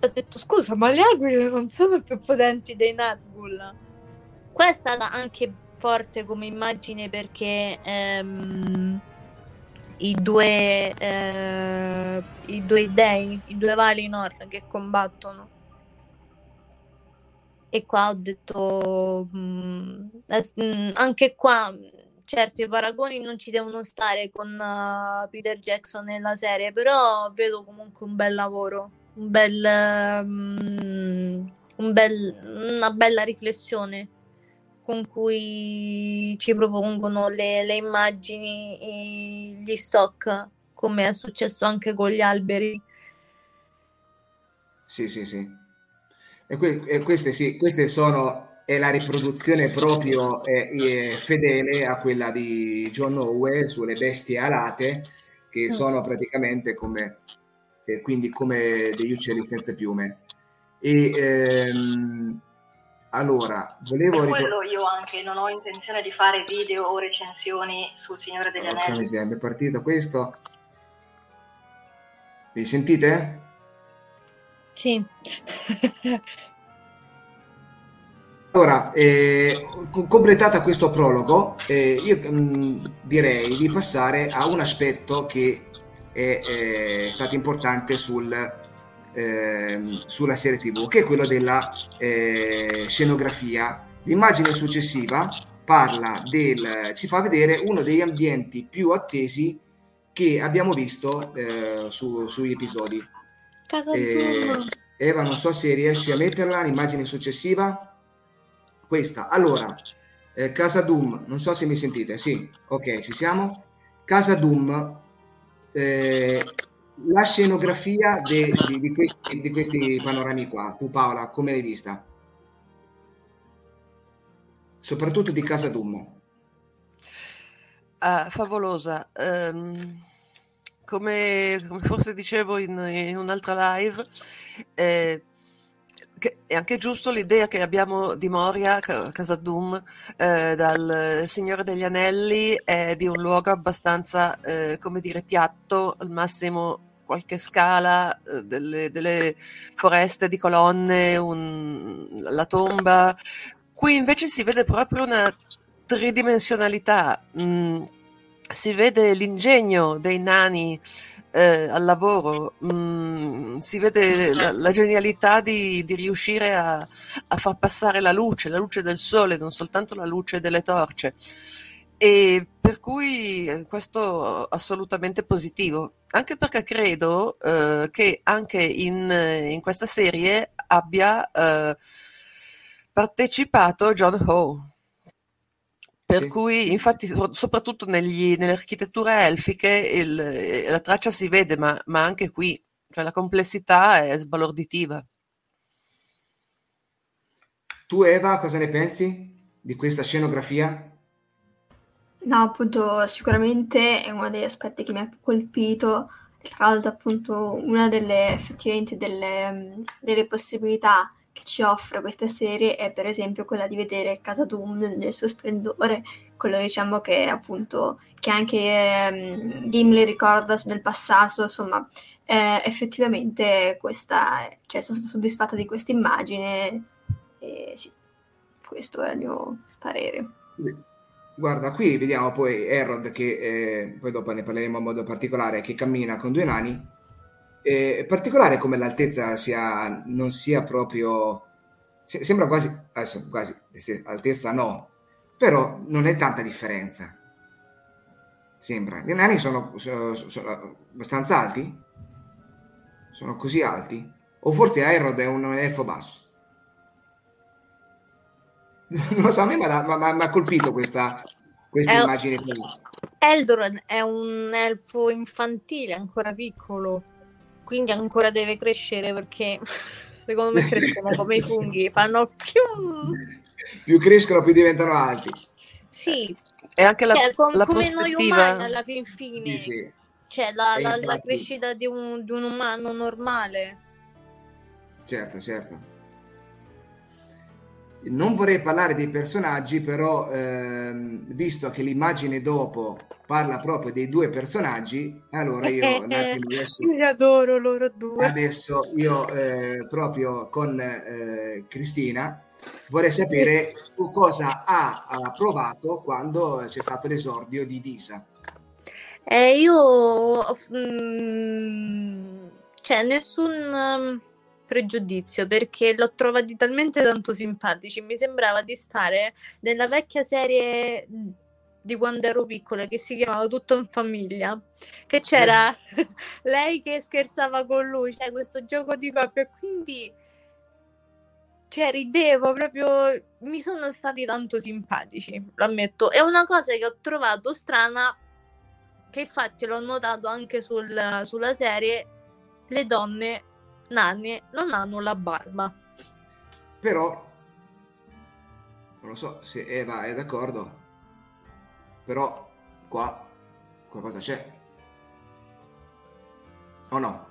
Ho 0.01 0.07
detto 0.07 0.39
scusa, 0.39 0.75
ma 0.75 0.89
le 0.89 1.01
aquile 1.01 1.49
non 1.49 1.69
sono 1.69 2.01
più 2.01 2.17
potenti 2.19 2.75
dei 2.75 2.93
Nazgul. 2.93 3.75
Qua 4.51 4.69
è 4.69 4.73
stata 4.73 5.11
anche 5.11 5.53
forte 5.77 6.25
come 6.25 6.45
immagine 6.45 7.09
perché 7.09 7.79
ehm, 7.81 9.01
i 9.97 10.15
due 10.21 10.93
eh, 10.93 12.23
i 12.47 12.65
due 12.65 12.91
dei, 12.93 13.39
i 13.45 13.57
due 13.57 13.75
Valinor 13.75 14.47
che 14.47 14.63
combattono 14.67 15.57
e 17.69 17.85
qua 17.85 18.09
ho 18.09 18.13
detto 18.15 19.27
mh, 19.31 19.37
mm, 19.37 20.07
mh, 20.27 20.63
mm, 20.63 20.89
anche 20.95 21.35
qua 21.35 21.71
certo 22.29 22.61
i 22.61 22.67
paragoni 22.67 23.19
non 23.19 23.39
ci 23.39 23.49
devono 23.49 23.83
stare 23.83 24.29
con 24.29 24.53
uh, 24.53 25.27
Peter 25.31 25.57
Jackson 25.57 26.03
nella 26.03 26.35
serie 26.35 26.71
però 26.71 27.31
vedo 27.33 27.63
comunque 27.63 28.05
un 28.05 28.15
bel 28.15 28.35
lavoro 28.35 28.91
un 29.15 29.31
bel, 29.31 30.21
um, 30.23 31.53
un 31.77 31.91
bel 31.93 32.39
una 32.43 32.91
bella 32.91 33.23
riflessione 33.23 34.07
con 34.83 35.07
cui 35.07 36.35
ci 36.37 36.53
propongono 36.53 37.29
le, 37.29 37.63
le 37.63 37.75
immagini 37.75 39.63
gli 39.63 39.75
stock 39.75 40.49
come 40.75 41.07
è 41.09 41.13
successo 41.13 41.65
anche 41.65 41.93
con 41.95 42.09
gli 42.09 42.21
alberi. 42.21 42.79
Sì 44.85 45.09
sì 45.09 45.25
sì. 45.25 45.47
E, 46.47 46.57
que- 46.57 46.83
e 46.87 46.99
queste, 46.99 47.33
sì, 47.33 47.57
queste 47.57 47.87
sono 47.87 48.48
è 48.69 48.77
la 48.77 48.91
riproduzione 48.91 49.71
proprio 49.71 50.43
eh, 50.43 51.17
fedele 51.19 51.87
a 51.87 51.97
quella 51.97 52.29
di 52.29 52.87
John 52.91 53.17
Owe 53.17 53.67
sulle 53.67 53.95
bestie 53.95 54.37
alate, 54.37 55.05
che 55.49 55.71
sono 55.71 56.03
praticamente 56.03 56.75
come, 56.75 57.17
eh, 57.85 57.99
quindi 58.01 58.29
come 58.29 58.91
degli 58.95 59.11
uccelli 59.11 59.43
senza 59.43 59.73
piume. 59.73 60.19
E, 60.79 61.11
ehm, 61.15 62.39
allora, 63.09 63.75
volevo... 63.85 64.19
Per 64.19 64.29
quello 64.29 64.61
io 64.61 64.81
anche 64.81 65.23
non 65.25 65.37
ho 65.37 65.49
intenzione 65.49 66.03
di 66.03 66.11
fare 66.11 66.43
video 66.47 66.83
o 66.83 66.99
recensioni 66.99 67.89
sul 67.95 68.19
Signore 68.19 68.51
degli 68.51 68.67
Anelli. 68.67 69.33
È 69.33 69.37
partito 69.37 69.81
questo. 69.81 70.35
Mi 72.53 72.65
sentite? 72.65 73.41
Sì. 74.73 75.03
Allora, 78.51 78.91
eh, 78.93 79.67
completata 79.91 80.61
questo 80.61 80.89
prologo, 80.89 81.55
eh, 81.67 81.99
io 82.03 82.17
mh, 82.17 82.59
mm, 82.59 82.85
direi 83.03 83.55
di 83.55 83.69
passare 83.71 84.29
a 84.29 84.47
un 84.47 84.59
aspetto 84.59 85.27
che 85.27 85.67
è, 86.11 86.39
è 86.39 87.09
stato 87.11 87.35
importante 87.35 87.95
sul, 87.95 88.33
eh, 89.13 89.81
sulla 90.07 90.35
serie 90.35 90.57
TV, 90.57 90.87
che 90.87 90.99
è 90.99 91.03
quello 91.03 91.27
della 91.27 91.71
eh, 91.99 92.85
scenografia. 92.87 93.85
L'immagine 94.03 94.51
successiva 94.51 95.29
parla 95.63 96.23
del, 96.27 96.93
ci 96.95 97.07
fa 97.07 97.21
vedere 97.21 97.61
uno 97.67 97.81
degli 97.81 98.01
ambienti 98.01 98.65
più 98.67 98.89
attesi 98.89 99.59
che 100.11 100.41
abbiamo 100.41 100.73
visto 100.73 101.35
eh, 101.35 101.85
su, 101.89 102.27
sugli 102.27 102.53
episodi. 102.53 102.99
Casa 103.67 103.91
eh, 103.91 104.57
Eva, 104.97 105.21
non 105.21 105.33
so 105.33 105.53
se 105.53 105.73
riesci 105.75 106.11
a 106.11 106.17
metterla, 106.17 106.63
l'immagine 106.63 107.05
successiva. 107.05 107.88
Questa. 108.89 109.29
Allora, 109.29 109.75
eh, 110.33 110.51
Casa 110.51 110.81
Doom, 110.81 111.25
non 111.27 111.39
so 111.39 111.53
se 111.53 111.67
mi 111.67 111.75
sentite. 111.75 112.17
Sì, 112.17 112.49
ok, 112.69 113.01
ci 113.01 113.11
siamo. 113.11 113.65
Casa 114.03 114.33
Doom, 114.33 114.99
eh, 115.71 116.43
la 117.05 117.23
scenografia 117.23 118.19
de, 118.25 118.51
di, 118.67 118.79
di, 118.79 118.91
questi, 118.91 119.41
di, 119.41 119.51
questi, 119.51 120.01
panorami 120.03 120.47
qua. 120.47 120.75
Tu 120.75 120.89
Paola, 120.89 121.29
come 121.29 121.51
l'hai 121.51 121.61
vista? 121.61 122.03
Soprattutto 124.79 125.31
di 125.31 125.43
Casa 125.43 125.69
Doom. 125.69 126.07
Ah, 127.99 128.27
favolosa. 128.31 129.07
Um 129.19 130.07
come, 130.89 131.63
come 131.67 131.81
forse 131.81 132.15
dicevo 132.15 132.57
in, 132.57 132.75
in 132.79 133.15
un'altra 133.15 133.75
live, 133.75 134.07
eh, 134.73 135.23
è 136.45 136.55
anche 136.55 136.77
giusto 136.77 137.11
l'idea 137.11 137.47
che 137.47 137.61
abbiamo 137.61 138.15
di 138.15 138.29
Moria, 138.29 138.79
Casa 138.79 139.35
Doom, 139.35 139.81
eh, 140.17 140.55
dal 140.55 141.23
Signore 141.27 141.63
degli 141.63 141.83
Anelli, 141.83 142.59
è 142.63 142.95
di 142.95 143.07
un 143.07 143.17
luogo 143.19 143.51
abbastanza, 143.51 144.39
eh, 144.41 144.77
come 144.79 144.99
dire, 144.99 145.23
piatto, 145.23 145.95
al 145.97 146.09
massimo 146.09 146.87
qualche 147.05 147.39
scala, 147.39 148.15
eh, 148.21 148.43
delle, 148.43 148.91
delle, 148.91 149.35
foreste 149.75 150.27
di 150.27 150.37
colonne, 150.37 151.17
un, 151.17 152.07
la 152.21 152.45
tomba. 152.45 153.17
Qui 153.73 153.95
invece 153.95 154.27
si 154.27 154.43
vede 154.43 154.63
proprio 154.63 155.05
una 155.05 155.33
tridimensionalità, 155.87 157.23
mm, 157.41 157.83
si 158.47 158.73
vede 158.73 159.13
l'ingegno 159.15 159.97
dei 159.97 160.19
nani 160.19 160.79
eh, 161.31 161.67
al 161.69 161.83
lavoro, 161.83 162.55
mm, 162.65 163.57
si 163.59 163.79
vede 163.79 164.33
la, 164.33 164.51
la 164.51 164.71
genialità 164.71 165.41
di, 165.41 165.83
di 165.85 165.95
riuscire 165.95 166.55
a, 166.55 166.79
a, 166.79 167.37
far 167.37 167.57
passare 167.57 167.99
la 167.99 168.11
luce, 168.11 168.49
la 168.49 168.57
luce 168.57 168.81
del 168.81 168.97
sole, 168.97 169.37
non 169.37 169.51
soltanto 169.51 169.95
la 169.95 170.05
luce 170.05 170.39
delle 170.39 170.61
torce. 170.61 171.13
E 171.97 172.47
per 172.59 172.79
cui 172.79 173.47
eh, 173.47 173.65
questo 173.67 174.45
assolutamente 174.45 175.23
positivo, 175.23 175.93
anche 176.11 176.37
perché 176.37 176.63
credo 176.63 177.37
eh, 177.39 177.89
che 177.91 178.21
anche 178.23 178.61
in, 178.61 179.09
in, 179.51 179.61
questa 179.61 179.85
serie 179.85 180.51
abbia 180.67 181.29
eh, 181.31 181.75
partecipato 182.93 183.93
John 183.93 184.23
Ho 184.27 184.68
per 186.09 186.23
sì. 186.23 186.27
cui, 186.27 186.71
infatti, 186.71 187.05
soprattutto 187.05 187.85
negli, 187.85 188.35
nelle 188.35 188.53
architetture 188.53 189.27
elfiche 189.27 189.69
il, 189.69 190.19
eh, 190.19 190.67
la 190.67 190.79
traccia 190.79 191.11
si 191.11 191.27
vede, 191.27 191.55
ma, 191.55 191.79
ma 191.85 192.03
anche 192.03 192.31
qui 192.31 192.59
cioè 192.89 193.03
la 193.03 193.11
complessità 193.11 194.03
è 194.03 194.17
sbalorditiva. 194.17 195.05
Tu 197.85 198.01
Eva, 198.01 198.39
cosa 198.39 198.57
ne 198.57 198.69
pensi 198.69 199.51
di 199.61 199.75
questa 199.75 200.01
scenografia? 200.01 200.91
No, 202.21 202.37
appunto, 202.37 203.05
sicuramente 203.05 204.01
è 204.01 204.09
uno 204.09 204.31
degli 204.31 204.43
aspetti 204.43 204.83
che 204.83 204.91
mi 204.91 205.01
ha 205.01 205.09
colpito. 205.21 206.07
Tra 206.41 206.69
l'altro, 206.69 206.89
appunto, 206.89 207.53
una 207.53 207.87
delle 207.87 208.29
effettivamente 208.29 208.97
delle, 208.97 209.83
delle 210.01 210.25
possibilità 210.25 211.07
che 211.39 211.45
ci 211.45 211.61
offre 211.61 212.01
questa 212.01 212.27
serie 212.27 212.75
è 212.75 212.91
per 212.91 213.05
esempio 213.05 213.45
quella 213.45 213.67
di 213.67 213.77
vedere 213.77 214.19
Casa 214.21 214.45
Doom 214.45 214.95
nel 214.97 215.13
suo 215.13 215.27
splendore, 215.27 216.03
quello 216.35 216.59
diciamo 216.59 216.99
che 216.99 217.27
appunto 217.27 217.97
che 218.19 218.29
anche 218.29 218.57
ehm, 218.57 219.69
Gimli 219.69 220.03
ricorda 220.03 220.59
nel 220.65 220.81
passato, 220.81 221.43
insomma 221.43 221.87
eh, 222.25 222.61
effettivamente 222.65 223.77
questa, 223.79 224.49
cioè 224.65 224.81
sono 224.81 224.97
stata 224.97 225.13
soddisfatta 225.13 225.55
di 225.55 225.65
questa 225.65 225.93
immagine 225.93 226.83
e 227.39 227.73
sì, 227.75 227.89
questo 228.67 229.01
è 229.01 229.13
il 229.13 229.17
mio 229.19 229.57
parere. 229.79 230.29
Guarda, 231.35 231.71
qui 231.71 231.97
vediamo 231.97 232.33
poi 232.33 232.67
Errod 232.67 233.11
che 233.11 233.37
eh, 233.37 233.97
poi 233.97 234.11
dopo 234.11 234.33
ne 234.33 234.43
parleremo 234.43 234.77
in 234.77 234.83
modo 234.83 235.03
particolare, 235.03 235.61
che 235.61 235.73
cammina 235.73 236.17
con 236.17 236.33
due 236.33 236.43
nani 236.43 236.97
è 237.61 238.05
particolare 238.05 238.57
come 238.57 238.77
l'altezza 238.77 239.35
sia, 239.37 240.03
non 240.05 240.31
sia 240.31 240.63
proprio... 240.63 241.43
Sembra 242.05 242.47
quasi, 242.47 242.67
adesso 242.93 243.27
quasi, 243.29 243.55
altezza 244.05 244.51
no, 244.51 244.89
però 245.37 245.79
non 245.85 246.07
è 246.07 246.15
tanta 246.15 246.41
differenza. 246.41 247.15
Sembra. 248.57 249.01
Gli 249.01 249.13
nani 249.13 249.37
sono, 249.37 249.77
sono, 249.77 250.15
sono 250.15 250.75
abbastanza 250.91 251.37
alti? 251.37 251.77
Sono 253.11 253.35
così 253.35 253.61
alti? 253.61 254.11
O 254.39 254.51
forse 254.51 254.83
Aerod 254.83 255.19
è 255.19 255.27
un 255.27 255.53
elfo 255.55 255.83
basso? 255.83 256.27
non 258.89 259.21
lo 259.21 259.31
so, 259.31 259.41
a 259.41 259.45
me 259.45 259.55
mi 259.55 259.65
ha 259.65 260.29
colpito 260.31 260.71
questa, 260.71 261.23
questa 261.69 261.93
El- 261.93 262.03
immagine 262.03 262.41
qui. 262.41 262.59
Eldoron 263.19 263.83
è 263.85 264.01
un 264.01 264.51
elfo 264.53 265.09
infantile, 265.09 265.93
ancora 265.93 266.33
piccolo 266.33 267.03
quindi 267.69 267.91
ancora 267.91 268.31
deve 268.31 268.57
crescere 268.57 269.13
perché 269.13 269.59
secondo 270.11 270.53
me 270.53 270.67
crescono 270.67 271.15
come 271.15 271.35
i 271.35 271.41
funghi, 271.41 271.91
fanno 271.93 272.25
più... 272.25 273.13
più 273.83 273.99
crescono 273.99 274.41
più 274.41 274.53
diventano 274.53 274.93
alti. 274.93 275.29
Sì, 275.87 276.35
e 276.73 276.83
anche 276.83 277.05
la, 277.05 277.13
cioè, 277.13 277.35
con, 277.35 277.53
la 277.53 277.65
come 277.65 277.91
prospettiva... 277.91 278.01
noi 278.01 278.25
umani 278.27 278.63
alla 278.63 278.81
fin 278.81 279.03
fine. 279.03 279.57
Sì, 279.59 279.71
sì. 279.71 279.91
Cioè 280.29 280.51
la, 280.53 280.77
la, 280.79 280.97
la 280.97 281.19
crescita 281.19 281.75
di 281.75 281.85
un, 281.85 282.23
di 282.23 282.31
un 282.31 282.41
umano 282.41 282.91
normale. 282.91 283.77
Certo, 285.05 285.39
certo. 285.39 285.79
Non 288.01 288.35
vorrei 288.35 288.61
parlare 288.61 288.95
dei 288.95 289.09
personaggi, 289.09 289.81
però 289.81 290.31
ehm, 290.31 291.33
visto 291.33 291.69
che 291.69 291.81
l'immagine 291.81 292.41
dopo 292.41 292.97
parla 293.25 293.57
proprio 293.57 293.91
dei 293.91 294.07
due 294.07 294.29
personaggi, 294.29 295.21
allora 295.31 295.67
io 295.67 296.03
adesso, 296.03 296.89
li 296.89 297.03
adoro 297.03 297.57
loro 297.57 297.91
due. 297.93 298.25
Adesso 298.25 298.91
io 298.95 299.27
eh, 299.29 299.85
proprio 299.89 300.49
con 300.49 300.79
eh, 300.79 301.65
Cristina 301.67 302.41
vorrei 302.89 303.11
sapere 303.11 303.71
su 303.73 304.11
cosa 304.11 304.63
ha, 304.65 305.05
ha, 305.07 305.31
provato 305.31 306.01
quando 306.01 306.63
c'è 306.65 306.81
stato 306.81 307.07
l'esordio 307.07 307.65
di 307.65 307.79
Disa. 307.79 308.25
Eh, 309.23 309.59
io 309.59 310.41
mh, 310.69 310.77
mm, 310.77 312.47
cioè 312.81 313.03
nessun 313.03 314.21
pregiudizio 314.69 315.47
perché 315.47 315.95
l'ho 315.97 316.13
trovati 316.13 316.55
talmente 316.55 317.01
tanto 317.01 317.33
simpatici. 317.33 318.01
Mi 318.01 318.15
sembrava 318.15 318.61
di 318.61 318.75
stare 318.75 319.33
nella 319.61 319.87
vecchia 319.87 320.21
serie 320.21 321.07
di 321.81 321.95
quando 321.95 322.27
ero 322.27 322.45
piccola 322.45 322.85
che 322.85 322.99
si 322.99 323.15
chiamava 323.15 323.47
Tutto 323.47 323.75
in 323.75 323.87
famiglia. 323.87 324.61
Che 325.07 325.19
c'era 325.21 325.75
eh. 325.95 326.07
lei 326.43 326.81
che 326.81 327.01
scherzava 327.01 327.65
con 327.65 327.87
lui, 327.87 328.15
cioè 328.15 328.31
questo 328.31 328.63
gioco 328.63 328.95
di 328.95 329.11
coppia. 329.11 329.49
Quindi 329.59 330.13
cioè 331.67 331.91
ridevo 331.91 332.53
proprio 332.53 332.87
mi 333.39 333.61
sono 333.61 333.91
stati 333.91 334.25
tanto 334.25 334.59
simpatici 334.59 335.51
lo 335.53 335.65
ammetto 335.65 336.09
è 336.09 336.19
una 336.19 336.43
cosa 336.43 336.73
che 336.73 336.83
ho 336.83 336.97
trovato 336.99 337.53
strana 337.53 338.17
che 339.11 339.19
infatti 339.19 339.67
l'ho 339.67 339.79
notato 339.79 340.27
anche 340.27 340.63
sul, 340.63 341.21
sulla 341.25 341.53
serie 341.53 342.07
le 342.69 342.85
donne 342.87 343.43
nane 343.89 344.43
non 344.51 344.73
hanno 344.73 344.99
la 344.99 345.15
barba. 345.15 345.73
Però, 346.79 347.27
non 349.01 349.09
lo 349.09 349.15
so 349.15 349.39
se 349.43 349.65
Eva 349.65 350.03
è 350.03 350.13
d'accordo, 350.13 350.77
però 352.05 352.49
qua 352.87 353.27
qualcosa 353.89 354.19
c'è. 354.19 354.57
O 356.89 356.99
no? 356.99 357.27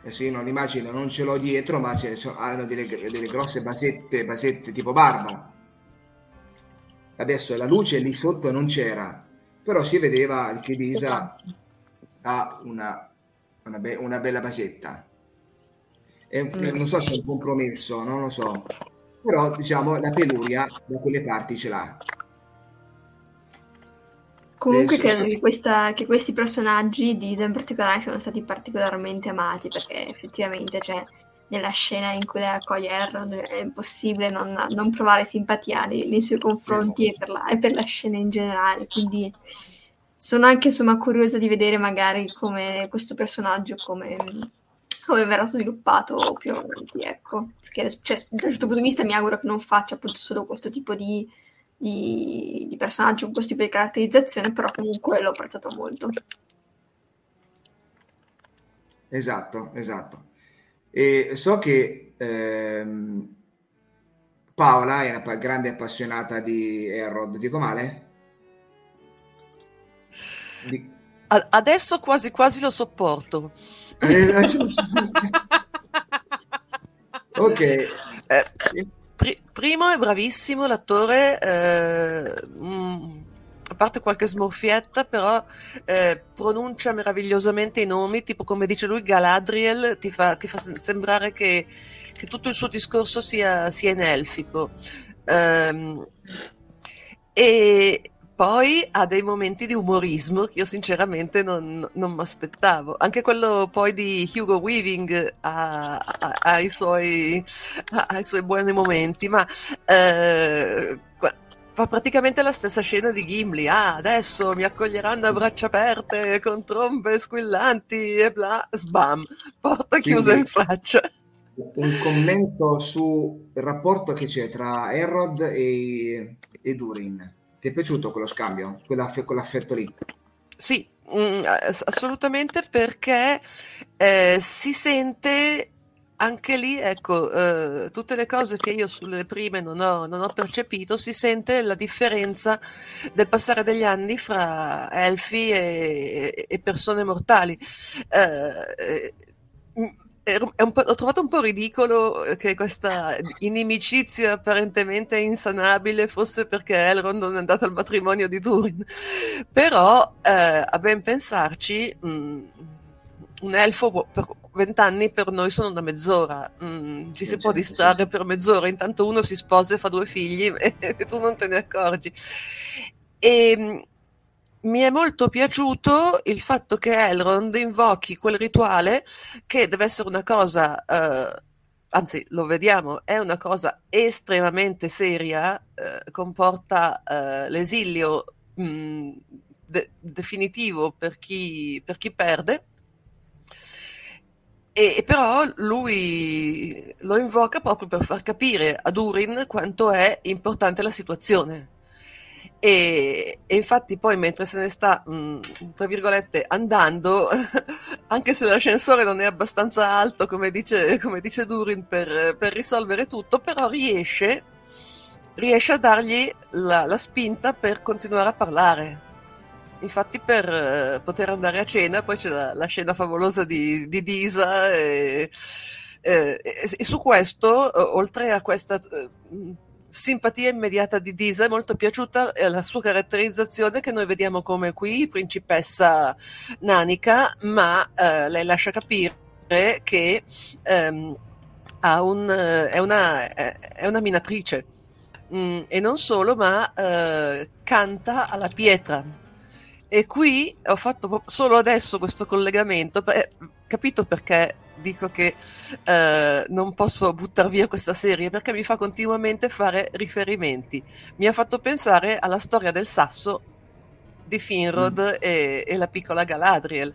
Adesso 0.00 0.24
io 0.24 0.32
non 0.32 0.48
immagino, 0.48 0.90
non 0.90 1.08
ce 1.08 1.22
l'ho 1.22 1.38
dietro, 1.38 1.78
ma 1.78 1.94
hanno 2.36 2.64
delle, 2.64 2.86
delle 2.86 3.26
grosse 3.26 3.62
basette, 3.62 4.24
basette 4.24 4.72
tipo 4.72 4.92
barba. 4.92 5.52
Adesso 7.16 7.56
la 7.56 7.66
luce 7.66 7.98
lì 7.98 8.12
sotto 8.12 8.50
non 8.50 8.66
c'era, 8.66 9.24
però 9.62 9.84
si 9.84 9.98
vedeva 9.98 10.58
che 10.58 10.72
Lisa 10.72 11.06
esatto. 11.06 11.54
ha 12.22 12.60
una, 12.64 13.12
una, 13.62 13.78
be- 13.78 13.94
una 13.94 14.18
bella 14.18 14.40
basetta 14.40 15.06
un, 16.40 16.50
mm. 16.56 16.76
non 16.76 16.86
so 16.86 17.00
se 17.00 17.12
è 17.12 17.16
un 17.18 17.24
compromesso, 17.24 18.02
non 18.02 18.20
lo 18.20 18.28
so, 18.30 18.64
però 19.22 19.54
diciamo 19.54 19.98
la 19.98 20.10
peluria 20.10 20.66
da 20.86 20.98
quelle 20.98 21.22
parti 21.22 21.56
ce 21.56 21.68
l'ha. 21.68 21.96
Comunque 24.58 24.94
Adesso... 24.94 25.14
credo 25.16 25.28
che, 25.28 25.40
questa, 25.40 25.92
che, 25.92 26.06
questi 26.06 26.32
personaggi 26.32 27.16
di 27.16 27.32
Isa 27.32 27.44
in 27.44 27.52
particolare 27.52 27.98
siano 27.98 28.20
stati 28.20 28.42
particolarmente 28.42 29.28
amati 29.28 29.68
perché 29.68 30.06
effettivamente 30.06 30.78
cioè, 30.80 31.02
nella 31.48 31.70
scena 31.70 32.12
in 32.12 32.24
cui 32.24 32.40
lei 32.40 32.50
accoglie 32.50 32.88
Errol 32.88 33.28
è 33.28 33.56
impossibile 33.56 34.30
non, 34.30 34.56
non 34.70 34.90
provare 34.90 35.24
simpatia 35.24 35.86
nei, 35.86 36.08
nei 36.08 36.22
suoi 36.22 36.38
confronti 36.38 37.08
e 37.08 37.16
per, 37.18 37.28
la, 37.28 37.46
e 37.48 37.58
per 37.58 37.72
la 37.72 37.82
scena 37.82 38.18
in 38.18 38.30
generale, 38.30 38.86
quindi 38.86 39.32
sono 40.16 40.46
anche 40.46 40.68
insomma 40.68 40.96
curiosa 40.96 41.38
di 41.38 41.48
vedere 41.48 41.76
magari 41.76 42.26
come 42.32 42.86
questo 42.88 43.14
personaggio 43.14 43.74
come 43.84 44.16
come 45.06 45.24
verrà 45.24 45.46
sviluppato 45.46 46.34
più 46.38 46.52
avanti, 46.52 47.00
ecco. 47.00 47.50
Cioè, 47.60 47.84
da 47.84 48.42
questo 48.42 48.66
punto 48.66 48.74
di 48.74 48.82
vista 48.82 49.04
mi 49.04 49.14
auguro 49.14 49.38
che 49.38 49.46
non 49.46 49.60
faccia 49.60 49.94
appunto 49.94 50.16
solo 50.18 50.44
questo 50.44 50.70
tipo 50.70 50.94
di, 50.94 51.28
di, 51.76 52.66
di 52.68 52.76
personaggio, 52.76 53.30
questo 53.30 53.52
tipo 53.52 53.62
di 53.62 53.68
caratterizzazione, 53.68 54.52
però 54.52 54.70
comunque 54.70 55.20
l'ho 55.20 55.30
apprezzato 55.30 55.68
molto. 55.76 56.10
Esatto, 59.08 59.70
esatto. 59.74 60.24
E 60.90 61.32
so 61.36 61.58
che 61.58 62.14
ehm, 62.16 63.34
Paola 64.54 65.04
è 65.04 65.10
una 65.10 65.34
grande 65.36 65.70
appassionata 65.70 66.40
di 66.40 66.86
Errod, 66.86 67.36
dico 67.38 67.58
male? 67.58 68.06
Di... 70.68 70.90
Adesso 71.26 71.98
quasi 71.98 72.30
quasi 72.30 72.60
lo 72.60 72.70
sopporto. 72.70 73.52
ok. 77.38 77.60
Eh, 77.60 78.44
pri- 79.14 79.40
primo 79.52 79.88
è 79.88 79.96
bravissimo 79.96 80.66
l'attore, 80.66 81.38
eh, 81.38 82.34
mm, 82.46 83.20
a 83.68 83.74
parte 83.74 84.00
qualche 84.00 84.26
smorfietta, 84.26 85.04
però 85.04 85.44
eh, 85.84 86.22
pronuncia 86.34 86.92
meravigliosamente 86.92 87.80
i 87.80 87.86
nomi, 87.86 88.22
tipo 88.22 88.44
come 88.44 88.66
dice 88.66 88.86
lui 88.86 89.02
Galadriel, 89.02 89.96
ti 90.00 90.10
fa, 90.10 90.36
ti 90.36 90.48
fa 90.48 90.58
sembrare 90.74 91.32
che, 91.32 91.66
che, 92.12 92.26
tutto 92.26 92.48
il 92.48 92.54
suo 92.54 92.68
discorso 92.68 93.20
sia, 93.20 93.70
sia 93.70 93.90
in 93.90 94.00
elfico. 94.00 94.70
Um, 95.24 96.04
e 97.32 98.11
poi 98.34 98.86
ha 98.90 99.06
dei 99.06 99.22
momenti 99.22 99.66
di 99.66 99.74
umorismo 99.74 100.44
che 100.44 100.60
io 100.60 100.64
sinceramente 100.64 101.42
non, 101.42 101.88
non 101.92 102.12
mi 102.12 102.20
aspettavo. 102.20 102.96
Anche 102.98 103.20
quello 103.20 103.68
poi 103.70 103.92
di 103.92 104.28
Hugo 104.34 104.58
Weaving 104.58 105.34
ha, 105.40 105.96
ha, 105.96 106.32
ha, 106.40 106.58
i, 106.58 106.70
suoi, 106.70 107.44
ha 107.90 108.18
i, 108.18 108.24
suoi, 108.24 108.42
buoni 108.42 108.72
momenti, 108.72 109.28
ma 109.28 109.46
eh, 109.84 110.98
fa 111.74 111.86
praticamente 111.86 112.42
la 112.42 112.52
stessa 112.52 112.80
scena 112.80 113.10
di 113.10 113.24
Gimli. 113.24 113.68
Ah, 113.68 113.96
adesso 113.96 114.52
mi 114.54 114.64
accoglieranno 114.64 115.26
a 115.26 115.32
braccia 115.32 115.66
aperte 115.66 116.40
con 116.40 116.64
trombe 116.64 117.18
squillanti 117.18 118.14
e 118.14 118.32
bla, 118.32 118.66
sbam, 118.70 119.24
porta 119.60 119.98
chiusa 119.98 120.34
in 120.34 120.46
faccia. 120.46 121.00
Un 121.54 121.98
commento 122.02 122.78
sul 122.78 123.50
rapporto 123.52 124.14
che 124.14 124.24
c'è 124.24 124.48
tra 124.48 124.90
Errod 124.92 125.40
e, 125.40 126.36
e 126.62 126.74
Durin. 126.74 127.40
Ti 127.62 127.68
è 127.68 127.72
piaciuto 127.72 128.10
quello 128.10 128.26
scambio, 128.26 128.80
quell'aff- 128.86 129.22
quell'affetto 129.22 129.74
lì? 129.74 129.94
Sì, 130.56 130.84
mm, 131.14 131.42
assolutamente 131.84 132.66
perché 132.68 133.40
eh, 133.96 134.38
si 134.40 134.72
sente 134.72 135.70
anche 136.16 136.56
lì, 136.56 136.80
ecco, 136.80 137.30
eh, 137.30 137.90
tutte 137.92 138.16
le 138.16 138.26
cose 138.26 138.56
che 138.56 138.72
io 138.72 138.88
sulle 138.88 139.26
prime 139.26 139.60
non 139.60 139.78
ho, 139.78 140.06
non 140.06 140.22
ho, 140.22 140.32
percepito, 140.34 140.96
si 140.96 141.12
sente 141.12 141.62
la 141.62 141.76
differenza 141.76 142.60
del 143.12 143.28
passare 143.28 143.62
degli 143.62 143.84
anni 143.84 144.18
fra 144.18 144.90
elfi 144.90 145.50
e, 145.50 146.46
e 146.48 146.58
persone 146.58 147.04
mortali. 147.04 147.56
Eh, 148.08 149.14
ho 150.24 150.94
trovato 150.94 151.20
un 151.20 151.28
po' 151.28 151.40
ridicolo 151.40 152.24
eh, 152.24 152.36
che 152.36 152.54
questa 152.54 153.16
inimicizia 153.38 154.32
apparentemente 154.32 155.18
insanabile 155.18 156.06
fosse 156.06 156.46
perché 156.46 156.76
Elrond 156.76 157.20
non 157.20 157.34
è 157.34 157.38
andato 157.38 157.64
al 157.64 157.72
matrimonio 157.72 158.28
di 158.28 158.38
Durin. 158.38 158.84
Però, 159.50 160.14
eh, 160.22 160.64
a 160.64 160.78
ben 160.78 161.02
pensarci, 161.02 161.96
mh, 161.98 162.08
mm, 162.08 162.44
un 163.42 163.54
elfo 163.54 164.06
per 164.12 164.26
vent'anni 164.54 165.10
per 165.10 165.30
noi 165.30 165.50
sono 165.50 165.68
una 165.68 165.80
mezz'ora. 165.80 166.50
Mm, 166.62 167.12
ci 167.12 167.24
si 167.24 167.36
può 167.36 167.52
distrarre 167.52 168.06
per 168.06 168.24
mezz'ora, 168.24 168.68
intanto 168.68 169.06
uno 169.06 169.22
si 169.22 169.34
sposa 169.34 169.74
e 169.74 169.78
fa 169.78 169.88
due 169.88 170.06
figli 170.06 170.52
e 170.78 170.96
tu 170.96 171.18
non 171.18 171.36
te 171.36 171.48
ne 171.48 171.56
accorgi. 171.56 172.12
E 173.18 173.56
mm, 173.58 173.78
mi 174.62 174.80
è 174.80 174.90
molto 174.90 175.28
piaciuto 175.28 176.20
il 176.24 176.40
fatto 176.40 176.76
che 176.76 176.94
Elrond 177.08 177.54
invochi 177.56 178.16
quel 178.16 178.36
rituale 178.36 179.04
che 179.46 179.66
deve 179.68 179.84
essere 179.84 180.08
una 180.08 180.22
cosa, 180.22 180.84
eh, 180.84 181.42
anzi 181.90 182.24
lo 182.30 182.46
vediamo, 182.46 183.02
è 183.04 183.18
una 183.18 183.38
cosa 183.38 183.80
estremamente 183.88 184.88
seria, 184.88 185.60
eh, 185.74 186.10
comporta 186.10 187.02
eh, 187.02 187.50
l'esilio 187.50 188.24
mh, 188.54 188.64
mm, 188.64 189.10
de- 189.66 189.90
definitivo 189.98 190.92
per 190.92 191.18
chi, 191.18 191.82
per 191.84 191.98
chi 191.98 192.12
perde. 192.12 192.64
E, 194.74 195.02
però 195.06 195.44
lui 195.56 196.94
lo 197.00 197.18
invoca 197.18 197.60
proprio 197.60 197.88
per 197.88 198.04
far 198.04 198.22
capire 198.22 198.74
a 198.80 198.90
Durin 198.90 199.44
quanto 199.46 199.90
è 199.90 200.20
importante 200.22 200.82
la 200.82 200.90
situazione 200.90 201.71
e, 202.64 203.40
e, 203.44 203.56
infatti 203.56 203.98
poi 203.98 204.16
mentre 204.16 204.46
se 204.46 204.56
ne 204.56 204.68
sta, 204.68 205.02
mh, 205.04 205.14
mm, 205.14 205.40
tra 205.74 205.86
virgolette, 205.88 206.44
andando, 206.46 207.28
anche 208.06 208.34
se 208.34 208.44
l'ascensore 208.44 209.02
non 209.02 209.20
è 209.20 209.24
abbastanza 209.24 209.88
alto, 209.88 210.28
come 210.28 210.52
dice, 210.52 210.96
come 211.00 211.20
dice 211.20 211.44
Durin, 211.44 211.88
per, 211.88 212.36
per, 212.38 212.52
risolvere 212.52 213.08
tutto, 213.08 213.40
però 213.40 213.68
riesce, 213.68 214.44
riesce 215.34 215.72
a 215.72 215.76
dargli 215.76 216.30
la, 216.50 216.86
la, 216.86 216.98
spinta 216.98 217.52
per 217.52 217.82
continuare 217.82 218.28
a 218.28 218.32
parlare. 218.32 219.00
Infatti 219.80 220.20
per 220.20 220.48
uh, 221.00 221.02
poter 221.02 221.30
andare 221.30 221.58
a 221.58 221.64
cena, 221.64 222.04
poi 222.04 222.16
c'è 222.16 222.28
la, 222.28 222.54
la 222.54 222.66
scena 222.66 222.94
favolosa 222.94 223.42
di, 223.42 223.88
di 223.88 224.04
Disa 224.04 224.70
e, 224.70 225.28
e, 226.00 226.40
e, 226.78 226.84
su 226.84 227.00
questo, 227.00 227.96
oltre 227.96 228.30
a 228.30 228.40
questa... 228.40 228.78
Simpatia 229.94 230.48
immediata 230.48 230.98
di 230.98 231.14
Disa, 231.14 231.44
è 231.44 231.48
molto 231.48 231.74
piaciuta 231.74 232.32
eh, 232.32 232.48
la 232.48 232.62
sua 232.62 232.80
caratterizzazione 232.80 233.80
che 233.80 233.92
noi 233.92 234.06
vediamo 234.06 234.40
come 234.40 234.72
qui 234.72 235.06
principessa 235.06 236.16
nanica, 236.60 237.36
ma 237.42 237.86
eh, 237.94 238.30
lei 238.30 238.42
lascia 238.46 238.70
capire 238.70 239.14
che 239.82 240.22
ehm, 240.62 241.14
un, 241.82 242.30
eh, 242.30 242.68
è, 242.70 242.78
una, 242.78 243.34
è, 243.34 243.86
una, 243.86 244.00
minatrice 244.00 244.64
mm, 245.34 245.60
e 245.68 245.80
non 245.80 245.98
solo, 245.98 246.36
ma 246.36 246.72
eh, 246.72 247.50
canta 247.62 248.30
alla 248.30 248.48
pietra. 248.48 249.04
E 249.88 250.06
qui 250.06 250.56
ho 250.64 250.76
fatto 250.76 251.22
solo 251.26 251.56
adesso 251.56 251.98
questo 251.98 252.24
collegamento, 252.24 253.02
beh, 253.02 253.28
capito 253.66 254.06
perché 254.06 254.54
dico 254.82 255.08
che 255.08 255.34
eh, 255.84 256.44
non 256.48 256.74
posso 256.74 257.14
buttare 257.14 257.48
via 257.48 257.68
questa 257.68 257.94
serie 257.94 258.28
perché 258.28 258.52
mi 258.52 258.64
fa 258.64 258.76
continuamente 258.76 259.48
fare 259.48 259.88
riferimenti. 259.92 260.82
Mi 261.16 261.26
ha 261.26 261.32
fatto 261.32 261.58
pensare 261.58 262.18
alla 262.18 262.38
storia 262.38 262.70
del 262.70 262.86
sasso 262.86 263.40
di 264.26 264.38
Finrod 264.38 264.98
mm. 264.98 265.20
e, 265.20 265.64
e, 265.66 265.76
la 265.76 265.88
piccola 265.88 266.24
Galadriel. 266.24 266.94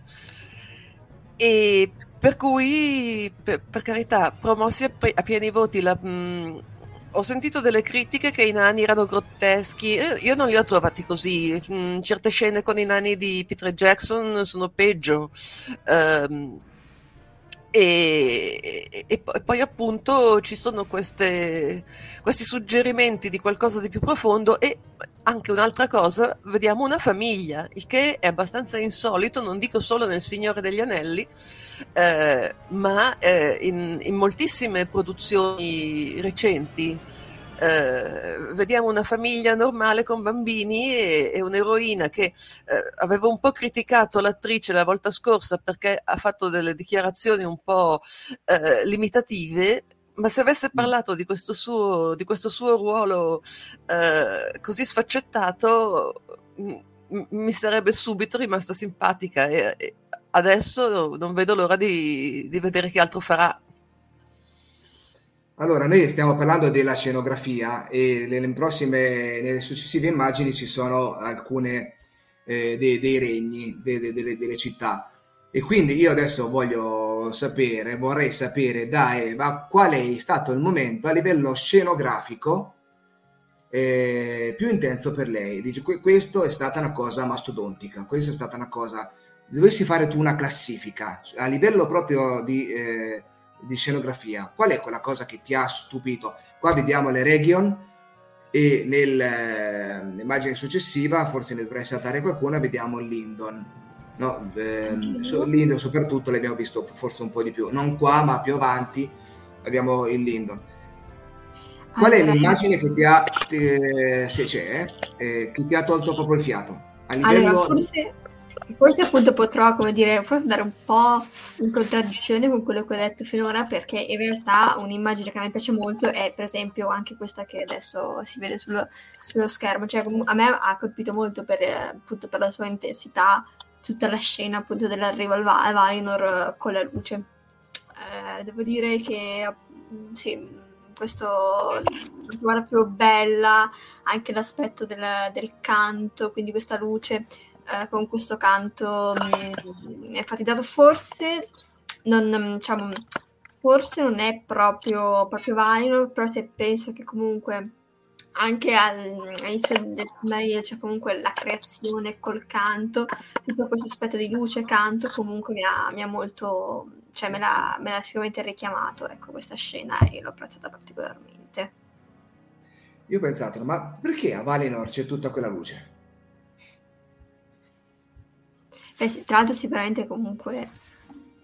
E 1.36 1.92
per 2.20 2.36
cui, 2.36 3.32
per, 3.44 3.62
per 3.62 3.82
carità, 3.82 4.32
promossi 4.32 4.84
a, 4.84 4.92
a, 5.16 5.22
pieni 5.24 5.52
voti 5.52 5.82
la... 5.82 5.98
Mh, 6.00 6.10
mm, 6.10 6.58
ho 7.12 7.24
sentito 7.24 7.62
delle 7.62 7.82
critiche 7.82 8.32
che 8.32 8.44
i 8.44 8.52
nani 8.52 8.84
erano 8.84 9.06
grotteschi, 9.06 9.96
eh, 9.96 10.20
io 10.22 10.36
non 10.36 10.50
li 10.50 10.56
ho 10.56 10.64
trovati 10.64 11.04
così, 11.04 11.60
mm, 11.72 12.02
certe 12.02 12.30
scene 12.30 12.62
con 12.62 12.78
i 12.78 12.86
nani 12.86 13.18
di 13.18 13.44
Peter 13.48 13.74
Jackson 13.74 14.46
sono 14.46 14.70
peggio, 14.70 15.32
um, 15.88 16.60
e, 17.70 18.88
e, 18.90 19.06
e, 19.08 19.20
poi 19.20 19.60
appunto 19.62 20.40
ci 20.42 20.56
sono 20.56 20.86
queste, 20.86 21.84
questi 22.22 22.44
suggerimenti 22.44 23.30
di 23.30 23.40
qualcosa 23.40 23.80
di 23.80 23.90
più 23.90 24.00
profondo 24.00 24.60
e 24.60 24.78
anche 25.24 25.52
un'altra 25.52 25.88
cosa, 25.90 26.38
vediamo 26.44 26.86
una 26.86 27.00
famiglia, 27.00 27.68
il 27.74 27.86
che 27.86 28.18
è 28.18 28.28
abbastanza 28.28 28.78
insolito, 28.78 29.42
non 29.42 29.60
dico 29.60 29.82
solo 29.82 30.06
nel 30.06 30.22
Signore 30.22 30.62
degli 30.62 30.80
Anelli, 30.80 31.28
eh, 31.92 32.56
ma 32.70 33.18
eh, 33.18 33.58
in, 33.62 34.00
in 34.02 34.16
moltissime 34.16 34.86
produzioni 34.86 36.22
recenti 36.22 36.98
eh, 37.60 38.38
vediamo 38.54 38.88
una 38.88 39.04
famiglia 39.04 39.56
normale 39.56 40.04
con 40.04 40.22
bambini 40.22 40.94
e, 40.94 41.32
e 41.34 41.42
un'eroina 41.42 42.10
che 42.10 42.34
eh, 42.66 42.92
aveva 42.98 43.28
un 43.28 43.40
po' 43.40 43.52
criticato 43.52 44.20
l'attrice 44.20 44.74
la 44.74 44.84
volta 44.84 45.12
scorsa 45.12 45.58
perché 45.58 46.00
ha 46.04 46.18
fatto 46.18 46.50
delle 46.50 46.76
dichiarazioni 46.76 47.44
un 47.44 47.58
po' 47.64 48.02
eh, 48.46 48.86
limitative 48.86 49.86
ma 50.16 50.30
se 50.30 50.42
avesse 50.42 50.68
mm. 50.68 50.76
parlato 50.76 51.16
di 51.16 51.26
questo 51.26 51.54
suo, 51.54 52.16
di 52.16 52.24
questo 52.24 52.50
suo 52.50 52.76
ruolo 52.76 53.42
eh, 53.88 54.60
così 54.62 54.86
sfaccettato 54.86 56.22
m- 56.58 57.28
mi 57.30 57.52
sarebbe 57.52 57.92
subito 57.92 58.38
rimasta 58.38 58.74
simpatica 58.74 59.48
e, 59.48 59.76
e 59.78 59.96
adesso 60.32 61.16
non 61.18 61.34
vedo 61.34 61.56
l'ora 61.56 61.76
di, 61.76 62.48
di 62.50 62.60
vedere 62.60 62.90
che 62.90 63.00
altro 63.00 63.20
farà 63.20 63.60
allora, 65.60 65.88
noi 65.88 66.08
stiamo 66.08 66.36
parlando 66.36 66.70
della 66.70 66.94
scenografia 66.94 67.88
e 67.88 68.28
nelle 68.30 68.52
prossime, 68.54 69.42
nelle 69.42 69.60
successive 69.60 70.06
immagini 70.06 70.54
ci 70.54 70.68
sono 70.68 71.16
alcune 71.16 71.96
eh, 72.46 72.78
dei, 72.78 73.00
dei, 73.00 73.18
regni, 73.18 73.80
dei, 73.82 74.00
dei, 74.00 74.38
delle 74.38 74.56
città. 74.56 75.12
E 75.50 75.62
quindi 75.62 75.96
io 75.96 76.12
adesso 76.12 76.52
voglio 76.52 77.32
sapere, 77.32 77.96
vorrei 77.98 78.32
sapere 78.32 78.88
da 78.88 79.20
Eva 79.20 79.66
qual 79.68 79.94
è 79.94 80.20
stato 80.20 80.52
il 80.52 80.60
momento 80.60 81.08
a 81.08 81.12
livello 81.12 81.56
scenografico 81.56 82.76
eh, 83.72 84.54
più 84.56 84.70
intenso 84.70 85.12
per 85.12 85.28
lei. 85.28 85.64
Dice, 85.64 85.82
questo 85.82 86.44
è 86.44 86.50
stata 86.50 86.78
una 86.78 86.92
cosa 86.92 87.26
mastodontica, 87.26 88.06
questa 88.06 88.30
è 88.30 88.34
stata 88.34 88.56
una 88.56 88.70
cosa... 88.70 89.12
Dovessi 89.50 89.86
fare 89.86 90.08
tu 90.08 90.20
una 90.20 90.36
classifica 90.36 91.22
a 91.36 91.48
livello 91.48 91.88
proprio 91.88 92.44
di... 92.44 92.72
Eh, 92.72 93.24
di 93.60 93.76
scenografia, 93.76 94.52
qual 94.54 94.72
è 94.72 94.80
quella 94.80 95.00
cosa 95.00 95.26
che 95.26 95.42
ti 95.44 95.54
ha 95.54 95.68
stupito? 95.68 96.36
Qua 96.60 96.74
vediamo 96.74 97.10
le 97.10 97.24
region 97.24 97.78
e 98.52 98.86
nell'immagine 98.88 100.56
successiva, 100.56 101.26
forse 101.28 101.54
ne 101.54 101.64
dovrei 101.64 101.84
saltare 101.84 102.22
qualcuna, 102.22 102.60
vediamo 102.60 103.00
Lindon. 103.00 103.66
No, 104.18 104.52
ehm, 104.56 105.22
su, 105.22 105.44
Lindon 105.46 105.78
soprattutto 105.78 106.32
l'abbiamo 106.32 106.56
visto 106.56 106.86
forse 106.86 107.22
un 107.22 107.30
po' 107.30 107.44
di 107.44 107.52
più, 107.52 107.70
non 107.72 107.98
qua 107.98 108.24
ma 108.24 108.42
più 108.42 108.56
avanti. 108.56 109.10
abbiamo 109.64 110.08
il 110.08 110.24
Lindon. 110.24 110.60
Qual 111.92 112.12
è 112.12 112.24
l'immagine 112.24 112.78
che 112.78 112.94
ti 112.94 113.04
ha, 113.04 113.24
eh, 113.50 114.28
se 114.30 114.44
c'è, 114.44 114.86
eh, 115.18 115.52
che 115.52 115.66
ti 115.66 115.76
ha 115.76 115.84
tolto 115.84 116.14
proprio 116.14 116.36
il 116.36 116.42
fiato? 116.42 116.82
A 117.08 117.16
livello... 117.16 117.48
Allora, 117.48 117.66
forse, 117.66 118.14
forse 118.78 119.02
appunto 119.02 119.34
potrò, 119.34 119.76
come 119.76 119.92
dire, 119.94 120.24
forse 120.24 120.44
andare 120.44 120.62
un 120.62 120.72
po' 120.86 121.26
in 121.60 121.72
contraddizione 121.72 122.50
con 122.50 122.64
quello 122.64 122.86
che 122.86 122.94
ho 122.96 122.98
detto 122.98 123.24
finora, 123.24 123.64
perché 123.64 124.00
in 124.00 124.18
realtà 124.18 124.76
un'immagine 124.80 125.32
che 125.32 125.38
a 125.38 125.42
me 125.42 125.52
piace 125.52 125.72
molto 125.72 126.08
è, 126.08 126.32
per 126.36 126.46
esempio, 126.46 126.88
anche 126.88 127.16
questa 127.16 127.46
che 127.46 127.62
adesso 127.62 128.22
si 128.24 128.40
vede 128.40 128.58
sullo, 128.58 128.88
sullo 129.20 129.48
schermo. 129.48 129.86
Cioè, 129.86 130.06
a 130.26 130.34
me 130.34 130.46
ha 130.48 130.78
colpito 130.78 131.14
molto 131.14 131.44
per, 131.44 131.60
appunto, 131.94 132.28
per 132.28 132.40
la 132.40 132.52
sua 132.52 132.68
intensità 132.68 133.46
tutta 133.82 134.10
la 134.10 134.18
scena 134.18 134.58
appunto 134.58 134.88
dell'arrivo 134.88 135.34
al, 135.34 135.44
Va- 135.44 135.64
al 135.64 135.74
Valinor 135.74 136.24
eh, 136.24 136.56
con 136.58 136.74
la 136.74 136.84
luce. 136.84 137.24
Eh, 138.40 138.44
devo 138.44 138.62
dire 138.64 138.98
che 138.98 139.54
mm, 139.94 140.12
sì, 140.14 140.66
questo 140.96 141.82
trovata 142.28 142.64
più 142.64 142.86
bella, 142.86 143.70
anche 144.04 144.34
l'aspetto 144.34 144.86
del, 144.86 145.06
del 145.32 145.54
canto, 145.62 146.32
quindi 146.32 146.52
questa 146.52 146.78
luce 146.78 147.26
eh, 147.70 147.88
con 147.90 148.08
questo 148.08 148.38
canto 148.38 149.14
mm, 149.22 150.14
è 150.14 150.18
enfatizzato 150.18 150.64
forse 150.64 151.40
non, 152.04 152.26
mm, 152.28 152.54
diciamo, 152.56 152.90
forse 153.60 154.02
non 154.02 154.20
è 154.20 154.42
proprio, 154.46 155.28
proprio 155.28 155.56
Valinor, 155.56 156.12
però 156.12 156.28
se 156.28 156.50
penso 156.54 156.94
che 156.94 157.04
comunque 157.04 157.72
anche 158.40 158.76
al- 158.76 159.34
all'inizio 159.42 159.80
del 159.84 160.08
Silmarillion 160.20 160.62
c'è 160.62 160.78
comunque 160.78 161.20
la 161.20 161.34
creazione 161.34 162.20
col 162.20 162.46
canto, 162.46 163.06
tutto 163.44 163.68
questo 163.68 163.88
aspetto 163.88 164.18
di 164.18 164.30
luce, 164.30 164.64
canto, 164.64 165.10
comunque 165.14 165.54
mi 165.54 165.64
ha, 165.64 165.92
mi 165.92 166.02
ha 166.02 166.08
molto, 166.08 166.88
cioè 167.14 167.30
me 167.30 167.40
l'ha, 167.40 167.78
me 167.80 167.92
l'ha 167.92 168.02
sicuramente 168.02 168.42
richiamato, 168.42 169.08
ecco, 169.08 169.32
questa 169.32 169.56
scena 169.56 169.98
e 170.00 170.22
l'ho 170.22 170.30
apprezzata 170.30 170.70
particolarmente. 170.70 171.72
Io 173.08 173.18
ho 173.18 173.22
pensato, 173.22 173.64
ma 173.64 173.98
perché 174.00 174.34
a 174.36 174.44
Valinor 174.44 174.90
c'è 174.90 175.06
tutta 175.06 175.30
quella 175.30 175.48
luce? 175.48 175.96
Beh, 178.98 179.10
sì, 179.10 179.24
tra 179.24 179.38
l'altro 179.38 179.54
sicuramente 179.54 180.08
comunque... 180.08 180.70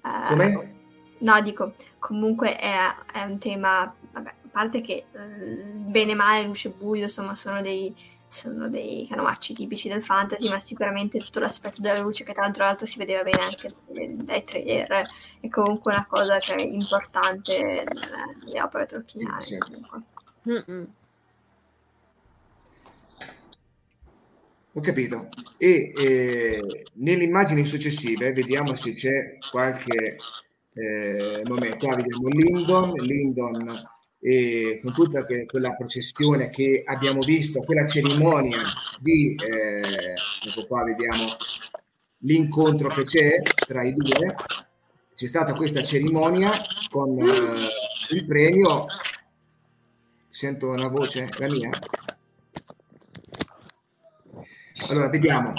eh, 0.04 0.28
Come? 0.28 0.72
No, 1.20 1.39
dico, 1.41 1.76
comunque 1.99 2.58
è, 2.58 2.76
è 3.14 3.24
un 3.24 3.38
tema, 3.38 3.93
vabbè, 4.12 4.30
a 4.30 4.47
parte 4.51 4.82
che 4.82 5.06
eh, 5.10 5.18
bene 5.18 6.12
o 6.12 6.16
male, 6.16 6.43
luce 6.45 6.68
e 6.68 6.72
buio, 6.72 7.04
insomma, 7.04 7.34
sono 7.34 7.62
dei, 7.62 7.95
sono 8.28 8.68
dei 8.68 9.08
canovacci 9.08 9.54
tipici 9.54 9.88
del 9.88 10.04
fantasy, 10.04 10.49
ma 10.49 10.60
sicuramente 10.60 11.20
tutto 11.20 11.39
l'aspetto 11.39 11.80
della 11.80 12.01
luce, 12.01 12.26
che 12.26 12.34
tra 12.34 12.49
l'altro 12.58 12.86
si 12.86 12.97
vedeva 12.97 13.24
bene 13.24 13.41
anche 13.41 13.70
dai 14.24 14.43
trailer, 14.43 15.08
è 15.39 15.47
comunque 15.47 15.93
una 15.93 16.06
cosa 16.06 16.39
cioè, 16.39 16.60
importante 16.62 17.84
nelle, 18.43 18.62
opere 18.62 18.86
tolkieniane. 18.88 19.43
Sì. 19.43 19.58
Mm-mm. 20.49 20.88
Ho 24.76 24.82
capito. 24.82 25.30
E 25.57 25.93
eh, 25.95 26.61
nelle 26.93 27.24
immagini 27.24 27.63
successive 27.65 28.34
vediamo 28.34 28.74
se 28.76 28.93
c'è 28.93 29.38
qualche 29.51 30.17
eh, 30.74 31.43
momento. 31.45 31.78
Qua 31.78 31.95
vediamo 31.95 32.28
Lindon, 32.28 32.93
Lindon 32.93 33.89
eh, 34.19 34.80
con 34.82 34.93
tutta 34.93 35.26
que- 35.26 35.45
quella 35.45 35.76
processione 35.76 36.49
che 36.49 36.82
abbiamo 36.86 37.19
visto, 37.21 37.59
quella 37.59 37.86
cerimonia 37.86 38.57
di, 38.99 39.36
eh, 39.36 39.82
ecco 40.47 40.65
qua 40.65 40.84
vediamo 40.84 41.26
l'incontro 42.19 42.89
che 42.89 43.03
c'è 43.03 43.41
tra 43.67 43.84
i 43.84 43.93
due. 43.93 44.36
C'è 45.13 45.28
stata 45.28 45.53
questa 45.53 45.84
cerimonia 45.84 46.51
con 46.89 47.19
eh, 47.19 48.15
il 48.15 48.26
premio. 48.26 48.86
Sento 50.30 50.69
una 50.69 50.88
voce, 50.88 51.30
la 51.38 51.47
mia? 51.47 51.69
Allora, 54.82 55.09
vediamo 55.09 55.53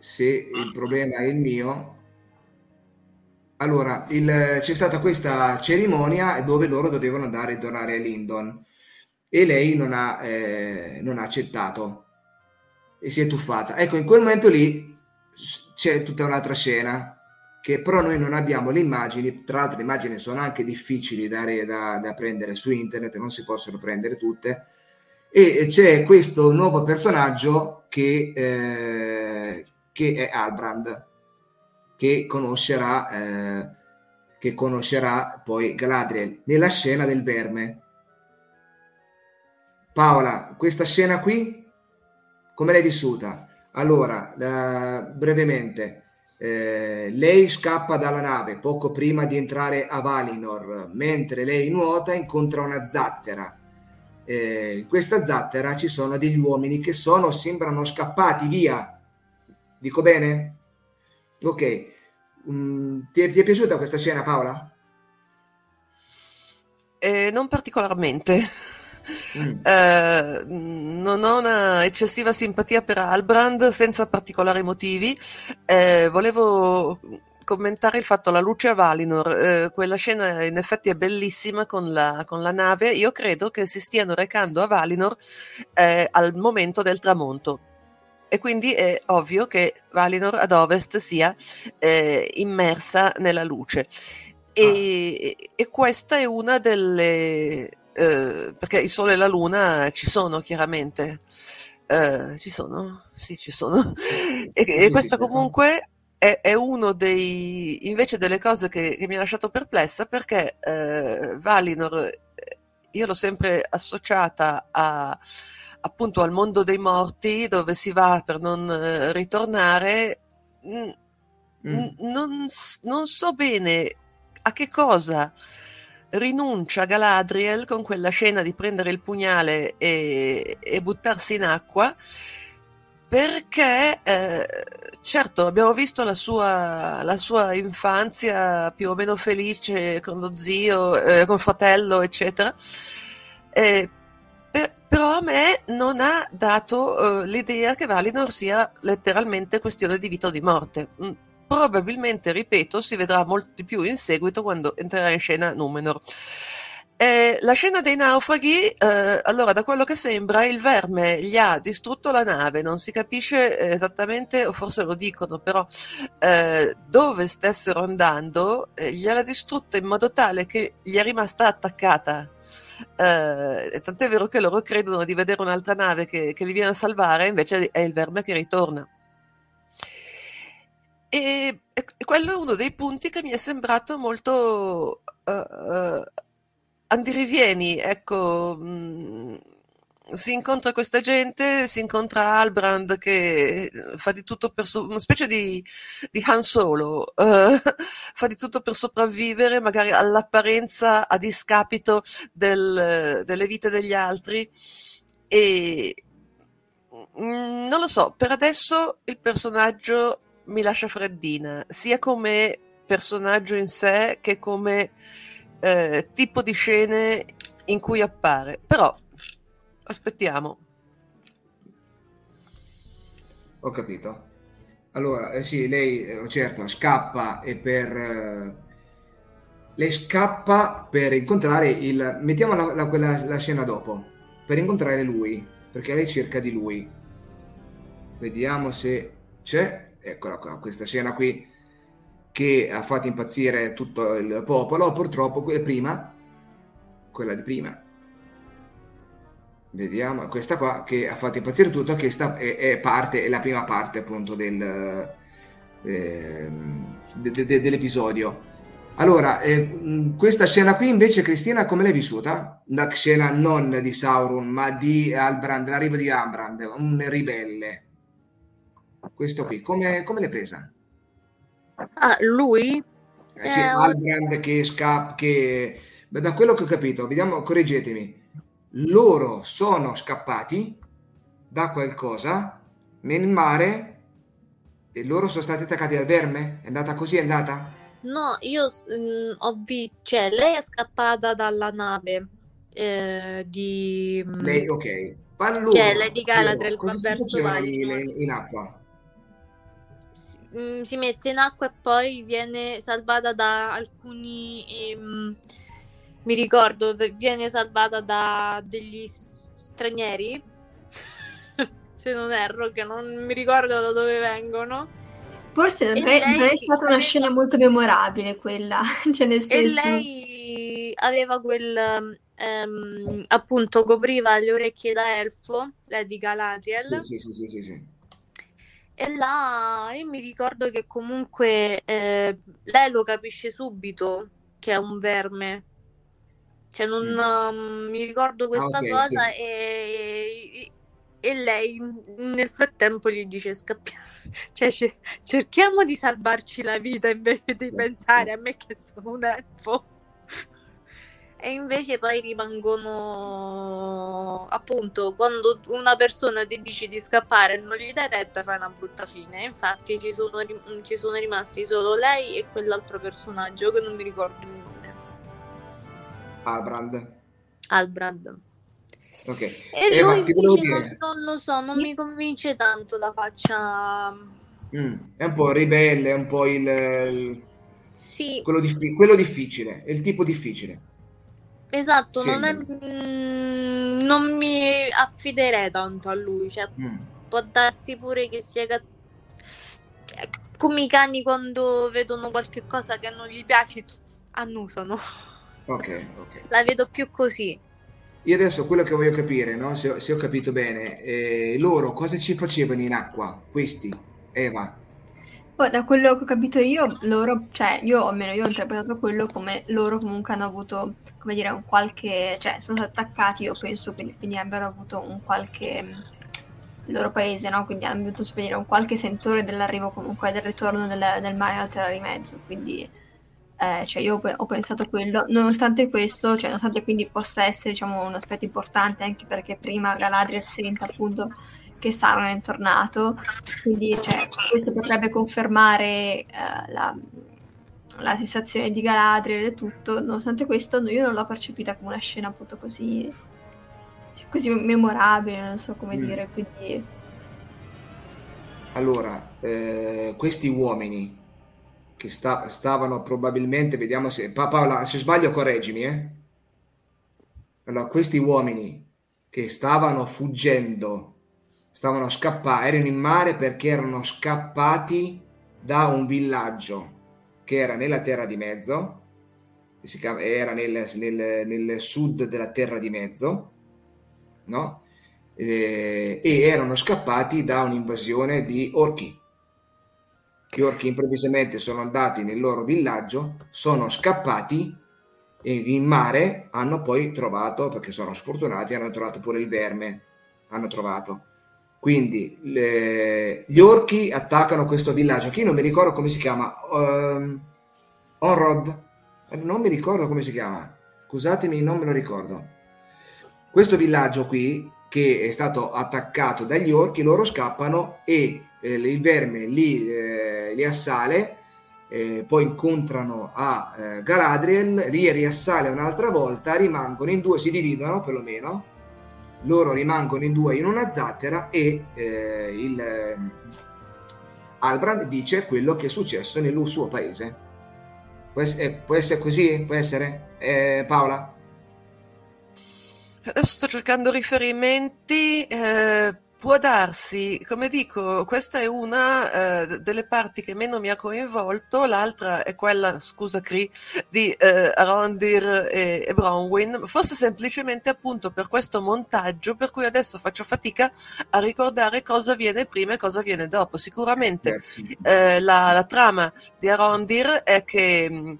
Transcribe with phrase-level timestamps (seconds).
[0.00, 0.24] se
[0.54, 1.96] il problema è il mio.
[3.60, 8.64] Allora, il- c'è stata questa cerimonia dove loro dovevano andare a donare a Lindon
[9.28, 12.04] e lei non ha, eh, non ha accettato
[13.00, 13.76] e si è tuffata.
[13.76, 14.96] Ecco, in quel momento lì
[15.74, 17.14] c'è tutta un'altra scena
[17.60, 21.44] che però noi non abbiamo le immagini, tra l'altro le immagini sono anche difficili da,
[21.64, 24.66] da- da prendere su internet, non si possono prendere tutte
[25.30, 31.06] e c'è questo nuovo personaggio che, eh, che è Albrand
[31.96, 33.76] che conoscerà eh,
[34.38, 37.80] che conoscerà poi Galadriel nella scena del verme
[39.92, 41.66] Paola questa scena qui
[42.54, 43.48] come l'hai vissuta?
[43.72, 46.04] allora la- brevemente
[46.38, 52.62] eh, lei scappa dalla nave poco prima di entrare a Valinor mentre lei nuota incontra
[52.62, 53.57] una zattera
[54.30, 59.00] eh, in questa zattera ci sono degli uomini che sono, sembrano scappati via.
[59.78, 60.56] Dico bene?
[61.42, 61.86] Ok.
[62.50, 64.70] Mm, ti, è, ti è piaciuta questa scena, Paola?
[66.98, 68.42] Eh, non particolarmente.
[69.38, 69.60] Mm.
[69.64, 75.18] Eh, non ho una eccessiva simpatia per Albrand senza particolari motivi.
[75.64, 76.98] Eh, volevo
[77.48, 79.32] commentare il fatto la luce a Valinor.
[79.32, 82.90] Eh, quella scena in effetti è bellissima con la, con la nave.
[82.90, 85.16] Io credo che si stiano recando a Valinor
[85.72, 87.60] eh, al momento del tramonto.
[88.28, 91.34] E quindi è ovvio che Valinor ad ovest sia
[91.78, 93.86] eh, immersa nella luce.
[94.52, 97.70] E, e questa è una delle...
[97.94, 101.20] eh, perché il sole e la luna ci sono chiaramente.
[101.86, 103.04] Eh, ci sono?
[103.14, 103.94] Sì, ci sono.
[104.52, 105.87] E, e questa comunque
[106.18, 107.88] è, è uno dei...
[107.88, 111.98] invece delle cose che, che mi ha lasciato perplessa perché eh, Valinor
[112.34, 112.58] eh,
[112.90, 115.16] io l'ho sempre associata a,
[115.80, 120.20] appunto al mondo dei morti dove si va per non eh, ritornare.
[120.66, 120.90] Mm,
[121.62, 122.46] n- non,
[122.82, 123.94] non so bene
[124.42, 125.32] a che cosa
[126.10, 131.94] rinuncia Galadriel con quella scena di prendere il pugnale e, e buttarsi in acqua
[133.08, 134.46] perché eh,
[135.08, 141.00] certo abbiamo visto la sua, la sua infanzia più o meno felice con lo zio,
[141.02, 142.54] eh, con fratello, eccetera.
[143.50, 143.88] Eh,
[144.50, 150.08] per- però a me non ha dato eh, l'idea che Valinor sia letteralmente questione di
[150.08, 150.88] vita o di morte.
[151.02, 151.10] Mm,
[151.48, 155.98] Probabilmente, ripeto, si vedrà molto di più in seguito quando entrerà in scena Numenor.
[157.00, 161.60] E la scena dei naufraghi, eh, allora da quello che sembra il verme gli ha
[161.60, 165.64] distrutto la nave, non si capisce esattamente, o forse lo dicono, però
[166.18, 172.28] eh, dove stessero andando, eh, gliel'ha distrutta in modo tale che gli è rimasta attaccata.
[172.96, 176.74] Eh, tant'è vero che loro credono di vedere un'altra nave che, che li viene a
[176.74, 178.84] salvare, invece è il verme che ritorna.
[181.08, 186.02] E, e quello è uno dei punti che mi è sembrato molto uh, uh,
[186.88, 189.34] andirivieni, ecco, mm,
[190.12, 195.26] si incontra questa gente, si incontra Albrand che fa di tutto per so- una specie
[195.26, 195.62] di,
[196.10, 197.58] di Han Solo, uh,
[198.14, 204.50] fa di tutto per sopravvivere, magari all'apparenza a discapito del, delle vite degli altri.
[205.28, 205.94] E
[207.20, 213.66] mm, non lo so, per adesso il personaggio mi lascia freddina, sia come personaggio in
[213.68, 214.92] sé che come
[215.60, 217.24] eh, tipo di scene
[217.66, 218.60] in cui appare.
[218.66, 218.94] Però
[219.84, 220.58] aspettiamo.
[223.60, 224.26] Ho capito.
[224.92, 227.96] Allora, eh sì, lei eh, certo scappa e per...
[227.96, 228.66] Eh,
[229.74, 232.18] lei scappa per incontrare il...
[232.22, 234.04] Mettiamo la, la, quella, la scena dopo,
[234.46, 236.90] per incontrare lui, perché lei cerca di lui.
[238.18, 241.46] Vediamo se c'è eccola qua, questa scena qui
[242.38, 246.14] che ha fatto impazzire tutto il popolo, purtroppo quella prima,
[247.10, 247.82] quella di prima,
[249.72, 253.40] vediamo, questa qua che ha fatto impazzire tutto, che sta, è, è, parte, è la
[253.40, 254.62] prima parte appunto del,
[255.82, 256.48] eh,
[257.14, 258.40] de, de, de, dell'episodio.
[258.98, 262.62] Allora, eh, questa scena qui invece, Cristina, come l'hai vissuta?
[262.66, 267.86] Una scena non di Sauron, ma di Albrand, l'arrivo di Albrand, un ribelle.
[269.12, 270.72] Questo qui, come, come l'hai presa?
[271.94, 272.82] Ah, lui?
[273.34, 275.80] Eh, sì, eh, Albrand che scappa, che...
[276.08, 278.28] Da quello che ho capito, vediamo, correggetemi,
[278.72, 280.78] loro sono scappati
[281.46, 282.60] da qualcosa
[283.02, 284.00] nel mare
[284.92, 286.60] e loro sono stati attaccati dal verme?
[286.62, 287.70] È andata così, è andata?
[288.00, 292.26] No, io mh, mm, ho visto, cioè lei è scappata dalla nave
[292.72, 294.24] eh, di...
[294.26, 295.14] Mm, lei, ok.
[295.36, 298.77] Parlo, che è Lady Galadriel cosa verso in, in acqua?
[300.50, 304.64] Mh, mm, si mette in acqua e poi viene salvata da alcuni...
[304.68, 305.36] Ehm,
[306.24, 309.08] mi ricordo, viene salvata da degli
[309.54, 310.42] stranieri,
[311.96, 314.96] se non erro, che non mi ricordo da dove vengono.
[315.52, 318.82] Forse non è, lei, è, stata una scena molto memorabile quella,
[319.14, 319.80] cioè nel senso...
[319.80, 322.18] E lei aveva quel...
[322.40, 327.00] Um, appunto copriva le orecchie da elfo, Lady Galadriel.
[327.02, 327.82] Sì, sì, sì, sì, sì.
[329.00, 334.28] E là io mi ricordo che comunque eh, lei lo capisce subito
[334.58, 335.64] che è un verme.
[336.72, 337.18] Cioè, non mm.
[337.18, 339.40] um, mi ricordo ah, questa ah, okay, cosa sì.
[339.40, 340.70] e,
[341.20, 341.80] e, lei
[342.16, 344.04] nel frattempo gli dice scappiamo,
[344.52, 344.68] cioè
[345.22, 349.84] cerchiamo di salvarci la vita invece di pensare a me che sono un elfo
[351.40, 352.88] e invece poi rimangono
[354.50, 358.68] appunto quando una persona ti dice di scappare e non gli dai retta fai una
[358.76, 359.44] brutta fine.
[359.44, 360.38] Infatti ci sono,
[360.82, 364.94] ci sono rimasti solo lei e quell'altro personaggio che non mi ricordo il nome.
[366.42, 367.12] Albrand.
[367.68, 368.36] Albrand.
[369.26, 369.40] Ok.
[369.42, 369.62] E
[369.92, 374.10] eh, lui invece non, non, lo so non mi convince tanto la faccia.
[374.76, 377.42] Mm, è un po' ribelle è un po' il, il...
[377.92, 378.40] Sì.
[378.42, 380.88] Quello, di, quello difficile, è il tipo difficile.
[381.70, 386.96] Esatto, non, è, mm, non, mi affiderei tanto a lui, cioè, mm.
[387.28, 388.84] può darsi pure che sia cat-
[390.56, 393.84] come i cani quando vedono qualche cosa che non gli piace,
[394.32, 394.98] annusano.
[395.66, 396.42] Ok, ok.
[396.48, 397.58] La vedo più così.
[398.22, 399.74] Io adesso quello che voglio capire, no?
[399.74, 403.40] se, se, ho capito bene, eh, loro cosa ci facevano in acqua?
[403.50, 403.90] Questi,
[404.32, 404.76] Eva?
[405.58, 409.26] Poi da quello che ho capito io, loro, cioè io almeno io ho interpretato quello
[409.26, 413.92] come loro comunque hanno avuto, come dire, un qualche, cioè sono stati attaccati, io penso,
[413.92, 415.84] quindi, quindi abbiano avuto un qualche,
[416.86, 417.64] il loro paese, no?
[417.64, 421.68] Quindi hanno avuto, dire, un qualche sentore dell'arrivo comunque del ritorno del, del mare al
[421.68, 422.88] terra di mezzo, quindi
[423.56, 428.14] eh, cioè io ho, pensato quello, nonostante questo, cioè nonostante quindi possa essere diciamo un
[428.14, 431.32] aspetto importante anche perché prima Galadriel senta appunto
[431.78, 433.16] che Sauron è tornato,
[433.62, 436.96] quindi cioè, questo potrebbe confermare uh, la,
[437.98, 442.28] la, sensazione di Galadriel e tutto, nonostante questo io non l'ho percepita come una scena
[442.28, 443.12] appunto così,
[444.30, 446.04] così memorabile, non so come mm.
[446.04, 446.84] dire, quindi...
[448.74, 451.16] Allora, eh, questi uomini
[451.96, 454.30] che sta, stavano probabilmente, vediamo se...
[454.30, 456.08] Pa- Paola, se sbaglio correggimi, eh?
[457.64, 458.86] allora, questi uomini
[459.28, 461.17] che stavano fuggendo,
[461.78, 465.22] stavano scappando, erano in mare perché erano scappati
[465.60, 466.96] da un villaggio
[467.44, 469.02] che era nella Terra di Mezzo,
[470.18, 473.52] era nel, nel, nel, sud della Terra di Mezzo,
[474.46, 474.82] no?
[475.36, 479.16] Eh, e erano scappati da un'invasione di orchi.
[480.52, 484.76] Gli orchi improvvisamente sono andati nel loro villaggio, sono scappati
[485.40, 490.02] e in mare hanno poi trovato, perché sono sfortunati, hanno trovato pure il verme,
[490.48, 491.22] hanno trovato.
[491.80, 496.54] Quindi le, gli orchi attaccano questo villaggio, che io non mi ricordo come si chiama,
[496.70, 497.40] um,
[498.18, 498.82] Onrod,
[499.42, 500.76] non mi ricordo come si chiama,
[501.06, 502.56] scusatemi, non me lo ricordo.
[503.50, 509.46] Questo villaggio qui, che è stato attaccato dagli orchi, loro scappano e eh, il verme
[509.46, 511.36] li, eh, li assale,
[511.88, 518.00] eh, poi incontrano a eh, Galadriel, li riassale un'altra volta, rimangono in due, si dividono
[518.00, 518.64] perlomeno,
[519.42, 523.16] loro rimangono in due in una zattera e eh, il eh,
[524.60, 527.46] Albrand dice quello che è successo nel suo paese.
[528.32, 529.64] Può essere, può essere così?
[529.64, 530.34] Può essere?
[530.38, 531.34] Eh, Paola?
[533.24, 535.44] Adesso sto cercando riferimenti.
[535.46, 540.94] Eh, Può darsi, come dico, questa è una eh, delle parti che meno mi ha
[540.94, 543.68] coinvolto, l'altra è quella, scusa Cri,
[544.08, 550.20] di eh, Arondir e, e Bronwyn, forse semplicemente appunto per questo montaggio, per cui adesso
[550.20, 550.92] faccio fatica
[551.30, 553.76] a ricordare cosa viene prima e cosa viene dopo.
[553.76, 554.62] Sicuramente
[555.02, 558.08] eh, la, la, trama di Arondir è che...
[558.08, 558.38] Mh,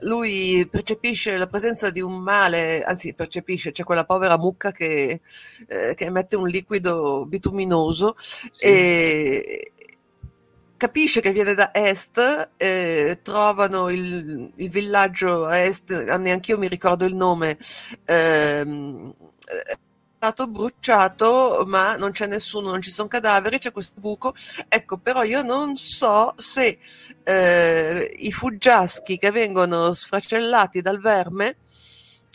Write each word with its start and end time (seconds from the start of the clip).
lui 0.00 0.66
percepisce 0.70 1.36
la 1.36 1.46
presenza 1.46 1.90
di 1.90 2.00
un 2.00 2.18
male, 2.18 2.82
anzi 2.82 3.14
percepisce, 3.14 3.72
c'è 3.72 3.84
quella 3.84 4.04
povera 4.04 4.38
mucca 4.38 4.72
che, 4.72 5.20
eh, 5.66 5.94
che 5.94 6.04
emette 6.04 6.36
un 6.36 6.48
liquido 6.48 7.24
bituminoso 7.26 8.16
sì. 8.18 8.66
e 8.66 9.72
capisce 10.76 11.20
che 11.20 11.32
viene 11.32 11.54
da 11.54 11.72
est, 11.72 12.50
eh, 12.56 13.18
trovano 13.22 13.88
il, 13.88 14.52
il, 14.56 14.68
villaggio 14.68 15.46
a 15.46 15.58
est, 15.58 15.90
neanche 16.18 16.50
io 16.50 16.58
mi 16.58 16.68
ricordo 16.68 17.04
il 17.06 17.14
nome, 17.14 17.56
ehm, 18.04 19.14
stato 20.24 20.46
bruciato, 20.46 21.64
ma 21.66 21.96
non 21.96 22.10
c'è 22.10 22.26
nessuno, 22.26 22.70
non 22.70 22.80
ci 22.80 22.90
sono 22.90 23.08
cadaveri, 23.08 23.58
c'è 23.58 23.72
questo 23.72 24.00
buco. 24.00 24.34
Ecco, 24.68 24.96
però 24.96 25.22
io 25.22 25.42
non 25.42 25.76
so 25.76 26.32
se 26.36 26.78
eh, 27.22 28.14
i 28.18 28.32
fuggiaschi 28.32 29.18
che 29.18 29.30
vengono 29.30 29.92
sfracellati 29.92 30.80
dal 30.80 30.98
verme, 30.98 31.56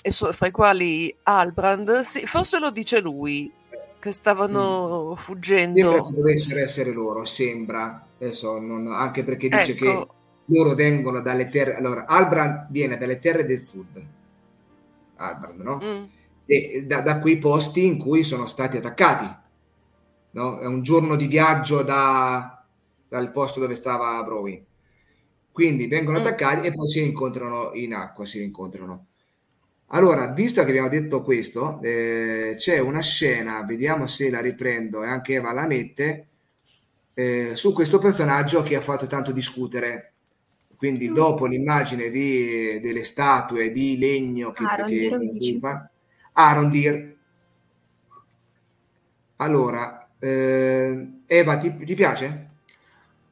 e 0.01 0.11
so, 0.11 0.31
fra 0.31 0.47
i 0.47 0.51
quali 0.51 1.13
Albrand, 1.23 2.01
sì, 2.01 2.25
forse 2.27 2.59
lo 2.59 2.69
dice 2.69 2.99
lui, 2.99 3.51
che 3.97 4.11
stavano 4.11 5.11
mm. 5.11 5.15
fuggendo. 5.15 5.91
Sembra 5.91 6.11
dovessero 6.11 6.59
essere 6.59 6.91
loro, 6.91 7.25
sembra, 7.25 8.05
adesso, 8.19 8.59
non, 8.59 8.91
anche 8.91 9.23
perché 9.23 9.49
dice 9.49 9.71
ecco. 9.71 9.85
che 9.85 10.07
loro 10.45 10.75
vengono 10.75 11.21
dalle 11.21 11.49
terre, 11.49 11.75
allora 11.75 12.05
Albrand 12.05 12.67
viene 12.69 12.97
dalle 12.97 13.17
terre 13.17 13.45
del 13.45 13.63
sud, 13.63 14.05
Albrand, 15.15 15.61
no? 15.61 15.81
Mm 15.83 16.17
e 16.51 16.85
da, 16.87 17.01
da, 17.01 17.19
quei 17.19 17.37
posti 17.37 17.85
in 17.85 17.99
cui 17.99 18.23
sono 18.23 18.47
stati 18.47 18.77
attaccati. 18.77 19.37
No? 20.31 20.57
È 20.57 20.65
un 20.65 20.81
giorno 20.81 21.15
di 21.15 21.27
viaggio 21.27 21.83
da, 21.83 22.65
dal 23.07 23.31
posto 23.31 23.59
dove 23.59 23.75
stava 23.75 24.23
Browi. 24.23 24.65
Quindi 25.51 25.85
vengono 25.85 26.17
mm. 26.17 26.21
attaccati 26.21 26.65
e 26.65 26.73
poi 26.73 26.87
si 26.87 27.05
incontrano 27.05 27.69
in 27.73 27.93
acqua, 27.93 28.25
si 28.25 28.41
incontrano. 28.41 29.05
Allora, 29.91 30.25
visto 30.27 30.63
che 30.63 30.69
abbiamo 30.69 30.89
detto 30.89 31.21
questo, 31.21 31.79
eh, 31.83 32.55
c'è 32.57 32.79
una 32.79 33.01
scena, 33.01 33.63
vediamo 33.63 34.07
se 34.07 34.31
la 34.31 34.41
riprendo 34.41 35.03
e 35.03 35.07
anche 35.07 35.33
Eva 35.33 35.53
la 35.53 35.67
mette, 35.67 36.27
eh, 37.13 37.51
su 37.53 37.73
questo 37.73 37.99
personaggio 37.99 38.63
che 38.63 38.75
ha 38.75 38.81
fatto 38.81 39.05
tanto 39.05 39.31
discutere. 39.31 40.13
Quindi, 40.75 41.09
mm. 41.09 41.13
dopo 41.13 41.45
l'immagine 41.45 42.09
di, 42.09 42.79
delle 42.79 43.03
statue 43.03 43.71
di 43.71 43.99
legno 43.99 44.51
che, 44.51 44.63
ah, 44.63 44.83
che, 44.83 45.37
che 45.39 45.59
Arondir. 46.39 47.17
Allora, 49.37 50.07
eh, 50.19 51.07
Eva, 51.25 51.57
ti, 51.57 51.83
ti 51.83 51.95
piace? 51.95 52.47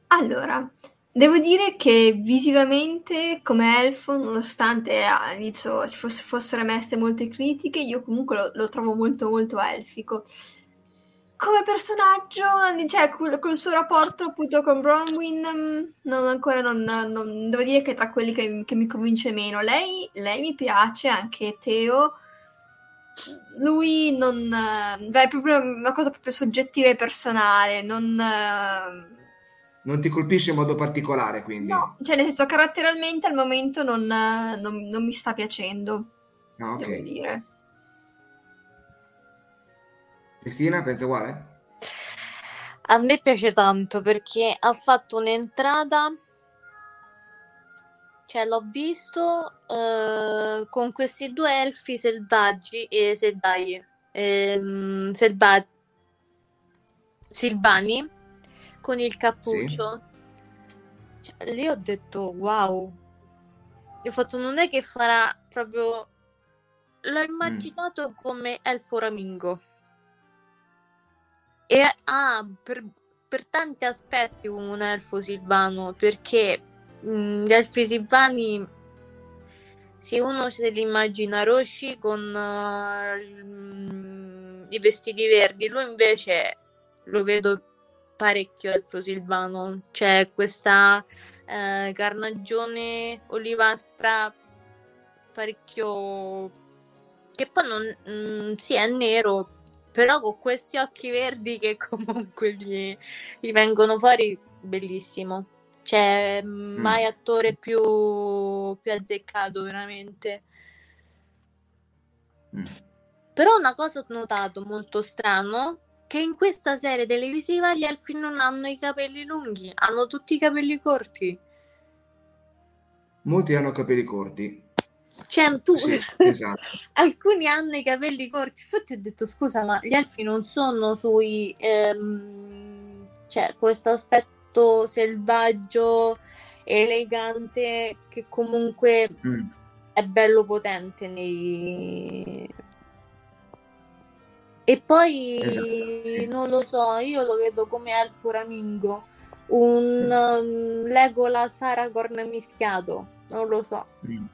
Allora, 0.08 0.70
devo 1.10 1.38
dire 1.38 1.76
che 1.76 2.12
visivamente 2.22 3.40
come 3.42 3.82
elfo, 3.82 4.18
nonostante 4.18 5.04
all'inizio 5.04 5.88
ci 5.88 5.96
fosse, 5.96 6.22
fossero 6.22 6.62
emesse 6.62 6.98
molte 6.98 7.28
critiche, 7.28 7.78
io 7.78 8.02
comunque 8.02 8.36
lo, 8.36 8.50
lo, 8.54 8.68
trovo 8.68 8.94
molto 8.94 9.30
molto 9.30 9.58
elfico. 9.58 10.24
Come 11.36 11.62
personaggio, 11.64 12.44
cioè 12.88 13.08
col, 13.10 13.38
col 13.38 13.56
suo 13.56 13.70
rapporto 13.70 14.24
appunto 14.24 14.62
con 14.62 14.80
Bronwyn, 14.82 15.40
mm, 15.40 15.84
non, 16.02 16.26
ancora 16.26 16.60
non, 16.60 16.82
non, 16.82 17.48
devo 17.48 17.62
dire 17.62 17.80
che 17.80 17.92
è 17.92 17.94
tra 17.94 18.10
quelli 18.10 18.32
che, 18.32 18.64
che 18.66 18.74
mi 18.74 18.86
convince 18.86 19.32
meno. 19.32 19.60
Lei, 19.60 20.10
lei 20.14 20.40
mi 20.40 20.54
piace, 20.54 21.08
anche 21.08 21.56
Teo, 21.60 22.14
lui 23.58 24.16
non... 24.16 24.48
Beh, 25.08 25.22
è 25.22 25.28
proprio 25.28 25.60
una 25.60 25.92
cosa 25.92 26.10
proprio 26.10 26.32
soggettiva 26.32 26.88
e 26.88 26.96
personale, 26.96 27.82
non... 27.82 28.14
Non 29.80 30.00
ti 30.00 30.08
colpisce 30.08 30.50
in 30.50 30.56
modo 30.56 30.74
particolare, 30.74 31.42
quindi? 31.42 31.72
No, 31.72 31.96
cioè 32.02 32.16
nel 32.16 32.26
senso 32.26 32.46
caratterialmente 32.46 33.26
al 33.26 33.34
momento 33.34 33.82
non, 33.82 34.04
non, 34.04 34.88
non 34.88 35.04
mi 35.04 35.12
sta 35.12 35.32
piacendo, 35.32 36.04
ah, 36.58 36.72
okay. 36.72 36.88
devo 36.88 37.02
dire. 37.02 37.44
Cristina, 40.40 40.82
pensa 40.82 41.04
uguale? 41.04 41.46
A 42.90 42.98
me 42.98 43.18
piace 43.22 43.52
tanto 43.52 44.00
perché 44.02 44.54
ha 44.58 44.72
fatto 44.72 45.18
un'entrata 45.18 46.12
cioè, 48.28 48.44
l'ho 48.44 48.60
visto 48.70 49.62
uh, 49.68 50.68
con 50.68 50.92
questi 50.92 51.32
due 51.32 51.62
elfi 51.62 51.96
selvaggi 51.96 52.84
e 52.84 53.16
selvaggi, 53.16 53.82
ehm, 54.12 55.12
selva- 55.14 55.66
silvani 57.30 58.06
con 58.82 58.98
il 58.98 59.16
cappuccio. 59.16 60.02
Sì. 61.22 61.32
Cioè, 61.32 61.54
lì 61.54 61.68
ho 61.68 61.76
detto 61.76 62.34
wow. 62.36 62.92
Ho 64.04 64.10
fatto 64.10 64.36
non 64.36 64.58
è 64.58 64.68
che 64.68 64.82
farà 64.82 65.34
proprio. 65.48 66.08
L'ho 67.00 67.22
immaginato 67.22 68.10
mm. 68.10 68.12
come 68.12 68.58
elfo 68.60 68.98
ramingo. 68.98 69.60
E 71.66 71.80
ha 71.80 71.94
ah, 72.04 72.46
per, 72.62 72.84
per 73.26 73.46
tanti 73.46 73.86
aspetti 73.86 74.48
un 74.48 74.82
elfo 74.82 75.18
silvano 75.22 75.94
perché 75.94 76.67
Mm, 76.67 76.67
gli 77.00 77.52
elfi 77.52 77.86
silvani 77.86 78.76
sì, 79.98 80.20
uno 80.20 80.48
se 80.48 80.70
li 80.70 80.80
immagina 80.82 81.42
rossi 81.42 81.98
con 81.98 82.20
uh, 82.32 83.18
i 84.70 84.78
vestiti 84.78 85.26
verdi, 85.26 85.66
lui 85.66 85.82
invece 85.88 86.56
lo 87.04 87.24
vedo 87.24 87.60
parecchio 88.16 88.72
elfo 88.72 89.00
silvano, 89.00 89.82
c'è 89.90 90.30
questa 90.32 91.04
uh, 91.04 91.92
carnagione 91.92 93.22
olivastra 93.28 94.32
parecchio 95.32 96.50
che 97.34 97.48
poi 97.52 97.66
non 97.68 97.96
mm, 98.08 98.54
sì 98.56 98.74
è 98.74 98.88
nero 98.88 99.48
però 99.92 100.20
con 100.20 100.38
questi 100.40 100.78
occhi 100.78 101.10
verdi 101.10 101.58
che 101.58 101.76
comunque 101.88 102.54
gli, 102.54 102.96
gli 103.38 103.52
vengono 103.52 103.98
fuori 103.98 104.36
bellissimo 104.60 105.57
c'è 105.88 106.42
mm. 106.44 106.76
mai 106.76 107.06
attore 107.06 107.54
più, 107.54 107.80
più 108.78 108.92
azzeccato, 108.92 109.62
veramente. 109.62 110.42
Mm. 112.54 112.66
Però 113.32 113.56
una 113.56 113.74
cosa 113.74 114.00
ho 114.00 114.04
notato 114.08 114.66
molto 114.66 115.00
strano, 115.00 115.78
che 116.06 116.20
in 116.20 116.36
questa 116.36 116.76
serie 116.76 117.06
televisiva 117.06 117.74
gli 117.74 117.84
elfi 117.84 118.12
non 118.12 118.38
hanno 118.38 118.66
i 118.66 118.76
capelli 118.76 119.24
lunghi, 119.24 119.72
hanno 119.74 120.06
tutti 120.06 120.34
i 120.34 120.38
capelli 120.38 120.78
corti. 120.78 121.38
Molti 123.22 123.54
hanno 123.54 123.70
capelli 123.70 124.04
corti. 124.04 124.62
Cioè, 125.26 125.58
tu... 125.62 125.74
Sì, 125.74 125.98
esatto. 126.18 126.60
alcuni 126.94 127.46
hanno 127.46 127.76
i 127.76 127.82
capelli 127.82 128.28
corti. 128.28 128.60
Infatti 128.60 128.92
ho 128.92 129.00
detto, 129.00 129.24
scusa, 129.24 129.64
ma 129.64 129.78
gli 129.80 129.94
elfi 129.94 130.22
non 130.22 130.44
sono 130.44 130.96
sui... 130.96 131.56
Ehm... 131.56 133.06
Cioè, 133.26 133.54
questo 133.58 133.90
aspetto 133.90 134.37
selvaggio, 134.86 136.18
elegante, 136.64 137.96
che 138.08 138.26
comunque 138.28 139.08
Mm. 139.26 139.48
è 139.92 140.04
bello 140.04 140.44
potente 140.44 141.08
nei... 141.08 142.48
E 144.64 144.82
poi, 144.84 145.40
Esatto, 145.40 146.30
non 146.30 146.50
lo 146.50 146.66
so, 146.68 146.98
io 146.98 147.22
lo 147.22 147.36
vedo 147.36 147.66
come 147.66 147.90
elfo 147.90 148.30
ramingo, 148.30 149.06
un 149.46 150.10
um, 150.10 150.86
Legolas 150.86 151.62
Aragorn 151.62 152.28
mischiato, 152.28 153.06
non 153.30 153.48
lo 153.48 153.64
so. 153.66 153.86
Mm. 154.06 154.26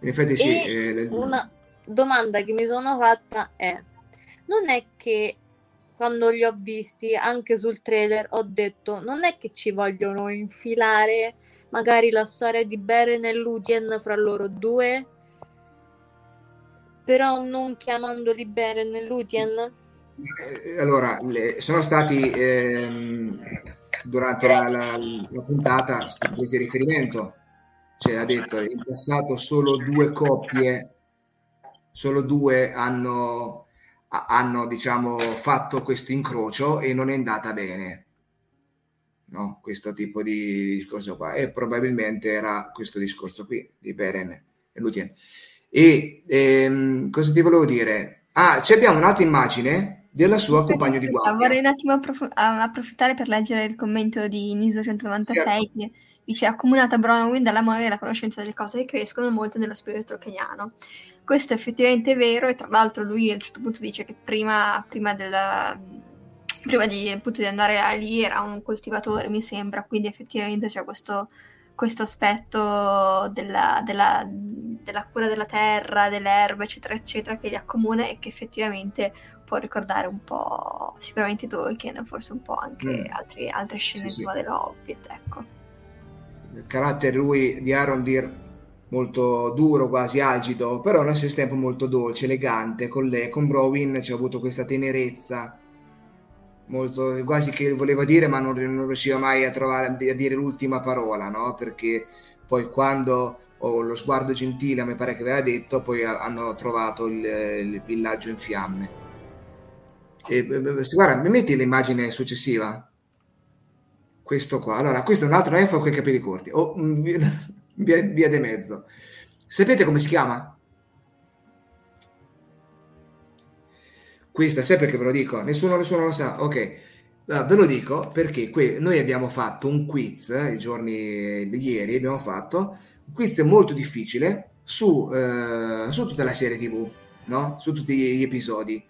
In 0.00 0.08
effetti 0.08 0.36
sì. 0.36 0.64
Eh, 0.64 1.08
una 1.10 1.48
domanda 1.86 2.42
che 2.42 2.52
mi 2.52 2.66
sono 2.66 2.98
fatta 2.98 3.52
è, 3.56 3.80
non 4.46 4.68
è 4.68 4.84
che 4.96 5.36
quando 5.96 6.30
li 6.30 6.44
ho 6.44 6.54
visti 6.56 7.14
anche 7.16 7.56
sul 7.56 7.80
trailer 7.82 8.26
ho 8.30 8.42
detto, 8.42 9.00
non 9.00 9.24
è 9.24 9.36
che 9.38 9.52
ci 9.52 9.70
vogliono 9.70 10.28
infilare 10.28 11.34
magari 11.70 12.10
la 12.10 12.24
storia 12.24 12.64
di 12.64 12.76
Beren 12.78 13.24
e 13.24 13.34
Lúthien 13.34 13.96
fra 14.00 14.14
loro 14.16 14.48
due, 14.48 15.06
però 17.04 17.42
non 17.42 17.76
chiamandoli 17.76 18.46
Beren 18.46 18.94
e 18.94 19.02
Lúthien? 19.04 19.50
Eh, 19.56 20.80
Allora, 20.80 21.18
le- 21.22 21.60
sono 21.60 21.82
stati 21.82 22.30
ehm, 22.30 23.38
durante 24.04 24.46
la, 24.48 24.68
la- 24.68 24.96
la 24.98 25.42
puntata 25.42 26.06
presi 26.34 26.56
riferimento, 26.56 27.34
cioè 27.98 28.16
ha 28.16 28.24
detto 28.24 28.60
in 28.60 28.82
passato 28.82 29.36
solo 29.36 29.76
due 29.76 30.12
coppie, 30.12 30.94
solo 31.92 32.22
due 32.22 32.72
hanno, 32.72 33.63
ha- 33.63 33.63
hanno 34.26 34.66
diciamo 34.66 35.18
fatto 35.18 35.82
questo 35.82 36.12
incrocio 36.12 36.80
e 36.80 36.94
non 36.94 37.10
è 37.10 37.14
andata 37.14 37.52
bene. 37.52 38.06
No? 39.26 39.58
Questo 39.60 39.92
tipo 39.92 40.22
di 40.22 40.76
discorso 40.76 41.16
qua 41.16 41.32
e 41.32 41.50
probabilmente 41.50 42.30
era 42.30 42.70
questo 42.72 42.98
discorso 42.98 43.46
qui 43.46 43.68
di 43.78 43.92
Beren 43.94 44.30
e 44.30 44.80
Lúthien. 44.80 45.12
E 45.68 46.22
ehm, 46.26 47.10
cosa 47.10 47.32
ti 47.32 47.40
volevo 47.40 47.64
dire? 47.64 48.26
Ah, 48.32 48.62
ci 48.62 48.72
abbiamo 48.72 48.98
un'altra 48.98 49.24
immagine 49.24 50.08
della 50.10 50.38
sua 50.38 50.64
compagno 50.64 50.98
di 50.98 51.06
Aspetta, 51.06 51.18
guardia. 51.18 51.36
Vorrei 51.36 51.58
un 51.58 51.66
attimo 51.66 51.92
approf- 51.92 52.30
a- 52.32 52.62
approfittare 52.62 53.14
per 53.14 53.26
leggere 53.26 53.64
il 53.64 53.74
commento 53.74 54.28
di 54.28 54.54
Niso196 54.54 55.32
Certo. 55.34 55.70
che 55.76 55.90
dice 56.24 56.46
accomunata 56.46 56.98
Bronwyn 56.98 57.42
dalla 57.42 57.62
moglie 57.62 57.86
e 57.86 57.88
la 57.88 57.98
conoscenza 57.98 58.40
delle 58.40 58.54
cose 58.54 58.78
che 58.78 58.84
crescono 58.84 59.30
molto 59.30 59.58
nello 59.58 59.74
spirito 59.74 60.04
tolkieniano. 60.04 60.72
Questo 61.24 61.52
è 61.54 61.56
effettivamente 61.56 62.14
vero 62.14 62.48
e 62.48 62.54
tra 62.54 62.66
l'altro 62.68 63.02
lui 63.02 63.30
a 63.30 63.34
un 63.34 63.40
certo 63.40 63.60
punto 63.60 63.80
dice 63.80 64.04
che 64.04 64.14
prima, 64.14 64.84
prima 64.86 65.14
della- 65.14 65.78
prima 66.62 66.86
di, 66.86 67.08
appunto, 67.10 67.40
di 67.40 67.46
andare 67.46 67.96
lì 67.98 68.22
era 68.22 68.40
un 68.40 68.62
coltivatore 68.62 69.28
mi 69.28 69.40
sembra, 69.42 69.84
quindi 69.84 70.08
effettivamente 70.08 70.66
c'è 70.66 70.84
questo, 70.84 71.28
questo 71.74 72.02
aspetto 72.02 73.28
della, 73.32 73.82
della- 73.84 74.26
della 74.28 75.06
cura 75.10 75.26
della 75.28 75.46
terra, 75.46 76.08
delle 76.10 76.28
erbe 76.30 76.64
eccetera 76.64 76.94
eccetera 76.94 77.36
che 77.38 77.48
li 77.48 77.56
accomuna 77.56 78.06
e 78.06 78.18
che 78.18 78.28
effettivamente 78.28 79.10
può 79.44 79.56
ricordare 79.58 80.06
un 80.06 80.22
po' 80.24 80.94
sicuramente 80.98 81.46
Tolkien, 81.46 82.04
forse 82.04 82.32
un 82.32 82.42
po' 82.42 82.54
anche 82.54 82.86
Mm. 83.08 83.12
altri- 83.12 83.48
altre 83.50 83.78
scene 83.78 84.08
Sì, 84.08 84.14
sì. 84.16 84.20
insomma, 84.22 84.36
dell'Hobbit, 84.40 85.06
ecco. 85.10 85.44
Il 86.54 86.64
carattere 86.66 87.16
lui 87.16 87.62
di 87.62 87.72
Arondir 87.72 88.30
molto 88.94 89.50
duro, 89.50 89.88
quasi 89.88 90.20
algido, 90.20 90.80
però 90.80 91.00
allo 91.00 91.14
stesso 91.14 91.34
tempo 91.34 91.56
molto 91.56 91.86
dolce, 91.86 92.26
elegante. 92.26 92.86
Con 92.88 93.08
lei, 93.08 93.28
con 93.28 93.48
Browin 93.48 93.98
c'è 94.00 94.12
avuto 94.12 94.38
questa 94.38 94.64
tenerezza, 94.64 95.58
molto, 96.66 97.22
quasi 97.24 97.50
che 97.50 97.72
voleva 97.72 98.04
dire, 98.04 98.28
ma 98.28 98.38
non, 98.38 98.54
non 98.56 98.86
riusciva 98.86 99.18
mai 99.18 99.44
a 99.44 99.50
trovare 99.50 99.86
a 99.88 100.14
dire 100.14 100.34
l'ultima 100.34 100.80
parola, 100.80 101.28
no? 101.28 101.54
Perché 101.54 102.06
poi 102.46 102.70
quando 102.70 103.38
ho 103.58 103.80
lo 103.80 103.94
sguardo 103.94 104.32
gentile, 104.32 104.84
mi 104.84 104.94
pare 104.94 105.16
che 105.16 105.22
aveva 105.22 105.40
detto, 105.40 105.82
poi 105.82 106.04
ha- 106.04 106.20
hanno 106.20 106.54
trovato 106.54 107.06
il, 107.06 107.24
il 107.24 107.82
villaggio 107.84 108.28
in 108.28 108.36
fiamme. 108.36 109.02
E, 110.26 110.46
guarda, 110.94 111.20
mi 111.20 111.28
metti 111.28 111.56
l'immagine 111.56 112.10
successiva? 112.10 112.88
Questo 114.22 114.58
qua. 114.58 114.76
Allora, 114.76 115.02
questo 115.02 115.24
è 115.24 115.28
un 115.28 115.34
altro 115.34 115.56
elfo 115.56 115.78
con 115.78 115.88
i 115.88 115.94
capelli 115.94 116.18
corti. 116.18 116.50
O 116.52 116.74
mm, 116.78 117.06
via, 117.74 118.00
via, 118.02 118.28
de 118.28 118.38
mezzo. 118.38 118.84
Sapete 119.46 119.84
come 119.84 119.98
si 119.98 120.08
chiama? 120.08 120.56
Questa, 124.30 124.62
sai 124.62 124.78
perché 124.78 124.96
ve 124.98 125.04
lo 125.04 125.10
dico? 125.12 125.40
Nessuno, 125.42 125.76
nessuno 125.76 126.04
lo 126.06 126.12
sa. 126.12 126.42
Ok, 126.42 126.92
Ah, 127.28 127.42
ve 127.44 127.54
lo 127.54 127.64
dico 127.64 128.10
perché 128.12 128.50
que- 128.50 128.76
noi 128.80 128.98
abbiamo 128.98 129.30
fatto 129.30 129.66
un 129.66 129.86
quiz 129.86 130.28
eh, 130.28 130.52
i 130.52 130.58
giorni 130.58 131.48
di 131.48 131.56
ieri, 131.70 131.94
abbiamo 131.96 132.18
fatto 132.18 132.76
un 133.06 133.14
quiz 133.14 133.38
molto 133.38 133.72
difficile 133.72 134.50
su, 134.62 135.10
eh, 135.10 135.86
su 135.90 136.06
tutta 136.06 136.22
la 136.22 136.34
serie 136.34 136.58
TV, 136.58 136.86
no? 137.26 137.56
Su 137.60 137.72
tutti 137.72 137.96
gli 137.96 138.22
episodi. 138.22 138.84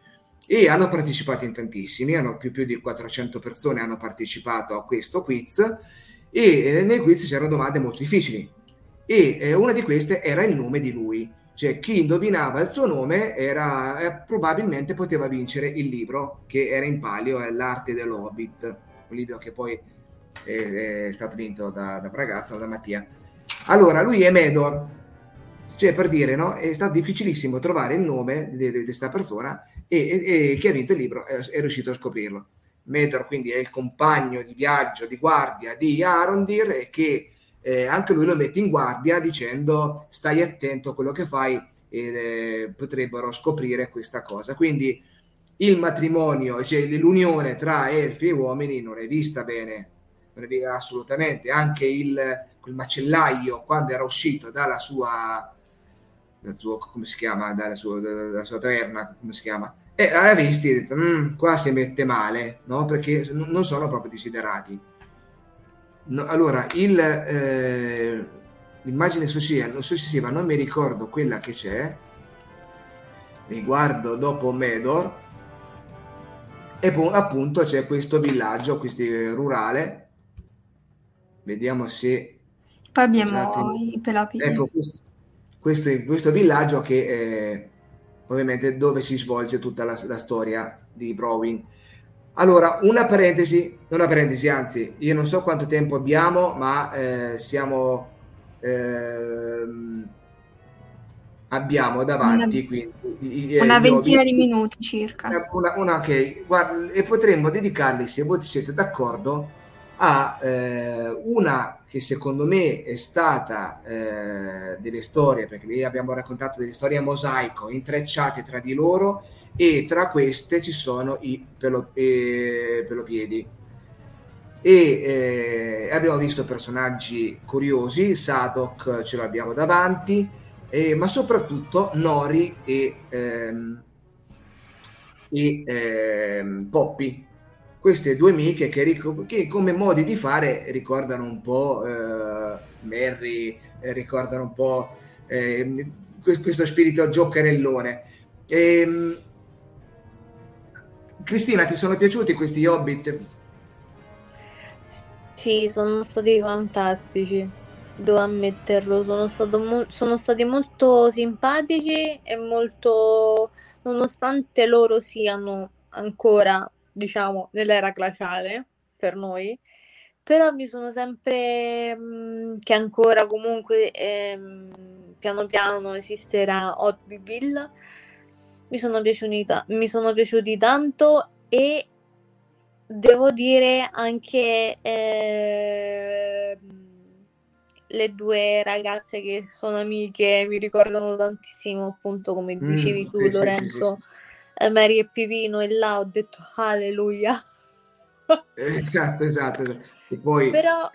E 0.48 0.68
hanno 0.68 0.88
partecipato 0.88 1.44
in 1.44 1.52
tantissimi, 1.52 2.16
hanno 2.16 2.36
più, 2.36 2.50
più 2.50 2.64
di 2.64 2.80
400 2.80 3.38
persone 3.38 3.80
hanno 3.80 3.96
partecipato 3.98 4.74
a 4.76 4.84
questo 4.84 5.22
quiz 5.22 5.60
e 6.30 6.64
eh, 6.64 6.82
nel 6.82 7.02
quiz 7.02 7.28
c'erano 7.28 7.48
domande 7.48 7.78
molto 7.78 7.98
difficili 7.98 8.50
e 9.06 9.38
eh, 9.40 9.52
una 9.54 9.72
di 9.72 9.82
queste 9.82 10.22
era 10.22 10.44
il 10.44 10.56
nome 10.56 10.80
di 10.80 10.92
lui, 10.92 11.30
cioè 11.54 11.78
chi 11.78 12.00
indovinava 12.00 12.60
il 12.60 12.70
suo 12.70 12.86
nome 12.86 13.36
era, 13.36 13.98
eh, 13.98 14.22
probabilmente 14.26 14.94
poteva 14.94 15.28
vincere 15.28 15.68
il 15.68 15.88
libro 15.88 16.42
che 16.46 16.68
era 16.68 16.84
in 16.84 16.98
palio, 16.98 17.40
è 17.40 17.50
L'arte 17.50 17.94
dell'Hobbit, 17.94 18.76
un 19.08 19.16
libro 19.16 19.38
che 19.38 19.52
poi 19.52 19.78
è, 20.44 21.06
è 21.06 21.12
stato 21.12 21.36
vinto 21.36 21.70
da, 21.70 22.00
da 22.00 22.10
Ragazza, 22.12 22.56
da 22.56 22.66
Mattia. 22.66 23.06
Allora, 23.66 24.02
lui 24.02 24.22
è 24.22 24.30
Medor, 24.30 24.88
cioè 25.76 25.94
per 25.94 26.08
dire, 26.08 26.34
no? 26.36 26.54
È 26.54 26.72
stato 26.72 26.92
difficilissimo 26.92 27.58
trovare 27.58 27.94
il 27.94 28.00
nome 28.00 28.50
di 28.52 28.84
questa 28.84 29.08
persona 29.08 29.64
e, 29.86 29.96
e- 29.96 30.50
e 30.52 30.56
chi 30.56 30.68
ha 30.68 30.72
vinto 30.72 30.92
il 30.92 30.98
libro 30.98 31.26
è, 31.26 31.36
è 31.36 31.60
riuscito 31.60 31.90
a 31.90 31.94
scoprirlo. 31.94 32.46
Medor 32.84 33.26
quindi 33.26 33.50
è 33.50 33.58
il 33.58 33.70
compagno 33.70 34.42
di 34.42 34.54
viaggio, 34.54 35.06
di 35.06 35.16
guardia 35.16 35.74
di 35.74 36.02
Arondir 36.02 36.90
che 36.90 37.30
eh, 37.66 37.86
anche 37.86 38.12
lui 38.12 38.26
lo 38.26 38.36
mette 38.36 38.58
in 38.58 38.68
guardia 38.68 39.18
dicendo 39.18 40.06
stai 40.10 40.42
attento 40.42 40.90
a 40.90 40.94
quello 40.94 41.12
che 41.12 41.24
fai 41.24 41.54
e 41.88 41.98
eh, 41.98 42.74
potrebbero 42.76 43.32
scoprire 43.32 43.88
questa 43.88 44.20
cosa. 44.20 44.54
Quindi 44.54 45.02
il 45.56 45.78
matrimonio, 45.78 46.62
cioè 46.62 46.84
l'unione 46.86 47.56
tra 47.56 47.88
elfi 47.88 48.28
e 48.28 48.32
uomini 48.32 48.82
non 48.82 48.98
è 48.98 49.06
vista 49.06 49.44
bene, 49.44 49.88
non 50.34 50.44
è 50.44 50.46
vista 50.46 50.74
assolutamente. 50.74 51.50
Anche 51.50 51.86
il, 51.86 52.20
quel 52.60 52.74
macellaio 52.74 53.62
quando 53.62 53.92
era 53.94 54.04
uscito 54.04 54.50
dalla 54.50 54.78
sua, 54.78 55.50
dal 56.40 56.54
suo, 56.56 56.76
come 56.76 57.06
si 57.06 57.16
chiama, 57.16 57.54
dalla 57.54 57.76
sua, 57.76 57.98
dalla 57.98 58.44
sua 58.44 58.58
taverna, 58.58 59.16
come 59.18 59.32
si 59.32 59.40
chiama? 59.40 59.74
E 59.94 60.10
l'ha 60.10 60.34
visti 60.34 60.68
e 60.68 60.72
ha 60.72 60.80
detto, 60.80 60.96
"Mm, 60.96 61.36
qua 61.36 61.56
si 61.56 61.70
mette 61.70 62.04
male, 62.04 62.58
no? 62.64 62.84
Perché 62.84 63.26
non 63.32 63.64
sono 63.64 63.88
proprio 63.88 64.10
desiderati. 64.10 64.78
No, 66.06 66.26
allora, 66.26 66.66
il, 66.74 66.98
eh, 66.98 68.28
l'immagine 68.82 69.26
successiva, 69.26 69.80
successiva, 69.80 70.30
non 70.30 70.44
mi 70.44 70.54
ricordo 70.54 71.08
quella 71.08 71.40
che 71.40 71.52
c'è, 71.52 71.96
riguardo 73.48 74.16
dopo 74.16 74.52
Medor, 74.52 75.22
e 76.78 76.92
poi 76.92 77.08
appunto 77.12 77.62
c'è 77.62 77.86
questo 77.86 78.20
villaggio, 78.20 78.78
questo 78.78 79.02
rurale, 79.34 80.08
vediamo 81.44 81.88
se... 81.88 82.38
Poi 82.92 83.04
abbiamo 83.04 83.30
Scusatemi. 83.30 83.94
i 83.94 84.00
pelopidi. 84.00 84.44
Ecco, 84.44 84.66
questo, 84.66 84.98
questo, 85.58 85.90
questo 86.04 86.30
villaggio 86.30 86.82
che 86.82 87.06
eh, 87.06 87.68
ovviamente 88.26 88.76
dove 88.76 89.00
si 89.00 89.16
svolge 89.16 89.58
tutta 89.58 89.84
la, 89.84 89.98
la 90.06 90.18
storia 90.18 90.86
di 90.92 91.14
Browin. 91.14 91.64
Allora, 92.36 92.80
una 92.82 93.06
parentesi, 93.06 93.78
una 93.88 94.06
parentesi, 94.08 94.48
anzi, 94.48 94.94
io 94.98 95.14
non 95.14 95.24
so 95.26 95.42
quanto 95.42 95.66
tempo 95.66 95.94
abbiamo, 95.94 96.52
ma 96.54 96.92
eh, 96.92 97.38
siamo 97.38 98.08
ehm, 98.60 100.08
abbiamo 101.48 102.02
davanti 102.04 102.66
Una- 102.68 102.88
quindi, 103.18 103.54
eh, 103.54 103.60
Una 103.62 103.78
ventina 103.78 104.24
di 104.24 104.32
minuti 104.32 104.80
circa. 104.80 105.28
una, 105.52 105.74
una- 105.76 105.96
ok, 105.98 106.46
guarda, 106.46 106.92
e 106.92 107.02
potremmo 107.04 107.50
dedicarli, 107.50 108.06
se 108.08 108.22
voi 108.24 108.40
siete 108.40 108.72
d'accordo, 108.74 109.62
ha 109.96 110.38
eh, 110.42 111.08
una 111.24 111.78
che 111.88 112.00
secondo 112.00 112.44
me 112.44 112.82
è 112.82 112.96
stata 112.96 113.80
eh, 113.84 114.76
delle 114.80 115.00
storie, 115.00 115.46
perché 115.46 115.66
lì 115.66 115.84
abbiamo 115.84 116.12
raccontato 116.12 116.58
delle 116.58 116.72
storie 116.72 116.98
a 116.98 117.02
mosaico, 117.02 117.70
intrecciate 117.70 118.42
tra 118.42 118.58
di 118.58 118.74
loro 118.74 119.22
e 119.56 119.84
tra 119.86 120.08
queste 120.08 120.60
ci 120.60 120.72
sono 120.72 121.18
i 121.20 121.44
pelo, 121.58 121.90
eh, 121.94 122.84
pelopiedi. 122.88 123.46
E 124.60 124.72
eh, 124.72 125.88
abbiamo 125.92 126.16
visto 126.16 126.44
personaggi 126.44 127.40
curiosi, 127.44 128.14
Sadok 128.14 129.02
ce 129.02 129.16
l'abbiamo 129.16 129.52
davanti, 129.52 130.28
eh, 130.70 130.94
ma 130.94 131.06
soprattutto 131.06 131.90
Nori 131.94 132.56
e, 132.64 132.94
ehm, 133.10 133.82
e 135.28 135.64
ehm, 135.66 136.68
Poppy 136.70 137.26
queste 137.78 138.16
due 138.16 138.30
amiche 138.30 138.70
che, 138.70 138.82
ric- 138.82 139.26
che, 139.26 139.46
come 139.46 139.72
modi 139.72 140.04
di 140.04 140.16
fare 140.16 140.64
ricordano 140.72 141.24
un 141.24 141.42
po' 141.42 141.84
eh, 141.84 142.58
Mary, 142.80 143.58
eh, 143.80 143.92
ricordano 143.92 144.44
un 144.44 144.52
po' 144.54 144.96
eh, 145.26 145.86
questo 146.22 146.64
spirito 146.64 147.10
giocherellone. 147.10 148.02
E, 148.46 148.80
ehm, 148.80 149.16
Cristina, 151.24 151.64
ti 151.64 151.74
sono 151.74 151.96
piaciuti 151.96 152.34
questi 152.34 152.66
Hobbit? 152.66 153.18
Sì, 155.32 155.68
sono 155.68 156.02
stati 156.02 156.38
fantastici, 156.40 157.48
devo 157.96 158.18
ammetterlo, 158.18 159.28
sono, 159.28 159.58
mo- 159.64 159.86
sono 159.88 160.16
stati 160.18 160.44
molto 160.44 161.10
simpatici 161.10 162.20
e 162.22 162.36
molto, 162.36 163.50
nonostante 163.82 164.66
loro 164.66 165.00
siano 165.00 165.70
ancora 165.90 166.70
diciamo, 166.92 167.48
nell'era 167.52 167.90
glaciale 167.90 168.66
per 168.96 169.16
noi, 169.16 169.58
però 170.22 170.52
mi 170.52 170.66
sono 170.66 170.90
sempre 170.90 171.96
mh, 171.96 172.02
mm, 172.02 172.58
che 172.60 172.74
ancora 172.74 173.26
comunque 173.26 173.90
ehm, 173.90 175.14
piano 175.18 175.46
piano 175.46 175.94
esisterà 175.94 176.82
Hotbiville. 176.82 177.70
Mi 178.68 178.78
sono 178.78 179.00
piaciuti, 179.00 179.46
mi 179.68 179.88
sono 179.88 180.12
piaciuti 180.12 180.56
tanto 180.56 181.28
e 181.48 181.86
devo 182.86 183.30
dire 183.30 183.88
anche 183.90 184.78
eh, 184.80 186.58
le 187.86 188.14
due 188.14 188.62
ragazze 188.62 189.20
che 189.20 189.46
sono 189.48 189.78
amiche 189.78 190.46
mi 190.48 190.58
ricordano 190.58 191.16
tantissimo 191.16 191.86
appunto 191.86 192.34
come 192.34 192.56
mm, 192.56 192.74
dicevi 192.74 193.06
mm, 193.06 193.10
tu 193.10 193.18
sì, 193.18 193.30
Lorenzo 193.30 193.94
sì, 193.94 194.00
sì, 194.00 194.64
eh, 194.64 194.70
Mary 194.70 194.98
e 194.98 195.08
Pipino 195.08 195.60
e 195.60 195.68
là 195.70 195.98
ho 195.98 196.04
detto 196.04 196.38
alleluia. 196.56 197.42
esatto, 198.54 199.24
esatto, 199.24 199.62
esatto. 199.62 199.84
E 200.08 200.16
poi... 200.16 200.50
Però 200.50 200.90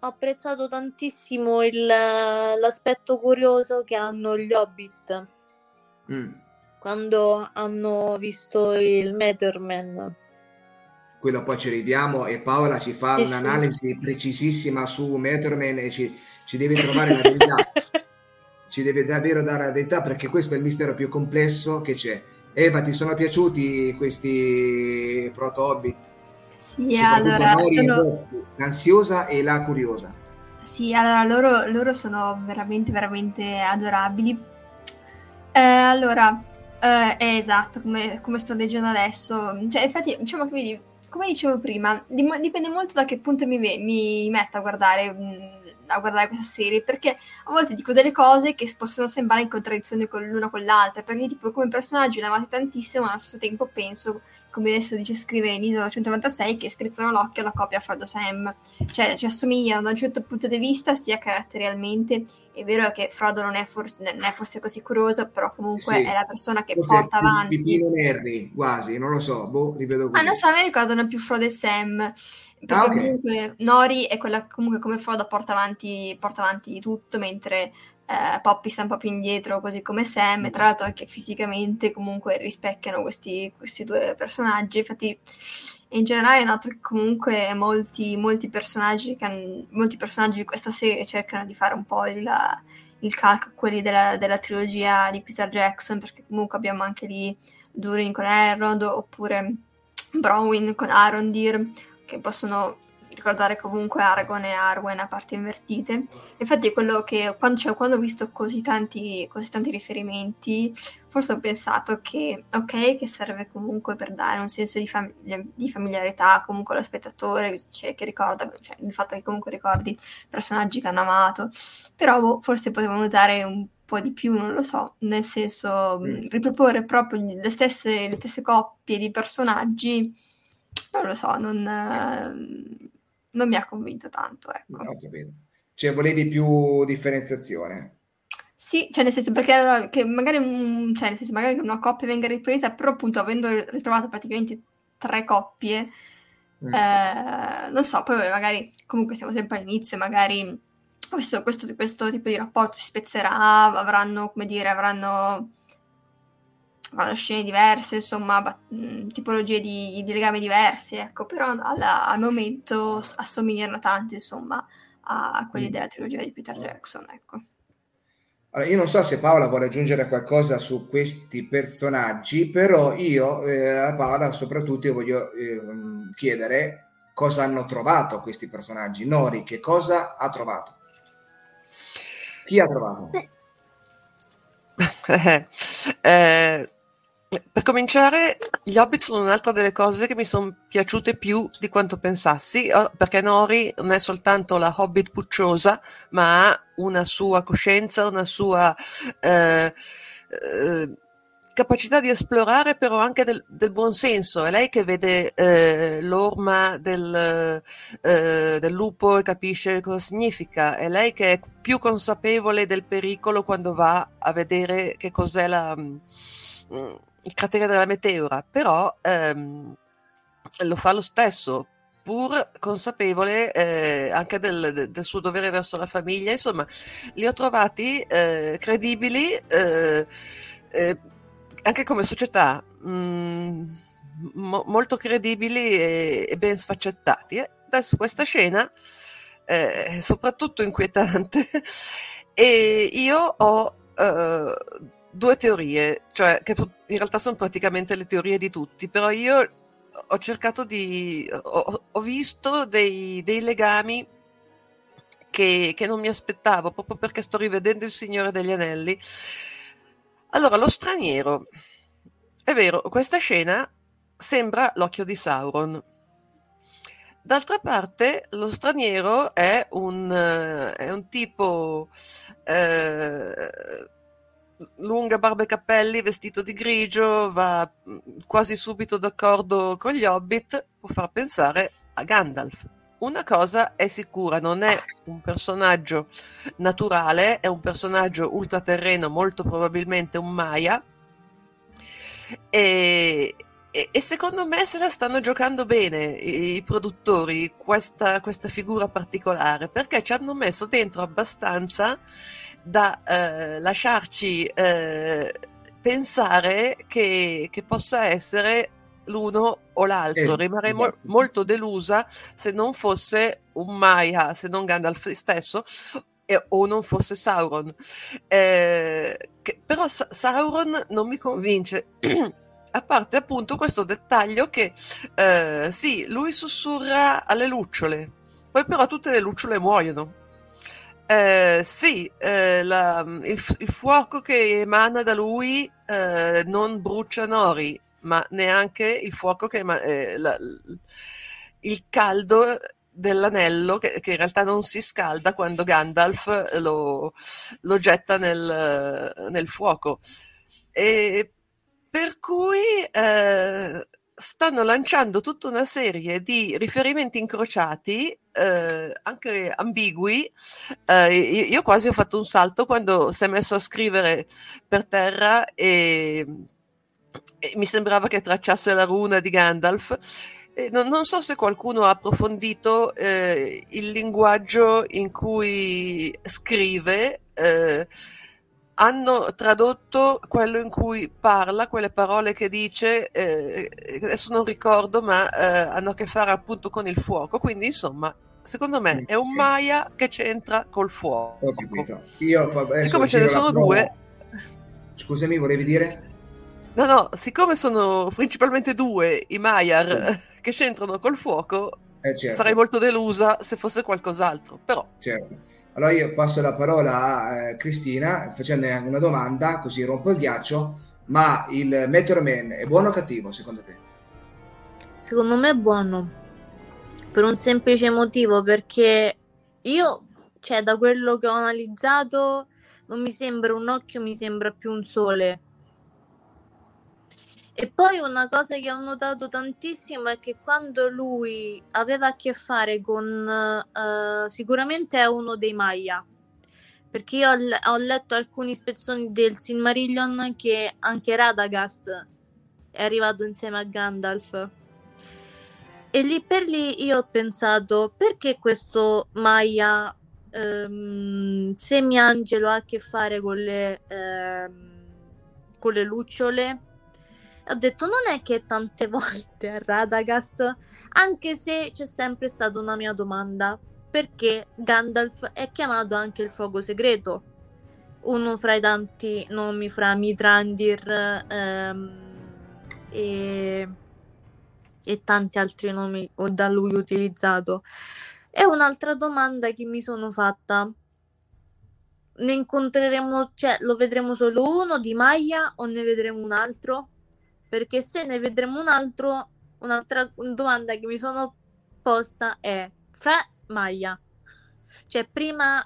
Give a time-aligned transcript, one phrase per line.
[0.00, 5.26] ho apprezzato tantissimo il, l'aspetto curioso che hanno gli Hobbit.
[6.12, 6.32] Mm.
[6.78, 10.14] Quando hanno visto il Matterman.
[11.18, 13.98] Quello poi ci ridiamo e Paola ci fa sì, un'analisi sì.
[13.98, 16.14] precisissima su Matterman e ci,
[16.44, 17.54] ci deve trovare la verità.
[18.68, 22.22] ci deve davvero dare la verità perché questo è il mistero più complesso che c'è.
[22.52, 25.96] Eva, ti sono piaciuti questi proto-hobbit?
[26.58, 28.28] Sì, allora sono...
[28.56, 30.12] L'ansiosa e la curiosa.
[30.60, 34.52] Sì, allora loro, loro sono veramente, veramente adorabili.
[35.56, 36.42] Eh, allora,
[36.80, 39.56] eh, è esatto, come, come, sto leggendo adesso.
[39.70, 44.56] Cioè, infatti, diciamo che come dicevo prima, dipende molto da che punto mi, mi metto
[44.56, 49.06] a guardare mh, a guardare questa serie perché a volte dico delle cose che possono
[49.06, 53.10] sembrare in contraddizione con l'una con l'altra perché tipo come personaggi li amate tantissimo ma
[53.10, 54.20] allo stesso tempo penso
[54.54, 58.54] come adesso dice scrive in ISO 196 che strizzano l'occhio alla coppia Frodo Sam
[58.92, 63.42] cioè ci assomigliano da un certo punto di vista sia caratterialmente è vero che Frodo
[63.42, 66.02] non è forse, non è forse così curioso però comunque sì.
[66.02, 70.08] è la persona che porta avanti Pipino Merry quasi non lo so boh li vedo
[70.08, 72.12] così ah non so me ricordano più Frodo e Sam
[72.66, 72.96] perché ah, okay.
[72.96, 77.72] comunque Nori è quella che comunque come Frodo porta avanti, porta avanti tutto, mentre
[78.06, 81.90] eh, Poppy sta un po' più indietro, così come Sam, e tra l'altro anche fisicamente
[81.90, 84.78] comunque rispecchiano questi, questi due personaggi.
[84.78, 85.18] Infatti
[85.90, 91.44] in generale noto che comunque molti, molti, personaggi han, molti personaggi di questa serie cercano
[91.46, 92.28] di fare un po' il,
[93.00, 97.36] il calco a quelli della, della, trilogia di Peter Jackson, perché comunque abbiamo anche lì
[97.72, 99.54] Durin con Elrond, oppure
[100.12, 101.70] Bronwyn con Arondir,
[102.04, 102.82] che possono
[103.24, 106.06] ricordare comunque Aragorn e Arwen a parti invertite.
[106.36, 110.74] Infatti, quello che quando, cioè, quando ho visto così tanti, così tanti, riferimenti,
[111.08, 115.70] forse ho pensato che ok, che serve comunque per dare un senso di, fam- di
[115.70, 119.98] familiarità comunque allo spettatore, cioè, che ricorda, cioè, il fatto che comunque ricordi
[120.28, 121.48] personaggi che hanno amato,
[121.96, 126.24] però boh, forse potevano usare un po' di più, non lo so, nel senso mm.
[126.28, 130.14] riproporre proprio le stesse, le stesse coppie di personaggi
[130.92, 132.90] non lo so, non,
[133.34, 134.52] non mi ha convinto tanto.
[134.52, 134.82] Ecco.
[134.82, 134.98] No,
[135.74, 137.98] cioè, volevi più differenziazione?
[138.56, 140.38] Sì, cioè nel senso perché allora, che magari,
[140.94, 144.60] cioè nel senso, magari una coppia venga ripresa, però appunto avendo ritrovato praticamente
[144.96, 145.86] tre coppie,
[146.64, 146.72] mm.
[146.72, 150.58] eh, non so, poi magari comunque siamo sempre all'inizio, magari
[151.10, 155.50] questo, questo, questo tipo di rapporto si spezzerà, avranno, come dire, avranno
[156.94, 158.60] avranno scene diverse, insomma, bat-
[159.12, 164.62] tipologie di, di, legami diversi, ecco, però alla, al momento assomigliano tanto, insomma,
[165.02, 165.70] a, a quelli mm.
[165.70, 167.42] della trilogia di Peter Jackson, ecco.
[168.50, 173.68] Allora, io non so se Paola vuole aggiungere qualcosa su questi personaggi, però io eh,
[173.68, 175.60] a Paola soprattutto io voglio eh,
[176.14, 176.84] chiedere
[177.14, 179.06] cosa hanno trovato questi personaggi.
[179.06, 180.76] Nori, che cosa ha trovato?
[182.44, 183.10] Chi ha trovato?
[186.00, 186.70] eh,
[187.50, 191.98] per cominciare, gli Hobbit sono un'altra delle cose che mi sono piaciute più di quanto
[191.98, 195.80] pensassi, perché Nori non è soltanto la Hobbit pucciosa,
[196.10, 198.74] ma ha una sua coscienza, una sua...
[199.20, 199.74] Eh,
[200.28, 200.90] eh,
[201.54, 206.76] capacità di esplorare però anche del, del buon senso, è lei che vede eh, l'orma
[206.78, 207.62] del,
[208.00, 213.44] eh, del, lupo e capisce cosa significa, è lei che è più consapevole del pericolo
[213.44, 215.96] quando va a vedere che cos'è la, mm,
[217.24, 219.74] il cratere della meteora, però ehm,
[220.58, 221.66] lo fa lo stesso,
[222.02, 226.66] pur consapevole eh, anche del, del, suo dovere verso la famiglia, insomma,
[227.14, 230.06] li ho trovati eh, credibili eh,
[230.70, 230.98] eh
[231.66, 233.74] anche come società mh, mm,
[234.34, 237.42] mo- molto credibili e, e, ben sfaccettati.
[237.66, 238.70] Adesso questa scena
[239.46, 241.48] è soprattutto inquietante
[242.34, 244.52] e io ho uh,
[245.14, 249.50] due teorie, cioè che in realtà sono praticamente le teorie di tutti, però io
[250.08, 251.28] ho cercato di...
[251.30, 254.06] ho, ho visto dei, dei legami
[255.30, 258.98] che, che, non mi aspettavo, proprio perché sto rivedendo Il Signore degli Anelli.
[260.30, 261.46] Allora, lo straniero.
[262.42, 263.68] È vero, questa scena
[264.16, 265.82] sembra l'occhio di Sauron.
[267.22, 270.10] D'altra parte, lo straniero è un,
[270.76, 271.88] è un tipo
[272.44, 273.48] eh,
[274.76, 280.64] lunga barba e capelli, vestito di grigio, va mm, quasi subito d'accordo con gli hobbit,
[280.80, 282.64] può far pensare a Gandalf.
[282.98, 286.06] Una cosa è sicura, non è un personaggio
[286.56, 290.82] naturale, è un personaggio ultraterreno, molto probabilmente un Maya,
[292.48, 293.34] e,
[293.70, 299.68] e, e, secondo me se la stanno giocando bene i, produttori, questa, questa, figura particolare,
[299.68, 301.98] perché ci hanno messo dentro abbastanza
[302.64, 305.32] da eh, lasciarci eh,
[305.80, 308.70] pensare che, che, possa essere
[309.06, 310.32] l'uno o l'altro.
[310.32, 311.08] Eh, Rimarrei mo- esatto.
[311.08, 315.64] molto delusa se non fosse un Maya, se non Gandalf stesso,
[316.48, 317.72] o non fosse Sauron.
[318.26, 321.86] Eh, che, però Sa- Sauron non mi convince.
[322.76, 324.72] a parte appunto questo dettaglio che
[325.14, 328.10] eh, sì, lui sussurra alle lucciole,
[328.50, 330.22] poi però tutte le lucciole muoiono.
[331.16, 337.80] Eh, sì, eh, la, il, il, fuoco che emana da lui eh, non brucia Nori,
[338.00, 340.36] ma neanche il fuoco che emana, eh, la,
[341.60, 342.56] il caldo
[342.90, 347.12] dell'anello che, che, in realtà non si scalda quando Gandalf lo,
[347.60, 350.00] lo getta nel, nel, fuoco.
[350.72, 351.32] E
[351.90, 352.58] per cui
[352.90, 360.30] eh, stanno lanciando tutta una serie di riferimenti incrociati, eh, anche ambigui.
[360.84, 361.14] Eh,
[361.50, 364.26] io quasi ho fatto un salto quando si è messo a scrivere
[364.66, 366.26] per terra e,
[367.38, 369.98] e mi sembrava che tracciasse la runa di Gandalf.
[370.70, 377.20] Non, non, so se qualcuno ha approfondito eh, il linguaggio in cui scrive.
[377.34, 377.88] Eh,
[378.74, 383.70] hanno tradotto quello in cui parla, quelle parole che dice, eh,
[384.02, 387.38] adesso non ricordo, ma eh, hanno a che fare appunto con il fuoco.
[387.38, 391.46] Quindi, insomma, secondo me è un Maya che c'entra col fuoco.
[391.46, 392.02] Ho capito.
[392.18, 393.92] Io, Siccome ce ne sono due.
[394.96, 396.12] Scusami, volevi dire?
[396.74, 400.40] No, no, siccome sono principalmente due i Maiar sì.
[400.40, 402.36] che c'entrano col fuoco, eh, certo.
[402.36, 404.58] sarei molto delusa se fosse qualcos'altro.
[404.64, 404.84] Però.
[404.98, 405.52] Certo.
[405.74, 410.80] Allora io passo la parola a eh, Cristina facendo una domanda, così rompo il ghiaccio.
[411.06, 413.76] Ma il Metro Man è buono o cattivo secondo te?
[415.00, 416.22] Secondo me è buono.
[417.10, 419.14] Per un semplice motivo, perché
[419.60, 420.06] io,
[420.40, 422.46] cioè, da quello che ho analizzato,
[422.86, 425.40] non mi sembra un occhio, mi sembra più un sole.
[427.56, 432.34] E poi una cosa che ho notato tantissimo è che quando lui aveva a che
[432.34, 433.06] fare con...
[433.72, 436.04] Uh, sicuramente è uno dei Maya,
[436.90, 437.36] perché io ho,
[437.70, 442.06] ho, letto alcuni spezzoni del Silmarillion che anche Radagast
[442.72, 444.48] è arrivato insieme a Gandalf.
[445.90, 449.96] E lì per lì io ho pensato, perché questo Maya
[450.32, 454.72] um, semiangelo ha a che fare con le, um,
[455.60, 456.72] con le lucciole?
[457.46, 460.56] Ho detto non è che tante volte a Radagast,
[460.92, 463.58] anche se c'è sempre stata una mia domanda,
[463.90, 467.22] perché Gandalf è chiamato anche il fuoco segreto,
[468.02, 471.90] uno fra i tanti nomi fra Mitrandir ehm,
[472.90, 473.68] e,
[474.82, 477.62] e tanti altri nomi da lui utilizzato.
[478.30, 480.68] E un'altra domanda che mi sono fatta,
[482.16, 486.88] ne incontreremo, cioè lo vedremo solo uno di Maya o ne vedremo un altro?
[487.54, 489.28] Perché se ne vedremo un altro,
[489.58, 491.36] un'altra domanda che mi sono
[491.80, 493.14] posta è fra
[493.46, 493.96] Maya,
[494.88, 495.64] cioè prima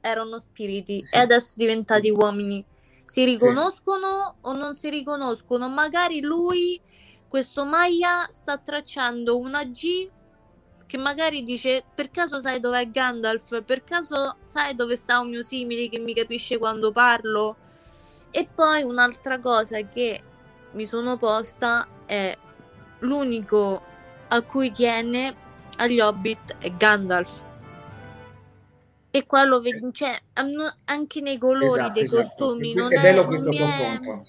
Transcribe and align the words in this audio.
erano 0.00 0.40
spiriti 0.40 1.06
sì. 1.06 1.14
e 1.14 1.18
adesso 1.20 1.50
diventati 1.54 2.10
uomini. 2.10 2.64
si 3.04 3.24
riconoscono 3.24 4.34
sì. 4.34 4.48
o 4.48 4.52
non 4.52 4.74
si 4.74 4.90
riconoscono. 4.90 5.68
Magari 5.68 6.20
lui, 6.20 6.80
questo 7.28 7.64
Maya, 7.64 8.28
sta 8.32 8.58
tracciando 8.58 9.38
una 9.38 9.62
G 9.62 10.10
che 10.86 10.98
magari 10.98 11.44
dice 11.44 11.84
per 11.94 12.10
caso 12.10 12.40
sai 12.40 12.58
dov'è 12.58 12.90
Gandalf? 12.90 13.62
Per 13.62 13.84
caso 13.84 14.38
sai 14.42 14.74
dove 14.74 14.96
sta 14.96 15.20
un 15.20 15.28
mio 15.28 15.44
simile 15.44 15.88
che 15.88 16.00
mi 16.00 16.14
capisce 16.14 16.58
quando 16.58 16.90
parlo? 16.90 17.54
E 18.32 18.48
poi 18.52 18.82
un'altra 18.82 19.38
cosa 19.38 19.80
che 19.82 20.24
mi 20.72 20.86
sono 20.86 21.16
posta 21.16 21.86
è 22.04 22.36
l'unico 23.00 23.82
a 24.28 24.42
cui 24.42 24.70
tiene 24.70 25.34
agli 25.78 26.00
Hobbit 26.00 26.56
è 26.58 26.70
Gandalf. 26.72 27.46
E 29.10 29.26
qua 29.26 29.44
lo 29.44 29.60
vedo, 29.60 29.90
cioè, 29.90 30.14
anche 30.84 31.20
nei 31.20 31.38
colori 31.38 31.80
esatto, 31.80 31.92
dei 31.92 32.04
esatto. 32.04 32.22
costumi. 32.22 32.74
Non 32.74 32.92
è, 32.92 33.00
bello 33.00 33.26
questo 33.26 33.50
confronto. 33.50 34.24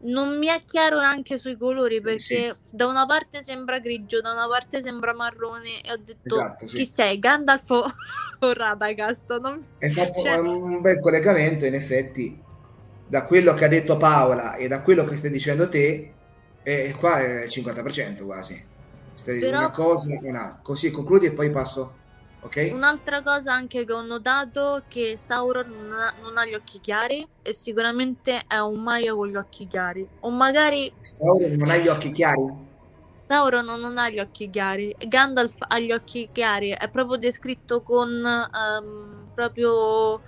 Non 0.00 0.36
mi 0.36 0.48
è 0.48 0.60
chiaro 0.66 0.98
anche 0.98 1.38
sui 1.38 1.56
colori 1.56 2.02
perché 2.02 2.56
sì. 2.60 2.76
da 2.76 2.86
una 2.86 3.06
parte 3.06 3.42
sembra 3.42 3.78
grigio, 3.78 4.20
da 4.20 4.32
una 4.32 4.46
parte 4.46 4.82
sembra 4.82 5.14
marrone 5.14 5.80
e 5.80 5.92
ho 5.92 5.96
detto 5.96 6.34
esatto, 6.34 6.68
sì. 6.68 6.76
chi 6.76 6.84
sei, 6.84 7.18
Gandalf 7.18 7.70
o, 7.70 7.86
o 8.40 8.52
Radagast? 8.52 9.38
Non... 9.40 9.64
È 9.78 9.88
fatto 9.88 10.20
cioè... 10.20 10.36
un 10.36 10.82
bel 10.82 11.00
collegamento 11.00 11.64
in 11.64 11.74
effetti 11.74 12.42
da 13.06 13.24
quello 13.24 13.54
che 13.54 13.64
ha 13.64 13.68
detto 13.68 13.96
Paola 13.96 14.54
e 14.54 14.68
da 14.68 14.80
quello 14.80 15.04
che 15.04 15.16
stai 15.16 15.30
dicendo 15.30 15.68
te, 15.68 16.12
e 16.62 16.96
qua 16.98 17.20
è 17.20 17.44
il 17.44 17.50
50% 17.50 18.24
quasi. 18.24 18.72
Stai 19.14 19.38
Però... 19.38 19.58
una 19.58 19.70
cosa, 19.70 20.18
una. 20.22 20.58
Così 20.62 20.90
concludi 20.90 21.26
e 21.26 21.32
poi 21.32 21.50
passo. 21.50 22.02
Ok? 22.40 22.70
Un'altra 22.72 23.22
cosa 23.22 23.54
anche 23.54 23.86
che 23.86 23.92
ho 23.92 24.02
notato 24.02 24.76
è 24.76 24.82
che 24.86 25.14
Sauron 25.16 25.70
non 25.70 25.98
ha, 25.98 26.12
non 26.20 26.36
ha, 26.36 26.44
gli 26.44 26.52
occhi 26.52 26.78
chiari 26.78 27.26
e 27.40 27.54
sicuramente 27.54 28.42
è 28.46 28.58
un 28.58 28.82
Maia 28.82 29.14
con 29.14 29.28
gli 29.28 29.36
occhi 29.36 29.66
chiari. 29.66 30.06
O 30.20 30.30
magari... 30.30 30.92
Sauron 31.00 31.52
non 31.52 31.70
ha 31.70 31.76
gli 31.76 31.88
occhi 31.88 32.12
chiari? 32.12 32.42
Sauron 33.26 33.64
non 33.64 33.96
ha 33.96 34.10
gli 34.10 34.18
occhi 34.18 34.50
chiari. 34.50 34.94
Gandalf 35.06 35.64
ha 35.66 35.78
gli 35.78 35.90
occhi 35.90 36.28
chiari. 36.32 36.70
È 36.70 36.90
proprio 36.90 37.16
descritto 37.16 37.80
con 37.80 38.10
um, 38.10 39.28
proprio 39.32 40.20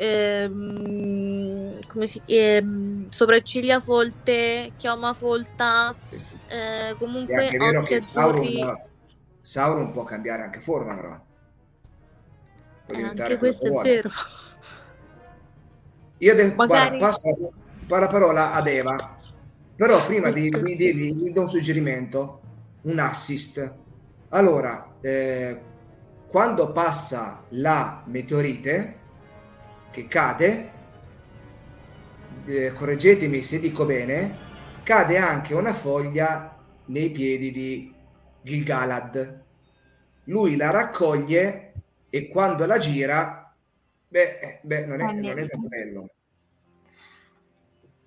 ehm, 0.00 1.78
come 1.86 2.06
si 2.06 2.22
ehm, 2.24 3.10
sopracciglia 3.10 3.80
folte, 3.80 4.72
chioma 4.78 5.12
folta, 5.12 5.94
eh, 6.48 6.94
comunque 6.98 7.48
è 7.48 7.56
vero 7.58 7.82
che 7.82 8.00
Sauron, 8.00 8.80
Sauron, 9.42 9.90
può 9.90 10.04
cambiare 10.04 10.42
anche 10.42 10.60
forma 10.60 10.94
però. 10.94 11.20
Eh, 12.86 13.02
anche 13.02 13.38
questo 13.38 13.66
è 13.66 13.82
vero. 13.82 14.10
Io 16.18 16.32
adesso 16.32 16.54
Magari... 16.54 16.98
guarda, 16.98 17.06
passo 17.06 17.52
la 17.86 18.06
parola 18.06 18.52
ad 18.52 18.66
Eva, 18.66 19.16
però 19.76 20.04
prima 20.06 20.30
di, 20.30 20.48
di, 20.48 20.76
di, 20.76 20.94
di 20.94 21.32
do 21.32 21.42
un 21.42 21.48
suggerimento, 21.48 22.40
un 22.82 22.98
assist. 22.98 23.74
Allora, 24.30 24.94
eh, 25.00 25.60
quando 26.28 26.72
passa 26.72 27.44
la 27.50 28.02
meteorite, 28.06 28.99
che 29.90 30.06
cade, 30.06 30.70
eh, 32.46 32.72
correggetemi 32.72 33.42
se 33.42 33.60
dico 33.60 33.84
bene, 33.84 34.48
cade 34.82 35.18
anche 35.18 35.54
una 35.54 35.74
foglia 35.74 36.56
nei 36.86 37.10
piedi 37.10 37.50
di 37.50 37.94
Gilgalad. 38.42 39.42
Lui 40.24 40.56
la 40.56 40.70
raccoglie 40.70 41.72
e 42.08 42.28
quando 42.28 42.66
la 42.66 42.78
gira, 42.78 43.54
beh, 44.08 44.60
beh 44.62 44.86
non, 44.86 45.00
è, 45.00 45.12
non 45.12 45.38
è 45.38 45.46
tanto 45.46 45.68
bello. 45.68 46.10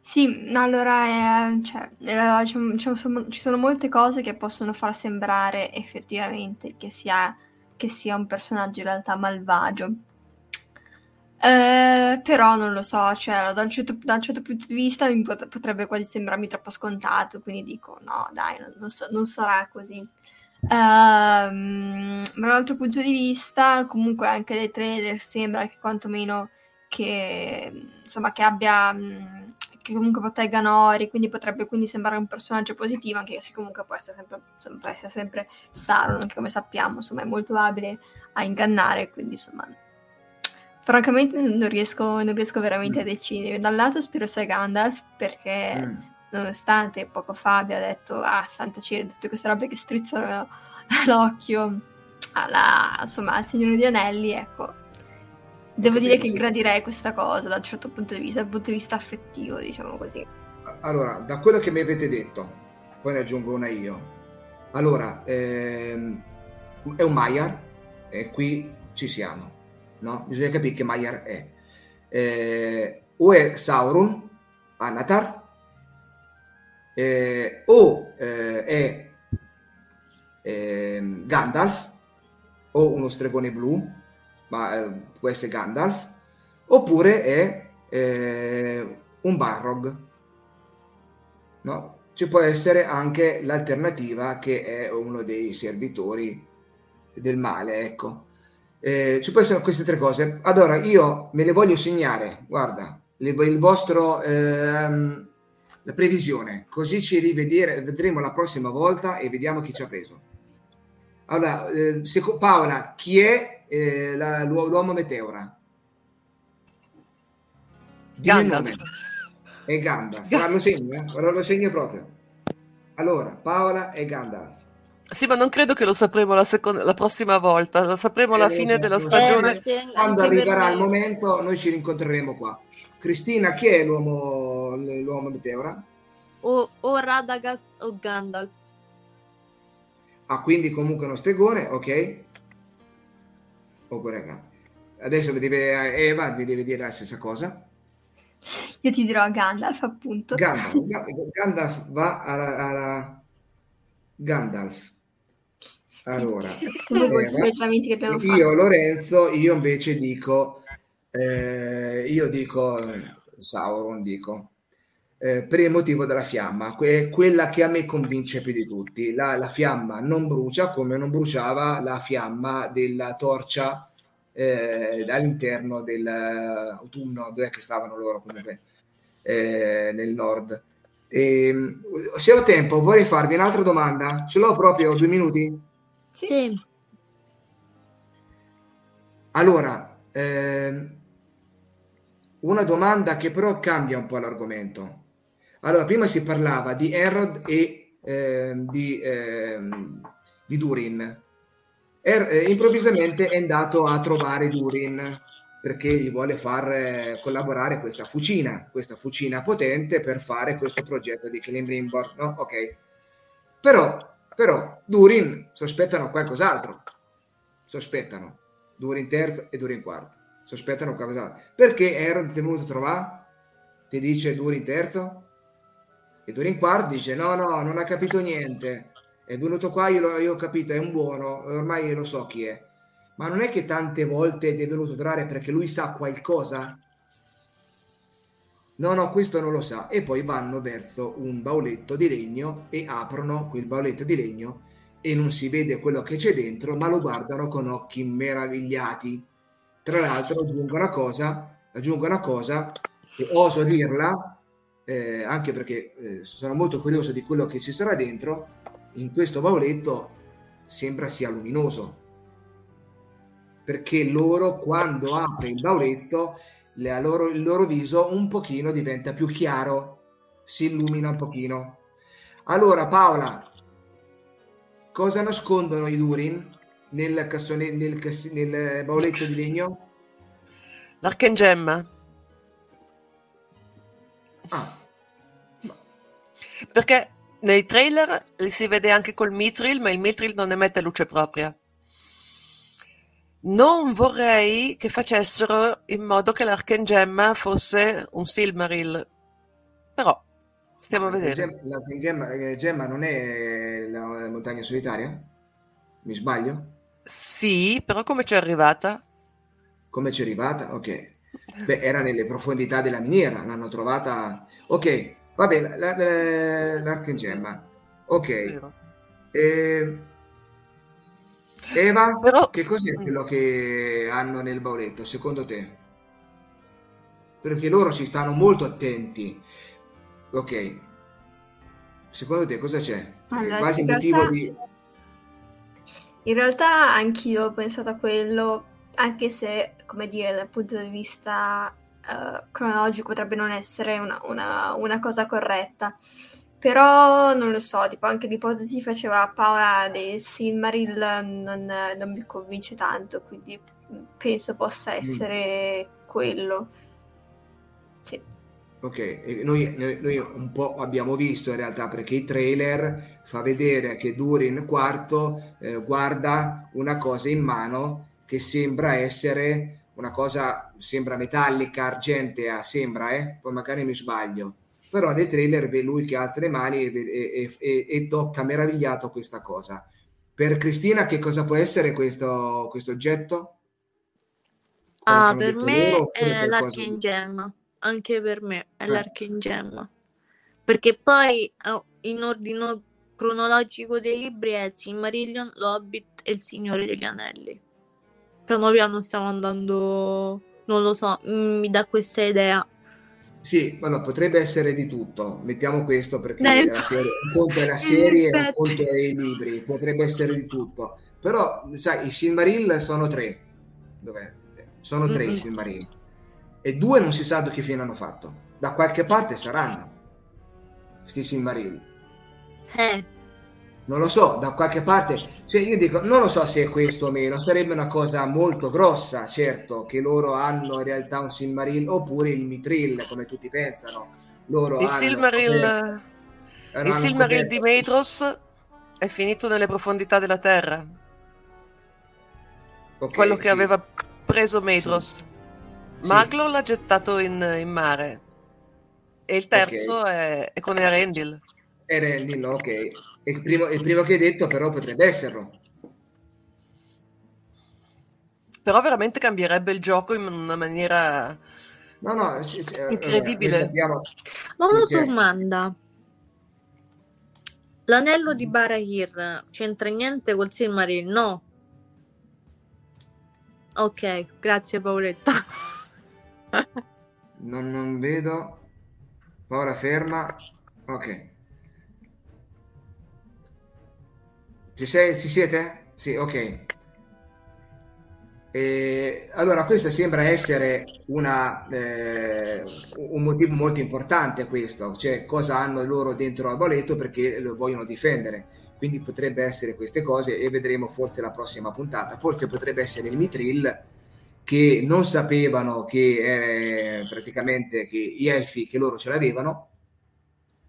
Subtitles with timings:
[0.05, 5.71] Sì, allora eh, cioè, eh, ci, sono, ci sono molte cose che possono far sembrare
[5.71, 7.33] effettivamente che sia,
[7.77, 9.93] che sia un personaggio in realtà malvagio
[11.43, 15.09] eh, però non lo so, cioè, da un, certo, da un certo punto di vista
[15.09, 19.25] mi pot- potrebbe quasi sembrarmi troppo scontato, quindi dico no, dai, non, non, sa- non
[19.25, 19.99] sarà così.
[20.61, 26.49] Um, ma dall'altro punto di vista, comunque anche dai trailer sembra che quantomeno
[26.87, 28.95] che insomma che abbia
[29.81, 33.95] che comunque protegga Nori, quindi potrebbe quindi sembrare un personaggio positivo, anche se comunque può
[33.95, 34.41] essere sempre,
[34.79, 37.99] può essere sempre Sauron, che come sappiamo insomma è molto abile
[38.33, 39.67] a ingannare, quindi insomma
[40.83, 43.05] Francamente non riesco, non riesco veramente a mm.
[43.05, 43.59] decidere.
[43.59, 45.97] Da un lato spero sia Gandalf perché mm.
[46.31, 50.47] nonostante poco fa abbia detto ah santa cielo tutte queste robe che strizzano
[51.07, 51.79] l'occhio
[52.33, 54.81] alla, insomma, al Signore di Anelli, ecco.
[55.75, 58.75] Devo dire che gradirei questa cosa da un certo punto di vista, dal punto di
[58.75, 60.25] vista affettivo, diciamo così.
[60.81, 62.61] Allora, da quello che mi avete detto,
[63.01, 64.11] poi ne aggiungo una io.
[64.73, 66.23] Allora, ehm,
[66.95, 67.59] è un Maiar
[68.09, 69.52] e qui ci siamo
[70.03, 70.25] no?
[70.27, 71.49] Bisogna capire che Maiar è.
[72.09, 74.29] Eh, o è Sauron,
[74.77, 75.41] Anatar,
[76.93, 79.09] eh, o eh, è
[80.43, 81.91] ehm, Gandalf,
[82.71, 83.81] o uno stregone blu,
[84.49, 86.07] ma eh, può essere Gandalf,
[86.67, 89.95] oppure è eh, un Barrog.
[91.61, 91.97] No?
[92.13, 96.45] Ci può essere anche l'alternativa che è uno dei servitori
[97.13, 98.31] del male, ecco.
[98.85, 100.39] Eh, ci possono essere queste tre cose.
[100.41, 105.27] Allora, io me le voglio segnare, guarda, il vostro, ehm,
[105.83, 110.21] la previsione, così ci rivedremo la prossima volta e vediamo chi ci ha preso.
[111.27, 115.57] Allora, eh, seco, Paola, chi è eh, la, l'uomo meteora?
[118.15, 118.75] Gandalf.
[119.63, 120.27] È Gandalf.
[120.27, 121.31] Guarda, lo segno, eh?
[121.31, 122.07] Lo segno proprio.
[122.95, 124.62] Allora, Paola e Gandalf.
[125.13, 128.49] Sì, ma non credo che lo sapremo la, seconda, la prossima volta, lo sapremo alla
[128.49, 129.59] eh, fine della stagione.
[129.63, 132.59] Eh, Quando arriverà il momento, noi ci rincontreremo qua.
[132.97, 135.81] Cristina, chi è l'uomo, l'uomo meteora?
[136.41, 138.51] O, o Radagast o Gandalf.
[140.25, 142.17] Ah, quindi comunque uno stregone, ok?
[143.89, 144.51] Oppure Gandalf.
[145.01, 147.67] Adesso mi deve, Eva mi deve dire la stessa cosa.
[148.81, 150.35] Io ti dirò Gandalf, appunto.
[150.35, 150.73] Gandalf,
[151.31, 153.23] Gandalf va alla, alla
[154.15, 154.92] Gandalf.
[156.03, 160.63] Allora, eh, io Lorenzo, io invece dico,
[161.11, 162.79] eh, io dico
[163.39, 164.51] Sauron, dico,
[165.17, 169.13] eh, per il motivo della fiamma, que- quella che a me convince più di tutti.
[169.13, 173.89] La, la, fiamma non brucia come non bruciava la fiamma della torcia
[174.33, 178.59] eh, all'interno dell'autunno, dove che stavano loro comunque.
[179.21, 180.61] eh, nel nord.
[181.07, 181.77] E,
[182.17, 184.25] se ho tempo, vorrei farvi un'altra domanda.
[184.27, 185.71] Ce l'ho proprio due minuti?
[186.13, 186.57] Sì.
[189.31, 190.97] Allora, ehm,
[192.41, 195.01] una domanda che però cambia un po' l'argomento.
[195.61, 200.01] Allora, prima si parlava di Erod e ehm, di, ehm,
[200.45, 201.21] di Durin.
[202.01, 205.21] Er, eh, improvvisamente è andato a trovare Durin
[205.61, 211.29] perché gli vuole far eh, collaborare questa fucina, questa fucina potente per fare questo progetto
[211.29, 212.35] di Celebrimbor, no?
[212.39, 212.75] Ok.
[213.61, 216.83] Però, però, Durin sospettano qualcos'altro.
[217.65, 218.39] Sospettano.
[218.75, 220.15] Durin terza e Durin quarta.
[220.43, 221.41] Sospettano qualcos'altro.
[221.55, 223.25] Perché Erod ti è venuto a trovare?
[223.89, 225.23] Ti dice Durin terzo?
[226.25, 228.91] E Durin quarto dice no, no, non ha capito niente.
[229.25, 232.71] È venuto qua, io, io ho capito, è un buono, ormai lo so chi è
[233.15, 236.77] ma non è che tante volte ti è venuto durare perché lui sa qualcosa?
[238.75, 239.87] No, no, questo non lo sa.
[239.87, 244.61] E poi vanno verso un bauletto di legno e aprono quel bauletto di legno
[245.01, 249.23] e non si vede quello che c'è dentro, ma lo guardano con occhi meravigliati.
[249.83, 252.71] Tra l'altro aggiungo una cosa, aggiungo una cosa
[253.15, 254.39] che oso dirla,
[254.85, 258.47] eh, anche perché eh, sono molto curioso di quello che ci sarà dentro.
[258.93, 260.09] In questo bauletto
[260.65, 262.01] sembra sia luminoso
[263.63, 266.35] perché loro quando apre il bauletto
[266.75, 269.99] loro, il loro viso un pochino diventa più chiaro,
[270.43, 271.77] si illumina un pochino.
[272.45, 273.51] Allora Paola,
[274.91, 276.45] cosa nascondono i Durin
[276.89, 277.99] nel, cassone, nel,
[278.31, 279.89] nel bauletto di legno?
[280.99, 281.89] L'archengemma.
[284.49, 284.77] Ah.
[286.71, 287.09] Perché
[287.41, 291.55] nei trailer si vede anche col mitril, ma il mitril non emette luce propria.
[293.45, 299.05] Non vorrei che facessero in modo che l'Arcangemma fosse un Silmaril,
[299.93, 300.23] però
[300.77, 301.59] stiamo a vedere.
[301.63, 305.21] L'Arcangemma non è la montagna solitaria?
[306.03, 306.65] Mi sbaglio?
[307.03, 309.03] Sì, però come c'è arrivata?
[309.89, 310.73] Come c'è arrivata?
[310.73, 311.11] Ok.
[311.65, 314.47] Beh, era nelle profondità della miniera, l'hanno trovata...
[314.67, 315.77] Ok, vabbè,
[316.81, 317.69] l'Arcangemma.
[318.05, 318.59] Ok.
[319.31, 319.97] Eh,
[321.73, 322.49] Eva, Però...
[322.49, 325.77] che cos'è quello che hanno nel bauletto, secondo te?
[327.41, 329.41] Perché loro ci stanno molto attenti.
[330.31, 330.77] Ok.
[332.09, 333.11] Secondo te cosa c'è?
[333.29, 334.31] Allora, quasi in motivo realtà...
[334.31, 334.55] di...
[336.25, 338.65] In realtà anch'io ho pensato a quello,
[338.95, 344.73] anche se, come dire, dal punto di vista uh, cronologico potrebbe non essere una, una,
[344.75, 345.97] una cosa corretta.
[346.63, 352.73] Però non lo so, tipo anche l'ipotesi faceva Paola del Silmaril non, non mi convince
[352.73, 353.59] tanto, quindi
[354.15, 354.95] penso possa mm.
[354.95, 356.07] essere mm.
[356.07, 356.67] quello.
[358.01, 358.21] Sì.
[358.79, 363.97] Ok, noi, noi, noi, un po' abbiamo visto in realtà perché il trailer fa vedere
[363.97, 371.17] che Durin quarto eh, guarda una cosa in mano che sembra essere una cosa, sembra
[371.17, 373.37] metallica, argentea, sembra, eh?
[373.41, 374.55] poi magari mi sbaglio
[374.93, 379.09] però nel trailer vede lui che alza le mani e, e, e, e, tocca meravigliato
[379.09, 379.83] questa cosa.
[380.35, 383.55] Per Cristina che cosa può essere questo, questo oggetto?
[385.05, 388.87] Ah, per me è l'archengemma, anche per me è eh.
[388.87, 389.89] l'archengemma.
[390.63, 392.79] Perché poi oh, in ordine
[393.15, 397.59] cronologico dei libri è Silmarillion, l'Hobbit e il Signore degli Anelli.
[398.45, 402.63] Piano piano stiamo andando, non lo so, mi dà questa idea.
[403.43, 405.41] Sì, ma no, potrebbe essere di tutto.
[405.43, 409.61] Mettiamo questo perché la serie, un conto è la serie un conto è i libri.
[409.63, 410.97] Potrebbe essere di tutto.
[411.19, 413.37] Però, sai, i Silmaril sono tre.
[413.99, 414.31] Dov'è?
[414.79, 415.33] Sono tre mm-hmm.
[415.33, 415.87] i Silmaril.
[416.61, 418.33] E due non si sa da che fine hanno fatto.
[418.57, 419.91] Da qualche parte saranno.
[421.01, 421.81] Questi Silmaril.
[422.77, 423.12] Eh.
[423.85, 427.07] Non lo so, da qualche parte, cioè io dico, non lo so se è questo
[427.07, 431.89] o meno, sarebbe una cosa molto grossa, certo, che loro hanno in realtà un Silmaril
[431.89, 434.21] oppure il Mitril, come tutti pensano.
[434.47, 436.01] Loro il hanno, Silmaril,
[436.73, 438.39] eh, il Silmaril di Maedros
[438.97, 440.85] è finito nelle profondità della Terra.
[442.99, 443.49] Okay, Quello che sì.
[443.49, 443.85] aveva
[444.25, 445.15] preso Maedros.
[445.15, 445.23] Sì.
[446.07, 446.51] Maglo sì.
[446.51, 448.21] l'ha gettato in, in, mare.
[449.25, 450.15] E il terzo okay.
[450.15, 451.37] è, è con Erendil.
[451.85, 455.59] Erendil, ok il primo, il primo che hai detto però potrebbe esserlo.
[458.61, 461.37] Però veramente cambierebbe il gioco in una maniera
[461.99, 462.39] no, no,
[462.89, 463.59] incredibile.
[463.59, 464.01] Sappiamo,
[464.57, 465.75] Ma una domanda.
[467.85, 471.05] L'anello di Barahir c'entra niente col Silmaril?
[471.05, 471.41] No.
[473.75, 475.31] Ok, grazie Paoletta.
[477.39, 478.69] non, non vedo.
[479.47, 480.33] Paola ferma.
[480.85, 481.32] Ok.
[484.75, 485.91] Ci, sei, ci siete?
[485.95, 486.59] Sì, ok.
[488.51, 492.63] E, allora, questo sembra essere una, eh,
[492.97, 497.85] un motivo molto importante questo, cioè cosa hanno loro dentro al boletto perché lo vogliono
[497.85, 498.47] difendere.
[498.77, 502.17] Quindi potrebbe essere queste cose e vedremo forse la prossima puntata.
[502.17, 503.81] Forse potrebbe essere il Mitril
[504.43, 509.69] che non sapevano che eh, praticamente che gli elfi che loro ce l'avevano,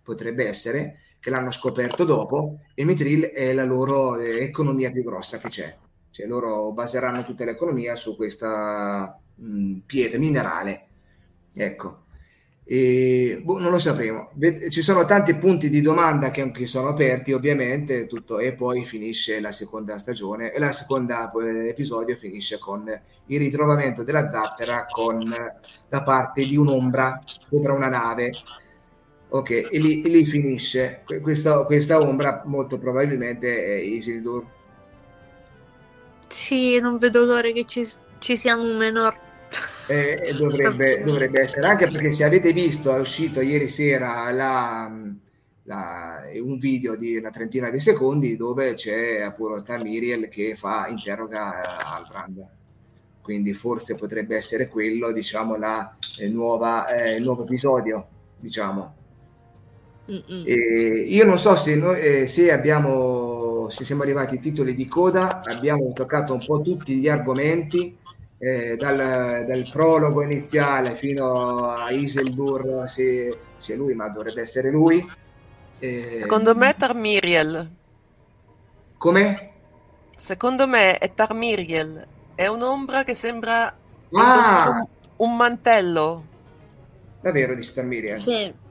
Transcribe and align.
potrebbe 0.03 0.47
essere, 0.47 1.01
che 1.25 1.31
l'hanno 1.31 1.51
scoperto 1.53 2.05
dopo 2.05 2.59
e 2.75 2.85
Mitril 2.85 3.23
è 3.31 3.55
la 3.55 3.65
loro 3.65 4.19
eh, 4.19 4.43
economia 4.43 4.91
più 4.91 5.03
grossa 5.03 5.39
che 5.39 5.49
c'è. 5.49 5.75
Cioè 6.11 6.27
loro 6.27 6.71
baseranno 6.73 7.25
tutta 7.25 7.47
l'economia 7.47 7.97
su 7.97 8.15
questa 8.15 9.19
mh, 9.35 9.77
pietra 9.87 10.19
minerale. 10.19 10.87
Ecco. 11.55 12.03
E, 12.63 13.41
boh, 13.43 13.59
non 13.59 13.71
lo 13.71 13.79
sapremo. 13.79 14.33
Ci 14.69 14.83
sono 14.83 15.07
tanti 15.07 15.35
punti 15.37 15.71
di 15.71 15.81
domanda 15.81 16.31
che 16.31 16.43
anche 16.43 16.67
sono 16.67 16.89
aperti, 16.89 17.33
ovviamente, 17.33 18.07
tutto, 18.07 18.39
e 18.39 18.53
poi 18.53 18.85
finisce 18.85 19.41
la 19.41 19.51
seconda 19.51 19.97
stagione, 19.97 20.53
e 20.53 20.59
la 20.59 20.73
seconda 20.73 21.33
eh, 21.33 21.69
episodio 21.69 22.17
finisce 22.17 22.59
con 22.59 22.87
il 23.29 23.39
ritrovamento 23.39 24.03
della 24.03 24.29
zattera 24.29 24.85
con, 24.85 25.35
da 25.89 26.03
parte 26.03 26.45
di 26.45 26.57
un'ombra 26.59 27.23
sopra 27.49 27.73
una 27.73 27.89
nave. 27.89 28.31
Ok, 29.35 29.51
e 29.51 29.81
lì, 29.81 30.01
e 30.01 30.09
lì 30.09 30.25
finisce. 30.25 31.03
Questa, 31.21 31.65
questa, 31.65 32.01
ombra 32.01 32.43
molto 32.47 32.79
probabilmente 32.79 33.65
è 33.65 33.75
Isildur. 33.81 34.47
Sì, 36.29 36.79
non 36.79 36.99
vedo 36.99 37.25
l'ora 37.25 37.51
che 37.51 37.65
ci, 37.67 37.85
ci 38.19 38.37
sia 38.37 38.55
un 38.55 38.77
menor 38.77 39.19
eh, 39.89 40.35
dovrebbe, 40.39 41.03
dovrebbe, 41.03 41.41
essere 41.41 41.67
anche 41.67 41.89
perché 41.89 42.13
se 42.13 42.23
avete 42.23 42.53
visto 42.53 42.95
è 42.95 43.01
uscito 43.01 43.41
ieri 43.41 43.69
sera 43.69 44.31
la, 44.31 44.91
la, 45.65 46.23
un 46.41 46.59
video 46.59 46.97
di 46.97 47.17
una 47.17 47.31
trentina 47.31 47.71
di 47.71 47.79
secondi 47.79 48.37
dove 48.37 48.75
c'è 48.75 49.21
appunto 49.21 49.63
Tamiriel 49.63 50.29
che 50.29 50.57
fa 50.57 50.87
interroga 50.89 51.85
Albrand 51.85 52.47
quindi 53.21 53.53
forse 53.53 53.95
potrebbe 53.95 54.37
essere 54.37 54.69
quello 54.69 55.13
diciamo 55.13 55.57
la 55.57 55.97
eh, 56.19 56.29
nuova, 56.29 56.87
eh, 56.89 57.17
il 57.17 57.23
nuovo 57.23 57.43
episodio 57.43 58.09
diciamo 58.39 59.03
io 60.07 61.25
non 61.25 61.39
so 61.39 61.57
se, 61.57 61.77
noi, 61.77 62.01
eh, 62.01 62.27
se 62.27 62.53
abbiamo 62.53 63.69
se 63.71 63.85
siamo 63.85 64.03
arrivati 64.03 64.35
ai 64.35 64.41
titoli 64.41 64.75
di 64.75 64.87
coda 64.87 65.41
abbiamo 65.43 65.93
toccato 65.95 66.35
un 66.35 66.45
po' 66.45 66.61
tutti 66.61 66.97
gli 66.97 67.09
argomenti 67.09 67.97
eh, 68.45 68.77
dal, 68.77 69.45
dal, 69.47 69.69
prologo 69.73 70.23
iniziale 70.23 70.95
fino 70.97 71.71
a 71.71 71.91
Isildur, 71.91 72.87
se, 72.87 73.39
se 73.57 73.75
lui, 73.75 73.95
ma 73.95 74.09
dovrebbe 74.09 74.43
essere 74.43 74.71
lui. 74.71 75.07
Eh, 75.79 76.19
Secondo 76.21 76.55
me 76.55 76.69
è 76.69 76.77
Tarmiriel. 76.77 77.71
Come? 78.99 79.51
Secondo 80.15 80.67
me 80.67 80.99
è 80.99 81.15
Tarmiriel. 81.15 82.07
È 82.35 82.47
un'ombra 82.47 83.03
che 83.03 83.15
sembra 83.15 83.75
ah! 84.13 84.87
un 85.17 85.37
mantello. 85.37 86.25
Davvero 87.23 87.55
dice 87.55 87.73
Tarmiriel? 87.73 88.19
Sì. 88.19 88.63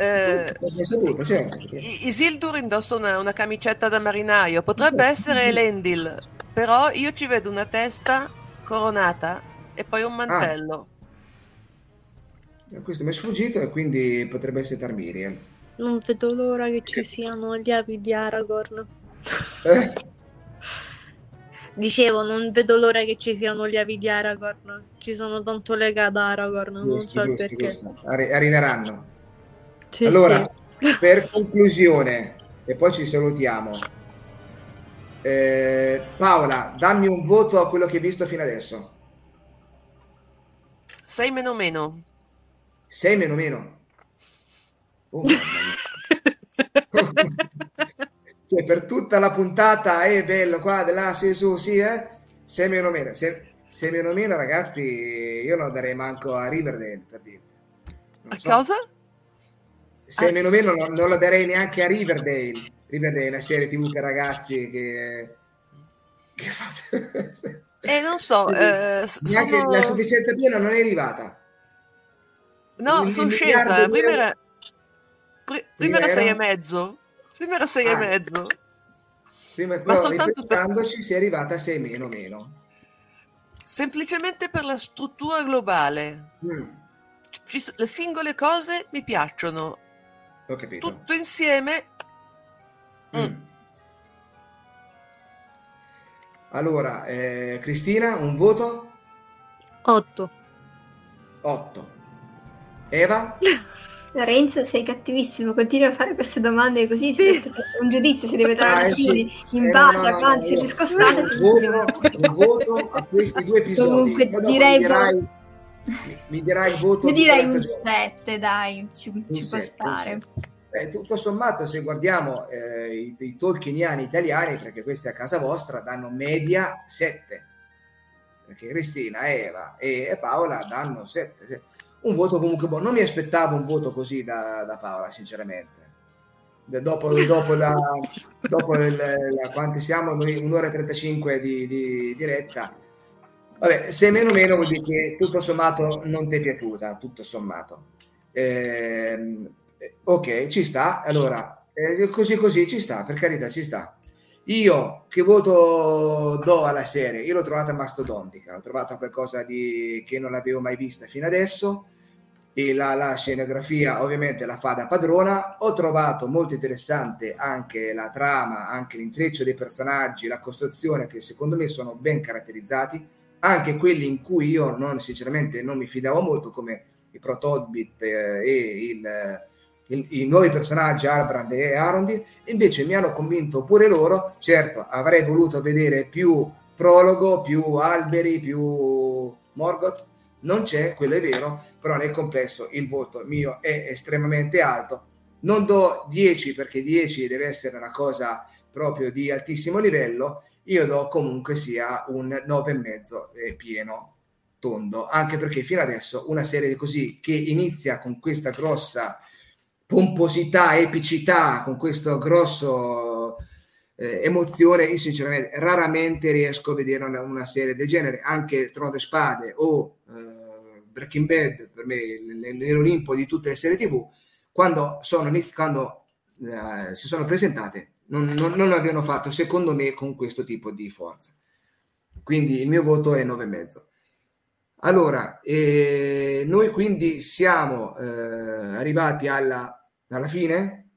Eh, 0.00 0.54
saputo, 0.82 1.24
certo. 1.24 1.58
Isildur 1.72 2.56
indossa 2.56 2.94
una, 2.94 3.18
una, 3.18 3.32
camicetta 3.32 3.88
da 3.88 3.98
marinaio, 3.98 4.62
potrebbe 4.62 5.04
essere 5.04 5.46
Elendil, 5.46 6.16
però 6.52 6.90
io 6.92 7.10
ci 7.10 7.26
vedo 7.26 7.50
una 7.50 7.64
testa 7.64 8.30
coronata 8.62 9.42
e 9.74 9.82
poi 9.82 10.04
un 10.04 10.14
mantello. 10.14 10.86
Ah. 12.72 12.80
Questo 12.80 13.02
mi 13.02 13.10
è 13.10 13.12
sfuggito 13.12 13.60
e 13.60 13.70
quindi 13.70 14.24
potrebbe 14.30 14.60
essere 14.60 14.78
Tarmiriel. 14.78 15.36
Non 15.76 15.98
vedo 16.06 16.32
l'ora 16.32 16.68
che 16.68 16.82
ci 16.84 17.02
siano 17.02 17.56
gli 17.56 17.72
avi 17.72 18.00
di 18.00 18.12
Aragorn. 18.12 18.86
Eh? 19.64 19.92
Dicevo, 21.74 22.22
non 22.22 22.52
vedo 22.52 22.76
l'ora 22.76 23.02
che 23.04 23.16
ci 23.16 23.34
siano 23.34 23.68
gli 23.68 23.76
avi 23.76 23.98
di 23.98 24.08
Aragorn. 24.08 24.84
Ci 24.98 25.16
sono 25.16 25.42
tanto 25.42 25.74
legati 25.74 26.08
ad 26.08 26.16
Aragorn, 26.16 26.82
giusto, 26.84 26.90
non 26.90 27.00
so 27.00 27.24
giusto, 27.24 27.34
perché. 27.36 27.64
Giusto. 27.64 28.00
Arri- 28.04 28.32
arriveranno. 28.32 29.16
Sì, 29.90 30.04
allora, 30.04 30.50
sì. 30.78 30.96
per 31.00 31.30
conclusione, 31.30 32.36
e 32.64 32.74
poi 32.74 32.92
ci 32.92 33.06
salutiamo. 33.06 33.78
Eh, 35.22 36.00
Paola, 36.16 36.74
dammi 36.78 37.06
un 37.06 37.26
voto 37.26 37.60
a 37.60 37.68
quello 37.68 37.86
che 37.86 37.96
hai 37.96 38.02
visto 38.02 38.26
fino 38.26 38.42
adesso. 38.42 38.96
6 41.04 41.30
meno 41.30 41.54
meno. 41.54 42.02
6 42.86 43.16
meno 43.16 43.34
meno. 43.34 43.76
Oh, 45.10 45.24
cioè, 48.46 48.64
per 48.64 48.84
tutta 48.84 49.18
la 49.18 49.30
puntata 49.30 50.02
è 50.02 50.22
bello 50.24 50.60
qua, 50.60 50.84
di 50.84 50.92
là, 50.92 51.14
sì, 51.14 51.32
su, 51.32 51.56
sì, 51.56 51.78
eh? 51.78 52.08
6 52.44 52.68
meno 52.68 52.90
meno. 52.90 53.14
6 53.14 53.90
meno 53.90 54.12
meno, 54.12 54.36
ragazzi, 54.36 54.82
io 54.82 55.56
non 55.56 55.72
darei 55.72 55.94
manco 55.94 56.34
a 56.34 56.48
Riverdale 56.48 57.02
per 57.08 57.20
dire. 57.20 57.40
a 58.28 58.38
so. 58.38 58.50
cosa? 58.50 58.74
6 60.08 60.28
ah. 60.28 60.32
meno 60.32 60.48
meno 60.48 60.74
non, 60.74 60.92
non 60.92 61.08
lo 61.08 61.18
darei 61.18 61.46
neanche 61.46 61.84
a 61.84 61.86
Riverdale 61.86 62.76
Riverdale 62.88 63.26
è 63.26 63.28
una 63.28 63.40
serie 63.40 63.68
tv 63.68 63.92
per 63.92 64.02
ragazzi 64.02 64.70
che, 64.70 65.36
che 66.34 66.44
fate... 66.44 67.62
Eh, 67.80 68.00
non 68.00 68.18
so, 68.18 68.48
eh, 68.48 69.06
sono... 69.06 69.70
la 69.70 69.82
sufficienza 69.82 70.34
piena 70.34 70.58
non 70.58 70.72
è 70.72 70.80
arrivata. 70.80 71.38
No, 72.76 73.08
sono 73.10 73.30
scesa. 73.30 73.88
Prima 73.88 74.10
era, 74.10 74.36
pr- 75.44 75.64
prima 75.76 75.98
era 75.98 76.08
sei 76.08 76.28
e 76.28 76.34
mezzo. 76.34 76.98
Prima 77.36 77.54
era 77.54 77.66
sei 77.66 77.86
ah. 77.86 77.92
e 77.92 77.96
mezzo. 77.96 78.46
Prima, 79.54 79.80
Ma 79.84 79.96
soltanto 79.96 80.44
per... 80.44 80.86
si 80.86 81.12
è 81.12 81.16
arrivata 81.16 81.54
a 81.54 81.58
6 81.58 81.78
meno 81.78 82.08
meno. 82.08 82.66
Semplicemente 83.62 84.48
per 84.48 84.64
la 84.64 84.76
struttura 84.76 85.42
globale. 85.42 86.36
Mm. 86.44 86.68
Ci, 87.44 87.62
le 87.76 87.86
singole 87.86 88.34
cose 88.34 88.86
mi 88.90 89.04
piacciono. 89.04 89.78
Ho 90.48 90.56
capito. 90.56 90.88
Tutto 90.88 91.12
insieme 91.12 91.84
Mm. 93.16 93.34
Allora, 96.50 97.04
eh, 97.06 97.58
Cristina, 97.60 98.16
un 98.16 98.34
voto? 98.34 98.90
8. 99.82 100.30
8. 101.42 101.88
Eva? 102.90 103.38
Renzo, 104.12 104.64
sei 104.64 104.82
cattivissimo, 104.82 105.52
continua 105.54 105.88
a 105.88 105.94
fare 105.94 106.14
queste 106.14 106.40
domande 106.40 106.88
così, 106.88 107.14
un 107.80 107.88
giudizio 107.88 108.26
si 108.26 108.36
deve 108.36 108.54
dare 108.54 108.70
alla 108.70 108.88
ah, 108.88 108.94
fine, 108.94 109.30
sì. 109.46 109.56
in 109.56 109.66
eh, 109.66 109.70
base 109.70 110.10
no, 110.10 110.18
no, 110.18 110.26
a 110.26 110.38
è 110.38 110.60
discostato. 110.60 111.20
Un, 111.20 112.32
voto, 112.32 112.90
a 112.90 113.04
questi 113.04 113.44
due 113.44 113.58
episodi. 113.58 113.88
Comunque 113.88 114.26
direi... 114.26 114.78
Mi 114.78 114.78
dirai, 114.78 115.28
mi 116.28 116.42
dirai 116.42 116.72
il 116.72 116.78
voto. 116.78 117.06
Io 117.08 117.12
direi 117.12 117.44
un 117.44 117.60
7, 117.60 118.38
dai, 118.38 118.88
ci, 118.94 119.12
ci 119.32 119.48
può 119.48 119.60
stare. 119.60 120.20
Eh, 120.70 120.90
tutto 120.90 121.16
sommato, 121.16 121.64
se 121.64 121.80
guardiamo 121.80 122.46
eh, 122.48 122.94
i, 122.94 123.16
i 123.18 123.36
tolkieniani 123.36 124.02
italiani, 124.02 124.58
perché 124.58 124.82
questi 124.82 125.08
a 125.08 125.12
casa 125.12 125.38
vostra 125.38 125.80
danno 125.80 126.10
media 126.10 126.84
7, 126.86 127.46
perché 128.46 128.68
Cristina, 128.68 129.26
Eva 129.28 129.76
e, 129.78 130.16
Paola 130.20 130.64
danno 130.68 131.06
7. 131.06 131.62
Un 132.00 132.14
voto 132.14 132.38
comunque 132.38 132.68
buono. 132.68 132.84
Non 132.84 132.94
mi 132.94 133.00
aspettavo 133.00 133.56
un 133.56 133.64
voto 133.64 133.92
così 133.92 134.22
da, 134.22 134.64
da 134.64 134.76
Paola, 134.76 135.10
sinceramente. 135.10 135.86
Dopo, 136.64 137.14
dopo, 137.24 137.54
la, 137.54 137.74
dopo 138.42 138.74
il, 138.76 138.94
la, 138.94 139.50
quanti 139.50 139.80
siamo? 139.80 140.12
Un'ora 140.12 140.66
e 140.66 140.70
35 140.70 141.40
di, 141.40 141.66
di 141.66 142.14
diretta. 142.14 142.74
Vabbè, 143.58 143.90
se 143.90 144.10
meno 144.10 144.32
meno 144.32 144.54
vuol 144.54 144.68
dire 144.68 144.82
che 144.82 145.16
tutto 145.18 145.40
sommato 145.40 146.02
non 146.04 146.28
ti 146.28 146.36
è 146.36 146.40
piaciuta, 146.40 146.96
tutto 146.96 147.22
sommato. 147.22 147.86
Eh, 148.30 149.36
ok, 150.04 150.46
ci 150.46 150.64
sta. 150.64 151.02
Allora, 151.02 151.66
eh, 151.72 152.08
così 152.08 152.36
così 152.36 152.66
ci 152.68 152.78
sta, 152.80 153.02
per 153.02 153.16
carità, 153.16 153.48
ci 153.48 153.64
sta. 153.64 153.98
Io 154.44 155.04
che 155.08 155.22
voto 155.22 156.40
do 156.42 156.64
alla 156.64 156.84
serie? 156.84 157.22
Io 157.22 157.34
l'ho 157.34 157.42
trovata 157.42 157.72
mastodontica, 157.74 158.52
l'ho 158.54 158.62
trovata 158.62 158.96
qualcosa 158.96 159.42
di, 159.42 160.02
che 160.06 160.18
non 160.18 160.34
avevo 160.34 160.60
mai 160.60 160.76
vista 160.76 161.06
fino 161.06 161.26
adesso 161.26 161.86
e 162.54 162.72
la, 162.72 162.94
la, 162.94 163.14
scenografia 163.14 164.02
ovviamente 164.02 164.46
la 164.46 164.56
fa 164.56 164.72
da 164.72 164.86
padrona. 164.86 165.56
Ho 165.58 165.74
trovato 165.74 166.26
molto 166.28 166.54
interessante 166.54 167.34
anche 167.36 167.92
la 167.92 168.08
trama, 168.10 168.68
anche 168.68 168.96
l'intreccio 168.96 169.44
dei 169.44 169.54
personaggi, 169.54 170.28
la 170.28 170.40
costruzione 170.40 171.06
che 171.06 171.20
secondo 171.20 171.54
me 171.54 171.68
sono 171.68 171.94
ben 171.94 172.20
caratterizzati, 172.20 173.06
anche 173.40 173.76
quelli 173.76 174.06
in 174.06 174.20
cui 174.22 174.48
io 174.48 174.76
non, 174.76 175.00
sinceramente 175.00 175.62
non 175.62 175.78
mi 175.78 175.86
fidavo 175.86 176.20
molto 176.20 176.50
come 176.50 176.84
i 177.12 177.18
Protobit 177.18 178.02
eh, 178.02 178.42
e 178.44 178.86
il, 178.90 179.40
il, 179.88 180.06
i 180.10 180.26
nuovi 180.26 180.50
personaggi 180.50 181.06
Albrand 181.06 181.52
e 181.52 181.74
Arondi, 181.74 182.24
invece 182.44 182.84
mi 182.84 182.94
hanno 182.94 183.12
convinto 183.12 183.64
pure 183.64 183.88
loro, 183.88 184.34
certo 184.38 184.80
avrei 184.88 185.24
voluto 185.24 185.60
vedere 185.60 186.04
più 186.04 186.50
prologo, 186.74 187.42
più 187.42 187.62
alberi, 187.74 188.38
più 188.38 189.34
Morgoth, 189.52 190.06
non 190.40 190.62
c'è, 190.62 190.94
quello 190.94 191.14
è 191.16 191.20
vero, 191.20 191.64
però 191.80 191.96
nel 191.96 192.12
complesso 192.12 192.68
il 192.72 192.88
voto 192.88 193.22
mio 193.24 193.58
è 193.60 193.88
estremamente 193.90 194.60
alto. 194.60 195.06
Non 195.40 195.66
do 195.66 196.06
10 196.08 196.54
perché 196.54 196.82
10 196.82 197.26
deve 197.26 197.46
essere 197.46 197.76
una 197.76 197.90
cosa 197.90 198.48
proprio 198.70 199.10
di 199.10 199.30
altissimo 199.30 199.78
livello, 199.78 200.44
io 200.68 200.86
do 200.86 201.08
comunque 201.08 201.54
sia 201.54 202.04
un 202.08 202.28
9,5 202.28 203.28
eh, 203.34 203.54
pieno 203.54 204.16
tondo, 204.58 205.06
anche 205.06 205.36
perché 205.36 205.62
fino 205.62 205.80
adesso 205.80 206.24
una 206.28 206.44
serie 206.44 206.74
così 206.74 207.20
che 207.20 207.32
inizia 207.32 207.98
con 207.98 208.18
questa 208.18 208.50
grossa 208.50 209.20
pomposità, 209.86 210.76
epicità, 210.78 211.62
con 211.62 211.76
questo 211.76 212.18
grosso 212.18 213.36
eh, 213.94 214.20
emozione, 214.22 214.84
io 214.84 214.98
sinceramente 214.98 215.50
raramente 215.58 216.30
riesco 216.32 216.72
a 216.72 216.74
vedere 216.74 217.04
una, 217.04 217.20
una 217.20 217.46
serie 217.46 217.74
del 217.74 217.86
genere, 217.86 218.20
anche 218.20 218.70
Trono 218.70 218.90
de 218.90 218.98
Spade 218.98 219.54
o 219.56 219.98
eh, 220.08 220.82
Breaking 220.84 221.26
Bad, 221.26 221.70
per 221.72 221.86
me 221.86 221.98
nell'Olimpo 222.52 223.14
di 223.14 223.26
tutte 223.26 223.50
le 223.50 223.56
serie 223.56 223.76
tv, 223.76 224.06
quando, 224.52 224.98
sono, 225.00 225.30
quando 225.54 226.04
eh, 226.42 226.94
si 226.94 227.06
sono 227.06 227.24
presentate 227.24 227.92
non, 228.08 228.24
non, 228.24 228.52
non 228.52 228.68
l'abbiano 228.68 229.02
fatto 229.02 229.30
secondo 229.30 229.74
me 229.74 229.92
con 229.94 230.14
questo 230.14 230.44
tipo 230.44 230.70
di 230.70 230.90
forza. 230.90 231.32
Quindi 232.22 232.60
il 232.60 232.68
mio 232.68 232.82
voto 232.82 233.14
è 233.14 233.24
9,5. 233.24 233.82
Allora, 234.82 235.40
eh, 235.40 236.44
noi 236.46 236.70
quindi 236.70 237.20
siamo 237.20 237.96
eh, 237.96 238.06
arrivati 238.06 239.26
alla, 239.26 239.88
alla, 240.08 240.28
fine. 240.28 240.90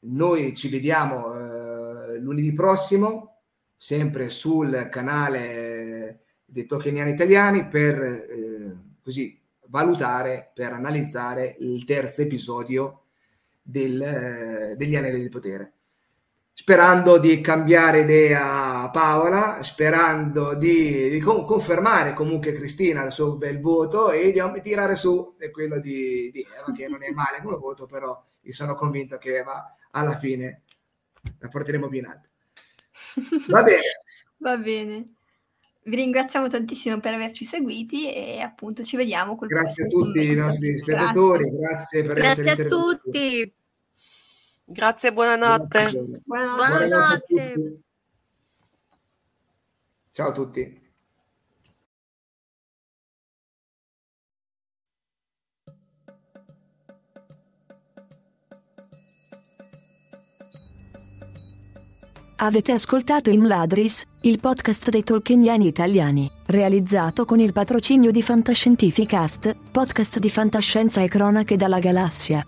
Noi 0.00 0.54
ci 0.56 0.68
vediamo 0.68 1.34
eh, 1.34 2.18
lunedì 2.18 2.52
prossimo, 2.52 3.40
sempre 3.76 4.30
sul 4.30 4.88
canale 4.90 6.20
dei 6.44 6.66
tokeniani 6.66 7.10
italiani, 7.10 7.68
per 7.68 8.00
eh, 8.00 8.76
così 9.02 9.38
valutare, 9.66 10.50
per 10.54 10.72
analizzare 10.72 11.56
il 11.58 11.84
terzo 11.84 12.22
episodio 12.22 13.02
del, 13.60 14.00
eh, 14.00 14.74
degli 14.76 14.96
Anelli 14.96 15.20
di 15.20 15.28
Potere 15.28 15.77
sperando 16.60 17.18
di 17.18 17.40
cambiare 17.40 18.00
idea 18.00 18.90
Paola, 18.90 19.62
sperando 19.62 20.54
di, 20.54 21.08
di 21.08 21.20
confermare 21.20 22.14
comunque 22.14 22.52
Cristina 22.52 23.04
il 23.04 23.12
suo 23.12 23.36
bel 23.36 23.60
voto 23.60 24.10
e 24.10 24.32
di, 24.32 24.40
tirare 24.60 24.96
su 24.96 25.36
quello 25.52 25.78
di, 25.78 26.30
di, 26.32 26.40
Eva, 26.40 26.72
che 26.76 26.88
non 26.88 27.04
è 27.04 27.10
male 27.12 27.40
come 27.44 27.56
voto, 27.56 27.86
però 27.86 28.20
io 28.40 28.52
sono 28.52 28.74
convinto 28.74 29.18
che 29.18 29.36
Eva 29.36 29.72
alla 29.92 30.18
fine 30.18 30.62
la 31.38 31.46
porteremo 31.46 31.86
più 31.86 31.98
in 32.00 32.06
alto. 32.06 32.28
Va 33.50 33.62
bene. 33.62 33.82
Va 34.38 34.56
bene. 34.58 35.14
Vi 35.84 35.96
ringraziamo 35.96 36.48
tantissimo 36.48 36.98
per 36.98 37.14
averci 37.14 37.44
seguiti 37.44 38.12
e 38.12 38.40
appunto 38.40 38.82
ci 38.82 38.96
vediamo. 38.96 39.36
Grazie 39.36 39.84
a 39.84 39.86
tutti 39.86 40.28
i 40.28 40.34
nostri 40.34 40.76
spettatori, 40.76 41.44
grazie, 41.50 42.02
grazie 42.02 42.02
per 42.02 42.14
grazie 42.14 42.42
essere 42.42 42.56
Grazie 42.56 42.64
a 42.64 42.68
tutti. 42.68 43.52
Grazie, 44.70 45.12
buonanotte. 45.12 45.90
Buonanotte. 45.90 46.22
buonanotte. 46.24 46.86
buonanotte. 46.86 47.80
Ciao 50.12 50.28
a 50.28 50.32
tutti. 50.32 50.86
Avete 62.40 62.72
ascoltato 62.72 63.30
Imladris, 63.30 64.04
il 64.20 64.38
podcast 64.38 64.90
dei 64.90 65.02
tolkieniani 65.02 65.66
italiani, 65.66 66.30
realizzato 66.46 67.24
con 67.24 67.40
il 67.40 67.52
patrocinio 67.52 68.10
di 68.10 68.22
Fantascientificast, 68.22 69.56
podcast 69.72 70.18
di 70.18 70.30
fantascienza 70.30 71.00
e 71.00 71.08
cronache 71.08 71.56
dalla 71.56 71.80
galassia. 71.80 72.46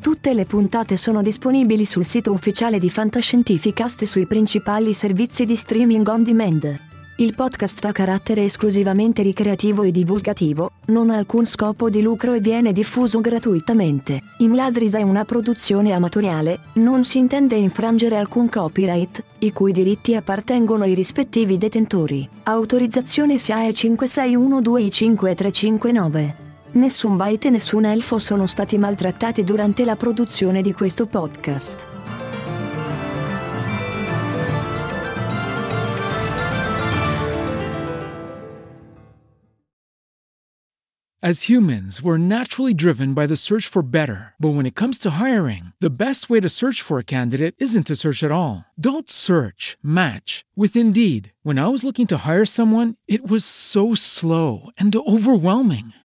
Tutte 0.00 0.32
le 0.32 0.46
puntate 0.46 0.96
sono 0.96 1.20
disponibili 1.20 1.84
sul 1.84 2.06
sito 2.06 2.32
ufficiale 2.32 2.78
di 2.78 2.88
Fantascientificast 2.88 4.00
e 4.00 4.06
sui 4.06 4.26
principali 4.26 4.94
servizi 4.94 5.44
di 5.44 5.56
streaming 5.56 6.08
on 6.08 6.22
demand. 6.22 6.78
Il 7.16 7.34
podcast 7.34 7.84
ha 7.84 7.92
carattere 7.92 8.44
esclusivamente 8.44 9.20
ricreativo 9.20 9.82
e 9.82 9.90
divulgativo, 9.90 10.70
non 10.86 11.10
ha 11.10 11.16
alcun 11.16 11.44
scopo 11.44 11.90
di 11.90 12.00
lucro 12.00 12.32
e 12.32 12.40
viene 12.40 12.72
diffuso 12.72 13.20
gratuitamente. 13.20 14.22
Imladris 14.38 14.94
è 14.94 15.02
una 15.02 15.26
produzione 15.26 15.92
amatoriale, 15.92 16.60
non 16.74 17.04
si 17.04 17.18
intende 17.18 17.56
infrangere 17.56 18.16
alcun 18.16 18.48
copyright, 18.48 19.22
i 19.40 19.52
cui 19.52 19.72
diritti 19.72 20.14
appartengono 20.14 20.84
ai 20.84 20.94
rispettivi 20.94 21.58
detentori. 21.58 22.26
Autorizzazione 22.44 23.36
SIAE 23.36 23.72
5612I5359. 23.72 26.48
Nessun 26.72 27.16
bite 27.16 27.48
e 27.48 27.50
nessun 27.50 27.84
elfo 27.84 28.20
sono 28.20 28.46
stati 28.46 28.78
maltrattati 28.78 29.42
durante 29.42 29.84
la 29.84 29.96
produzione 29.96 30.62
di 30.62 30.72
questo 30.72 31.06
podcast. 31.06 31.86
As 41.22 41.50
humans, 41.50 42.02
we're 42.02 42.16
naturally 42.16 42.72
driven 42.72 43.12
by 43.12 43.26
the 43.26 43.36
search 43.36 43.66
for 43.66 43.82
better. 43.82 44.32
But 44.40 44.54
when 44.54 44.64
it 44.64 44.74
comes 44.74 44.98
to 45.00 45.20
hiring, 45.20 45.74
the 45.78 45.90
best 45.90 46.30
way 46.30 46.40
to 46.40 46.48
search 46.48 46.80
for 46.80 46.98
a 46.98 47.04
candidate 47.04 47.54
isn't 47.58 47.88
to 47.88 47.94
search 47.94 48.24
at 48.24 48.32
all. 48.32 48.64
Don't 48.80 49.10
search, 49.10 49.76
match 49.82 50.46
with 50.56 50.74
Indeed. 50.76 51.32
When 51.42 51.58
I 51.58 51.68
was 51.68 51.84
looking 51.84 52.06
to 52.06 52.26
hire 52.26 52.46
someone, 52.46 52.94
it 53.06 53.30
was 53.30 53.44
so 53.44 53.94
slow 53.94 54.70
and 54.78 54.96
overwhelming. 54.96 55.92